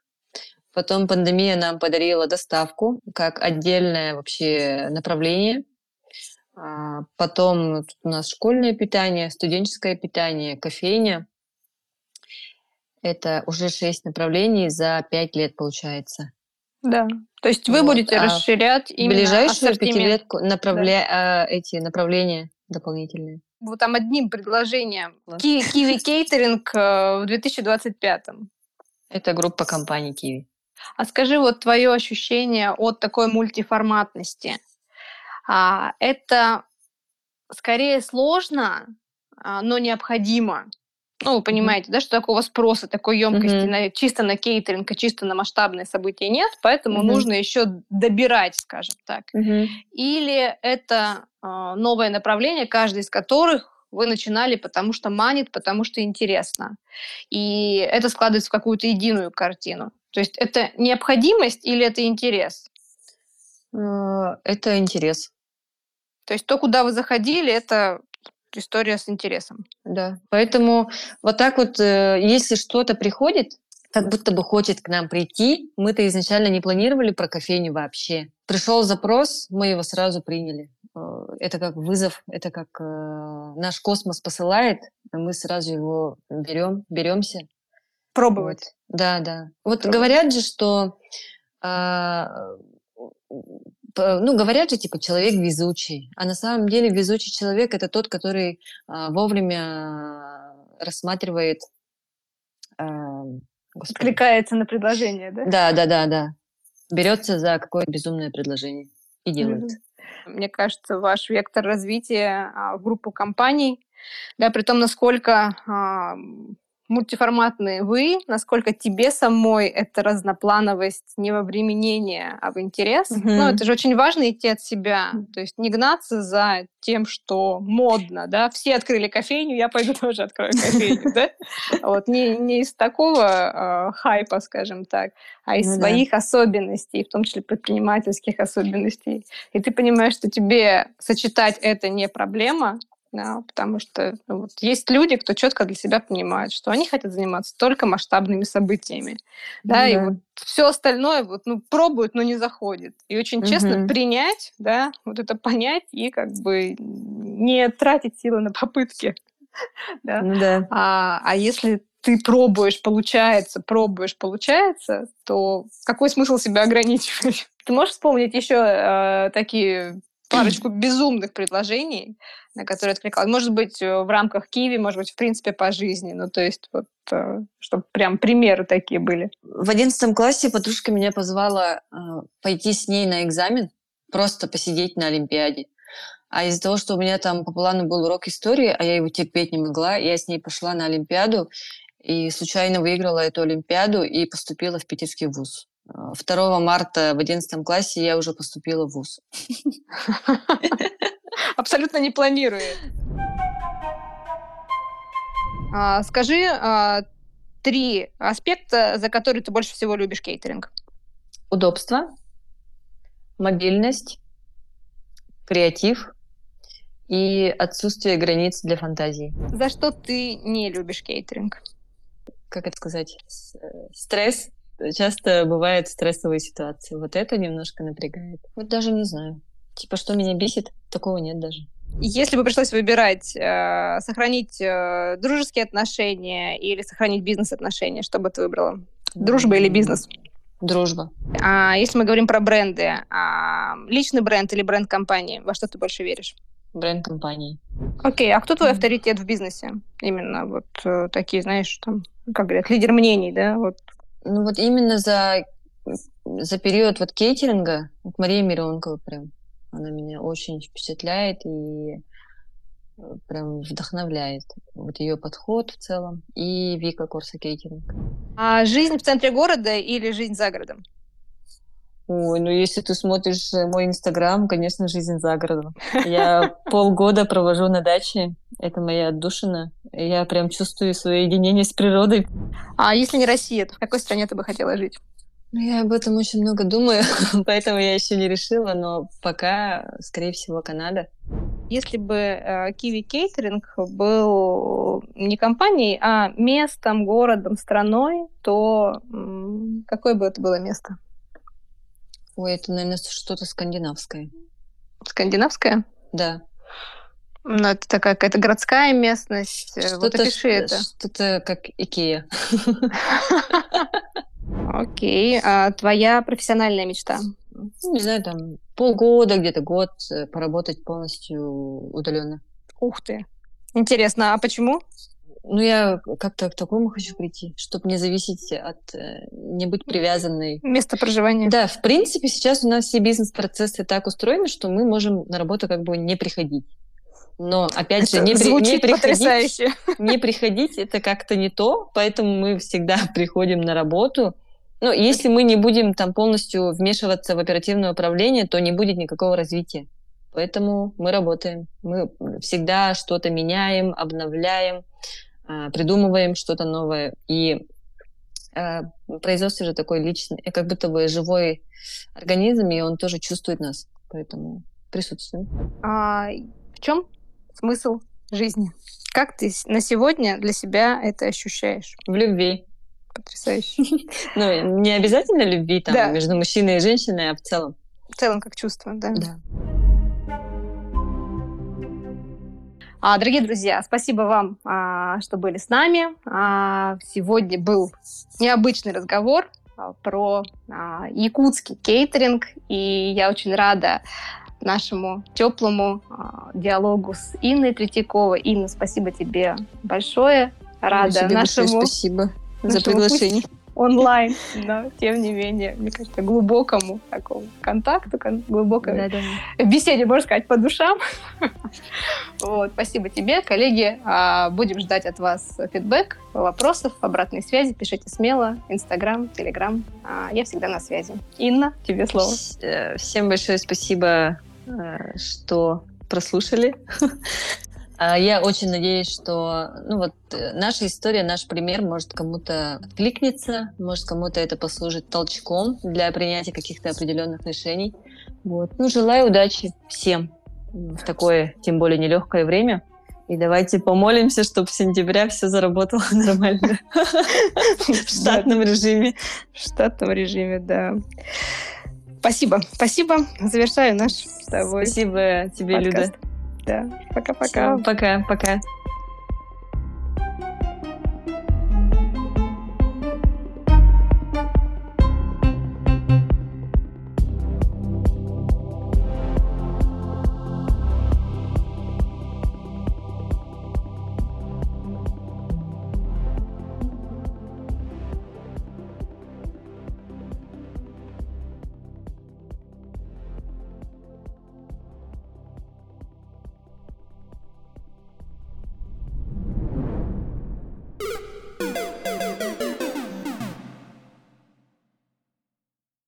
Потом 0.73 1.07
пандемия 1.07 1.55
нам 1.55 1.77
подарила 1.77 2.27
доставку 2.27 2.99
как 3.13 3.41
отдельное 3.41 4.15
вообще 4.15 4.87
направление. 4.89 5.63
А, 6.55 7.01
потом 7.15 7.85
у 8.03 8.09
нас 8.09 8.29
школьное 8.29 8.73
питание, 8.73 9.29
студенческое 9.29 9.95
питание, 9.95 10.57
кофейня. 10.57 11.27
Это 13.01 13.43
уже 13.45 13.69
шесть 13.69 14.05
направлений 14.05 14.69
за 14.69 15.05
пять 15.09 15.35
лет 15.35 15.55
получается. 15.55 16.31
Да. 16.81 17.07
То 17.41 17.49
есть 17.49 17.69
вы 17.69 17.81
вот. 17.81 17.87
будете 17.87 18.17
а 18.17 18.25
расширять 18.25 18.91
именно 18.91 19.19
ближайшую 19.19 19.71
ассортимент. 19.71 19.95
пятилетку 19.95 20.39
направля... 20.39 21.05
да. 21.09 21.45
эти 21.49 21.77
направления 21.77 22.49
дополнительные. 22.67 23.41
Вот 23.59 23.79
там 23.79 23.95
одним 23.95 24.29
предложением. 24.29 25.15
Киви 25.39 25.97
кейтеринг 25.97 26.73
э, 26.75 27.23
в 27.23 27.25
2025. 27.25 28.25
Это 29.09 29.33
группа 29.33 29.63
компаний 29.65 30.13
Киви. 30.13 30.47
А 30.97 31.05
скажи 31.05 31.39
вот 31.39 31.61
твое 31.61 31.91
ощущение 31.91 32.71
от 32.71 32.99
такой 32.99 33.27
мультиформатности. 33.27 34.59
А, 35.47 35.93
это 35.99 36.63
скорее 37.51 38.01
сложно, 38.01 38.87
а, 39.37 39.61
но 39.61 39.77
необходимо. 39.77 40.65
Ну, 41.23 41.35
вы 41.35 41.41
понимаете, 41.41 41.89
mm-hmm. 41.89 41.93
да, 41.93 42.01
что 42.01 42.09
такого 42.11 42.41
спроса, 42.41 42.87
такой 42.87 43.19
емкости 43.19 43.55
mm-hmm. 43.55 43.69
на, 43.69 43.89
чисто 43.89 44.23
на 44.23 44.35
кейтеринг, 44.35 44.91
и 44.91 44.95
чисто 44.95 45.25
на 45.25 45.35
масштабные 45.35 45.85
события 45.85 46.29
нет, 46.29 46.51
поэтому 46.61 46.99
mm-hmm. 46.99 47.05
нужно 47.05 47.33
еще 47.33 47.65
добирать, 47.89 48.55
скажем 48.55 48.95
так. 49.05 49.23
Mm-hmm. 49.35 49.67
Или 49.91 50.57
это 50.61 51.25
э, 51.41 51.47
новое 51.47 52.09
направление, 52.09 52.65
каждый 52.65 52.99
из 52.99 53.09
которых 53.09 53.73
вы 53.91 54.07
начинали, 54.07 54.55
потому 54.55 54.91
что 54.91 55.09
манит, 55.09 55.51
потому 55.51 55.83
что 55.83 56.01
интересно. 56.01 56.75
И 57.29 57.75
это 57.77 58.09
складывается 58.09 58.49
в 58.49 58.51
какую-то 58.51 58.87
единую 58.87 59.31
картину. 59.31 59.91
То 60.13 60.19
есть 60.19 60.37
это 60.37 60.71
необходимость 60.77 61.65
или 61.65 61.85
это 61.85 62.05
интерес? 62.05 62.69
А, 63.75 64.37
это 64.43 64.77
интерес. 64.77 65.31
То 66.25 66.33
есть 66.33 66.45
то, 66.45 66.57
куда 66.57 66.83
вы 66.83 66.91
заходили, 66.91 67.51
это 67.51 67.99
история 68.55 68.99
с 68.99 69.09
интересом. 69.09 69.65
Да. 69.83 70.19
Поэтому 70.29 70.91
вот 71.23 71.37
так 71.37 71.57
вот, 71.57 71.79
э, 71.79 72.19
если 72.21 72.53
что-то 72.53 72.93
приходит, 72.93 73.53
как 73.91 74.09
будто 74.09 74.31
бы 74.31 74.43
хочет 74.43 74.81
к 74.81 74.87
нам 74.87 75.09
прийти, 75.09 75.71
мы-то 75.75 76.07
изначально 76.07 76.47
не 76.47 76.61
планировали 76.61 77.11
про 77.11 77.27
кофейню 77.27 77.73
вообще. 77.73 78.29
Пришел 78.45 78.83
запрос, 78.83 79.47
мы 79.49 79.67
его 79.67 79.81
сразу 79.81 80.21
приняли. 80.21 80.69
Э, 80.95 81.25
это 81.39 81.57
как 81.57 81.75
вызов, 81.75 82.23
это 82.29 82.51
как 82.51 82.67
э, 82.79 82.83
наш 82.83 83.79
космос 83.81 84.21
посылает, 84.21 84.79
мы 85.11 85.33
сразу 85.33 85.73
его 85.73 86.17
берем, 86.29 86.83
беремся 86.89 87.47
Пробовать. 88.13 88.73
Вот. 88.87 88.97
Да, 88.97 89.19
да. 89.19 89.49
Вот 89.63 89.81
Пробовать. 89.81 89.93
говорят 89.93 90.33
же, 90.33 90.41
что 90.41 90.99
а, 91.61 92.29
ну, 93.95 94.37
говорят 94.37 94.69
же, 94.69 94.77
типа, 94.77 94.99
человек 94.99 95.33
везучий. 95.33 96.11
А 96.15 96.25
на 96.25 96.35
самом 96.35 96.67
деле 96.67 96.89
везучий 96.89 97.31
человек– 97.31 97.73
это 97.75 97.87
тот, 97.87 98.07
который 98.07 98.59
а, 98.87 99.11
вовремя 99.11 100.53
рассматривает 100.79 101.59
Откликается 103.75 104.55
на 104.55 104.65
предложение, 104.65 105.31
да? 105.31 105.45
Да, 105.45 105.71
да, 105.71 105.85
да, 105.85 106.05
да. 106.05 106.27
Берется 106.91 107.39
за 107.39 107.57
какое-то 107.59 107.91
безумное 107.91 108.29
предложение 108.29 108.89
и 109.25 109.31
делает. 109.31 109.71
Мне 110.25 110.47
кажется, 110.47 110.99
ваш 110.99 111.29
вектор 111.29 111.65
развития 111.65 112.51
а, 112.55 112.77
в 112.77 112.83
группу 112.83 113.11
компаний, 113.11 113.85
да, 114.37 114.49
при 114.51 114.61
том, 114.61 114.79
насколько 114.79 115.55
а, 115.65 116.15
мультиформатные 116.87 117.83
вы, 117.83 118.19
насколько 118.27 118.73
тебе 118.73 119.11
самой 119.11 119.67
эта 119.67 120.03
разноплановость 120.03 121.13
не 121.17 121.31
во 121.31 121.43
применение, 121.43 122.37
а 122.41 122.51
в 122.51 122.59
интерес. 122.59 123.11
Mm-hmm. 123.11 123.21
Ну, 123.23 123.47
это 123.47 123.65
же 123.65 123.71
очень 123.71 123.95
важно 123.95 124.29
идти 124.29 124.49
от 124.49 124.61
себя. 124.61 125.11
То 125.33 125.39
есть 125.39 125.57
не 125.57 125.69
гнаться 125.69 126.21
за 126.21 126.67
тем, 126.79 127.05
что 127.05 127.59
модно, 127.59 128.27
да. 128.27 128.49
Все 128.49 128.75
открыли 128.75 129.07
кофейню, 129.07 129.55
я 129.55 129.69
пойду 129.69 129.93
тоже 129.99 130.23
открою 130.23 130.51
кофейню, 130.51 131.13
да. 131.13 131.29
Вот 131.81 132.07
не, 132.07 132.37
не 132.37 132.61
из 132.61 132.73
такого 132.73 133.89
э, 133.89 133.91
хайпа, 133.93 134.39
скажем 134.41 134.85
так, 134.85 135.11
а 135.45 135.57
из 135.57 135.67
ну, 135.67 135.75
своих 135.75 136.13
особенностей, 136.13 137.03
в 137.03 137.09
том 137.09 137.23
числе 137.23 137.41
предпринимательских 137.41 138.39
особенностей. 138.39 139.25
И 139.53 139.59
ты 139.59 139.71
понимаешь, 139.71 140.13
что 140.13 140.29
тебе 140.29 140.87
сочетать 140.99 141.57
это 141.61 141.89
не 141.89 142.07
проблема, 142.07 142.79
да, 143.13 143.43
потому 143.47 143.79
что 143.79 144.17
ну, 144.27 144.41
вот, 144.41 144.51
есть 144.59 144.89
люди, 144.89 145.15
кто 145.15 145.33
четко 145.33 145.65
для 145.65 145.75
себя 145.75 145.99
понимает, 145.99 146.51
что 146.51 146.71
они 146.71 146.87
хотят 146.87 147.13
заниматься 147.13 147.55
только 147.55 147.85
масштабными 147.85 148.43
событиями, 148.43 149.19
да, 149.63 149.75
да. 149.75 149.87
и 149.87 149.97
вот 149.97 150.15
все 150.33 150.67
остальное 150.67 151.23
вот, 151.23 151.43
ну, 151.45 151.61
пробуют, 151.69 152.15
но 152.15 152.23
не 152.23 152.35
заходит. 152.35 152.95
И 153.07 153.17
очень 153.17 153.43
честно 153.43 153.87
принять, 153.87 154.53
да, 154.57 154.91
вот 155.05 155.19
это 155.19 155.35
понять 155.35 155.83
и 155.91 156.09
как 156.09 156.33
бы 156.33 156.75
не 156.79 157.69
тратить 157.69 158.19
силы 158.19 158.41
на 158.41 158.51
попытки. 158.51 159.15
да. 160.03 160.21
Да. 160.21 160.67
А, 160.71 161.21
а 161.23 161.35
если 161.35 161.83
ты 162.01 162.19
пробуешь, 162.19 162.81
получается, 162.81 163.61
пробуешь, 163.61 164.17
получается, 164.17 165.07
то 165.23 165.65
какой 165.85 166.09
смысл 166.09 166.37
себя 166.37 166.63
ограничивать? 166.63 167.47
Ты 167.65 167.71
можешь 167.71 167.93
вспомнить 167.93 168.33
еще 168.33 168.55
э, 168.55 169.29
такие 169.33 170.01
парочку 170.33 170.69
безумных 170.69 171.33
предложений, 171.33 172.17
на 172.55 172.65
которые 172.65 172.93
откликалась. 172.93 173.29
Может 173.29 173.51
быть, 173.51 173.81
э, 173.81 174.03
в 174.03 174.09
рамках 174.09 174.47
Киви, 174.49 174.77
может 174.77 174.97
быть, 174.97 175.11
в 175.11 175.15
принципе, 175.15 175.53
по 175.53 175.71
жизни. 175.71 176.13
Ну, 176.13 176.29
то 176.29 176.41
есть, 176.41 176.69
вот, 176.73 176.85
э, 177.11 177.39
чтобы 177.59 177.83
прям 177.91 178.17
примеры 178.17 178.65
такие 178.65 178.99
были. 178.99 179.29
В 179.43 179.69
одиннадцатом 179.69 180.15
классе 180.15 180.49
подружка 180.49 180.91
меня 180.91 181.11
позвала 181.11 181.75
э, 181.75 181.95
пойти 182.41 182.73
с 182.73 182.87
ней 182.87 183.05
на 183.05 183.23
экзамен, 183.23 183.69
просто 184.11 184.47
посидеть 184.47 184.95
на 184.95 185.07
Олимпиаде. 185.07 185.65
А 186.29 186.45
из-за 186.45 186.61
того, 186.61 186.77
что 186.77 186.95
у 186.95 186.99
меня 186.99 187.19
там 187.19 187.45
по 187.45 187.51
плану 187.51 187.85
был 187.85 188.05
урок 188.05 188.27
истории, 188.27 188.75
а 188.77 188.83
я 188.83 188.95
его 188.95 189.09
терпеть 189.09 189.51
не 189.51 189.59
могла, 189.59 189.97
я 189.97 190.17
с 190.17 190.27
ней 190.27 190.39
пошла 190.39 190.73
на 190.73 190.85
Олимпиаду 190.85 191.49
и 191.99 192.31
случайно 192.31 192.81
выиграла 192.81 193.19
эту 193.19 193.41
Олимпиаду 193.43 194.03
и 194.03 194.25
поступила 194.25 194.79
в 194.79 194.87
питерский 194.87 195.27
вуз. 195.27 195.67
2 195.85 196.59
марта 196.59 197.13
в 197.15 197.19
11 197.19 197.65
классе 197.65 198.03
я 198.03 198.17
уже 198.17 198.33
поступила 198.33 198.85
в 198.85 198.91
ВУЗ. 198.91 199.21
Абсолютно 201.57 201.97
не 201.97 202.11
планируя. 202.11 202.75
А, 205.75 206.03
скажи 206.03 206.45
а, 206.45 207.01
три 207.61 208.11
аспекта, 208.19 208.97
за 208.97 209.09
которые 209.09 209.41
ты 209.41 209.51
больше 209.51 209.73
всего 209.73 209.95
любишь 209.95 210.21
кейтеринг. 210.21 210.71
Удобство, 211.49 212.09
мобильность, 213.37 214.19
креатив 215.45 216.13
и 217.07 217.53
отсутствие 217.57 218.17
границ 218.17 218.61
для 218.61 218.77
фантазии. 218.77 219.33
За 219.49 219.69
что 219.69 219.91
ты 219.91 220.35
не 220.35 220.71
любишь 220.71 221.03
кейтеринг? 221.03 221.61
Как 222.49 222.67
это 222.67 222.77
сказать? 222.77 223.17
Э, 223.55 223.87
стресс, 223.93 224.49
часто 224.95 225.45
бывают 225.45 225.87
стрессовые 225.87 226.39
ситуации. 226.39 226.95
Вот 226.95 227.15
это 227.15 227.37
немножко 227.37 227.83
напрягает. 227.83 228.41
Вот 228.55 228.67
даже 228.67 228.91
не 228.91 229.03
знаю. 229.03 229.41
Типа, 229.75 229.97
что 229.97 230.15
меня 230.15 230.33
бесит, 230.33 230.71
такого 230.89 231.17
нет 231.17 231.39
даже. 231.39 231.67
Если 231.99 232.35
бы 232.35 232.43
пришлось 232.43 232.71
выбирать, 232.71 233.35
э, 233.35 233.99
сохранить 234.01 234.59
э, 234.59 235.17
дружеские 235.19 235.63
отношения 235.63 236.57
или 236.57 236.81
сохранить 236.81 237.23
бизнес-отношения, 237.23 238.01
что 238.01 238.19
бы 238.19 238.29
ты 238.29 238.41
выбрала? 238.41 238.79
Дружба 239.13 239.57
или 239.57 239.69
бизнес? 239.69 240.07
Дружба. 240.59 241.11
А 241.41 241.75
если 241.77 241.97
мы 241.97 242.05
говорим 242.05 242.25
про 242.25 242.39
бренды, 242.39 242.93
а, 243.09 243.75
личный 243.87 244.21
бренд 244.21 244.51
или 244.53 244.61
бренд 244.61 244.89
компании, 244.89 245.39
во 245.39 245.53
что 245.53 245.67
ты 245.67 245.77
больше 245.77 246.03
веришь? 246.03 246.35
Бренд 246.73 247.05
компании. 247.05 247.59
Окей, 248.01 248.33
а 248.33 248.39
кто 248.39 248.55
твой 248.55 248.71
авторитет 248.71 249.19
в 249.19 249.25
бизнесе? 249.25 249.73
Именно 250.01 250.45
вот 250.45 250.65
э, 250.85 251.09
такие, 251.11 251.43
знаешь, 251.43 251.77
там, 251.77 252.03
как 252.33 252.47
говорят, 252.47 252.69
лидер 252.69 252.91
мнений, 252.91 253.31
да? 253.31 253.57
Вот 253.57 253.77
ну 254.25 254.43
вот 254.43 254.57
именно 254.57 254.97
за, 254.97 255.45
за 256.25 256.57
период 256.57 256.99
вот 256.99 257.13
кейтеринга, 257.13 257.89
вот 258.03 258.17
Мария 258.17 258.41
Миронкова 258.41 258.97
прям, 258.97 259.31
она 259.71 259.89
меня 259.89 260.21
очень 260.21 260.61
впечатляет 260.61 261.45
и 261.45 262.01
э, 262.97 263.15
прям 263.27 263.61
вдохновляет. 263.61 264.43
Вот 264.75 264.99
ее 264.99 265.17
подход 265.17 265.71
в 265.71 265.77
целом 265.77 266.23
и 266.35 266.77
Вика 266.77 267.07
Корса 267.07 267.37
Кейтеринг. 267.37 267.83
А 268.37 268.65
жизнь 268.65 268.97
в 268.97 269.01
центре 269.01 269.31
города 269.31 269.75
или 269.75 270.11
жизнь 270.11 270.35
за 270.35 270.51
городом? 270.51 270.83
Ой, 272.07 272.39
ну 272.39 272.49
если 272.49 272.81
ты 272.81 272.95
смотришь 272.95 273.53
э, 273.53 273.65
мой 273.65 273.85
инстаграм, 273.85 274.47
конечно, 274.47 274.87
жизнь 274.87 275.19
за 275.19 275.37
городом. 275.37 275.73
Я 276.05 276.55
полгода 276.71 277.25
провожу 277.25 277.69
на 277.69 277.81
даче. 277.81 278.35
Это 278.59 278.81
моя 278.81 279.07
отдушина. 279.09 279.71
Я 279.91 280.25
прям 280.25 280.49
чувствую 280.49 280.93
свое 280.93 281.25
единение 281.25 281.63
с 281.63 281.71
природой. 281.71 282.27
А 282.77 282.93
если 282.93 283.17
не 283.17 283.25
Россия, 283.25 283.65
то 283.65 283.75
в 283.75 283.79
какой 283.79 283.99
стране 283.99 284.27
ты 284.27 284.35
бы 284.35 284.43
хотела 284.43 284.75
жить? 284.75 284.99
Ну, 285.53 285.61
я 285.61 285.81
об 285.81 285.91
этом 285.93 286.15
очень 286.17 286.41
много 286.41 286.63
думаю, 286.63 287.03
поэтому 287.45 287.77
я 287.79 287.93
еще 287.93 288.15
не 288.15 288.27
решила, 288.27 288.73
но 288.73 289.07
пока, 289.21 289.93
скорее 289.99 290.31
всего, 290.31 290.61
Канада. 290.61 291.07
Если 291.69 291.97
бы 291.97 292.15
э, 292.15 292.71
Kiwi 292.71 293.05
Catering 293.07 293.61
был 293.77 295.03
не 295.15 295.37
компанией, 295.37 295.99
а 296.01 296.29
местом, 296.37 297.05
городом, 297.05 297.55
страной, 297.55 298.27
то 298.41 298.99
м- 299.11 299.85
какое 299.87 300.15
бы 300.15 300.25
это 300.25 300.41
было 300.41 300.59
место? 300.59 300.97
Ой, 302.35 302.53
это, 302.53 302.71
наверное, 302.71 302.97
что-то 302.97 303.45
скандинавское. 303.45 304.29
Скандинавское? 305.05 305.85
Да. 306.11 306.41
Ну, 307.43 307.67
это 307.67 307.87
такая 307.87 308.15
какая-то 308.15 308.39
городская 308.39 308.93
местность. 308.93 309.71
Что-то, 309.71 309.99
вот 309.99 310.15
опиши 310.15 310.49
это. 310.49 310.81
Что-то 310.81 311.43
как 311.45 311.65
Икея. 311.77 312.25
Окей. 314.73 315.39
А 315.43 315.71
твоя 315.71 316.21
профессиональная 316.21 316.85
мечта? 316.85 317.19
Ну, 317.51 317.93
не 317.93 317.99
знаю, 317.99 318.23
там 318.23 318.57
полгода, 318.75 319.37
где-то 319.37 319.61
год 319.61 319.91
э, 320.09 320.25
поработать 320.25 320.83
полностью 320.83 321.93
удаленно. 321.93 322.41
Ух 322.79 323.01
ты. 323.01 323.25
Интересно, 323.73 324.33
а 324.33 324.37
почему? 324.37 324.81
Ну, 325.43 325.61
я 325.61 325.99
как-то 326.19 326.49
к 326.49 326.55
такому 326.55 326.89
хочу 326.89 327.15
прийти, 327.15 327.53
чтобы 327.57 327.89
не 327.89 327.97
зависеть 327.97 328.53
от, 328.53 328.95
э, 328.95 329.27
не 329.31 329.65
быть 329.65 329.83
привязанной. 329.83 330.59
Место 330.63 330.95
проживания. 330.95 331.49
Да, 331.49 331.67
в 331.67 331.81
принципе, 331.81 332.29
сейчас 332.29 332.63
у 332.63 332.69
нас 332.69 332.85
все 332.85 332.99
бизнес-процессы 332.99 333.83
так 333.83 334.07
устроены, 334.07 334.47
что 334.47 334.69
мы 334.69 334.85
можем 334.85 335.25
на 335.27 335.37
работу 335.37 335.67
как 335.67 335.83
бы 335.83 335.97
не 335.97 336.15
приходить. 336.15 336.65
Но, 337.37 337.67
опять 337.75 338.03
это 338.03 338.17
же, 338.17 338.23
не, 338.23 338.35
при, 338.35 338.71
не, 338.71 338.77
приходить, 338.79 339.61
не 339.99 340.17
приходить 340.17 340.77
это 340.77 341.01
как-то 341.01 341.35
не 341.35 341.49
то, 341.49 341.89
поэтому 341.93 342.35
мы 342.39 342.59
всегда 342.59 342.97
приходим 343.13 343.59
на 343.59 343.73
работу. 343.73 344.35
Ну, 344.79 344.91
если 344.91 345.27
мы 345.27 345.43
не 345.43 345.55
будем 345.55 345.93
там 345.93 346.13
полностью 346.13 346.71
вмешиваться 346.73 347.35
в 347.35 347.39
оперативное 347.39 347.91
управление, 347.91 348.47
то 348.47 348.59
не 348.59 348.71
будет 348.71 348.97
никакого 348.97 349.35
развития. 349.35 349.87
Поэтому 350.33 350.93
мы 350.97 351.11
работаем. 351.11 351.67
Мы 351.83 352.09
всегда 352.41 352.93
что-то 352.93 353.29
меняем, 353.29 353.93
обновляем. 353.95 354.83
А, 355.45 355.69
придумываем 355.69 356.35
что-то 356.35 356.65
новое. 356.65 357.13
И 357.27 357.67
э, 358.55 358.81
производство 359.21 359.65
же 359.65 359.73
такой 359.73 360.01
личный, 360.01 360.39
э, 360.43 360.51
как 360.51 360.67
будто 360.67 360.87
бы 360.87 361.07
живой 361.07 361.63
организм, 362.13 362.69
и 362.69 362.81
он 362.81 362.97
тоже 362.97 363.19
чувствует 363.19 363.59
нас, 363.59 363.87
поэтому 364.09 364.63
присутствуем. 364.89 365.47
А 365.83 366.29
в 366.75 366.79
чем 366.79 367.07
смысл 367.53 367.99
жизни? 368.31 368.71
Как 369.13 369.35
ты 369.37 369.51
на 369.67 369.81
сегодня 369.81 370.37
для 370.39 370.53
себя 370.53 370.99
это 371.03 371.25
ощущаешь? 371.25 371.95
В 372.07 372.15
любви. 372.15 372.65
Потрясающе. 373.13 373.83
Ну, 374.35 374.79
не 374.79 374.91
обязательно 374.91 375.43
любви 375.43 375.81
там 375.81 376.13
между 376.13 376.35
мужчиной 376.35 376.77
и 376.77 376.79
женщиной, 376.79 377.31
а 377.31 377.35
в 377.35 377.41
целом. 377.41 377.75
В 378.09 378.15
целом 378.15 378.39
как 378.39 378.55
чувство, 378.55 378.93
да? 378.95 379.13
Да. 379.15 379.39
Дорогие 383.17 383.41
друзья, 383.41 383.83
спасибо 383.83 384.21
вам, 384.21 384.57
а, 384.63 385.19
что 385.19 385.35
были 385.35 385.57
с 385.57 385.67
нами. 385.67 386.15
А, 386.25 386.97
сегодня 387.05 387.59
был 387.59 387.91
необычный 388.39 388.93
разговор 388.93 389.49
про 390.03 390.43
якутский 391.11 391.75
кейтеринг, 391.75 392.45
и 392.69 393.11
я 393.13 393.29
очень 393.29 393.53
рада 393.53 394.01
нашему 394.61 395.21
теплому 395.33 396.01
диалогу 396.53 397.13
с 397.13 397.35
Инной 397.41 397.73
Третьяковой. 397.73 398.39
Инна, 398.39 398.69
спасибо 398.69 399.11
тебе 399.11 399.57
большое. 399.83 400.53
Рада 400.79 401.27
нашему 401.27 401.81
спасибо. 401.81 402.31
за 402.61 402.79
приглашение 402.79 403.43
онлайн, 403.75 404.35
но 404.55 404.91
тем 404.99 405.21
не 405.21 405.33
менее, 405.33 405.75
мне 405.77 405.91
кажется, 405.91 406.21
глубокому 406.21 406.99
такому 407.09 407.47
контакту, 407.61 408.19
глубокой 408.47 408.95
да, 408.95 409.09
да. 409.57 409.63
беседе, 409.63 410.05
можно 410.05 410.23
сказать, 410.23 410.47
по 410.47 410.57
душам. 410.57 410.99
вот, 412.41 412.71
спасибо 412.73 413.09
тебе, 413.09 413.41
коллеги. 413.41 413.99
А, 414.05 414.49
будем 414.49 414.79
ждать 414.79 415.05
от 415.05 415.19
вас 415.19 415.57
фидбэк, 415.71 416.17
вопросов, 416.33 416.93
обратной 417.01 417.41
связи. 417.41 417.73
Пишите 417.73 418.09
смело. 418.09 418.57
Инстаграм, 418.69 419.27
Телеграм. 419.29 419.83
А, 420.03 420.29
я 420.31 420.43
всегда 420.43 420.67
на 420.67 420.79
связи. 420.79 421.15
Инна, 421.37 421.73
тебе 421.83 422.05
слово. 422.07 422.33
Э, 422.61 422.97
всем 422.97 423.29
большое 423.29 423.57
спасибо, 423.57 424.39
э, 424.67 425.17
что 425.17 425.83
прослушали. 426.09 426.75
А, 427.97 428.17
я 428.17 428.41
очень 428.41 428.69
надеюсь, 428.69 429.09
что 429.09 429.69
ну 429.87 429.97
вот, 429.97 430.13
э, 430.31 430.53
наша 430.53 430.87
история, 430.87 431.23
наш 431.23 431.47
пример 431.47 431.81
может 431.81 432.13
кому-то 432.13 432.75
откликнется, 432.75 433.71
может 433.77 434.05
кому-то 434.05 434.39
это 434.39 434.57
послужит 434.57 435.09
толчком 435.09 435.79
для 435.83 436.11
принятия 436.11 436.51
каких-то 436.51 436.89
определенных 436.89 437.45
решений. 437.45 437.93
Вот. 438.43 438.77
Ну, 438.77 438.89
желаю 438.89 439.27
удачи 439.27 439.73
всем 439.89 440.31
в 440.73 441.03
такое, 441.05 441.53
тем 441.61 441.79
более, 441.79 441.97
нелегкое 441.97 442.45
время. 442.45 442.83
И 443.29 443.37
давайте 443.37 443.79
помолимся, 443.79 444.43
чтобы 444.43 444.67
в 444.67 444.71
сентябре 444.71 445.29
все 445.29 445.47
заработало 445.47 446.03
нормально. 446.11 446.79
В 447.79 448.09
штатном 448.09 448.61
режиме. 448.61 449.13
В 449.53 449.59
штатном 449.59 450.11
режиме, 450.11 450.59
да. 450.59 450.95
Спасибо. 452.19 452.61
Спасибо. 452.73 453.17
Завершаю 453.39 453.95
наш 453.95 454.11
с 454.13 454.45
тобой 454.45 454.85
Спасибо 454.85 455.49
тебе, 455.55 455.79
Люда. 455.79 456.13
Да, 456.65 456.85
пока-пока. 457.13 457.77
Пока-пока. 457.77 458.59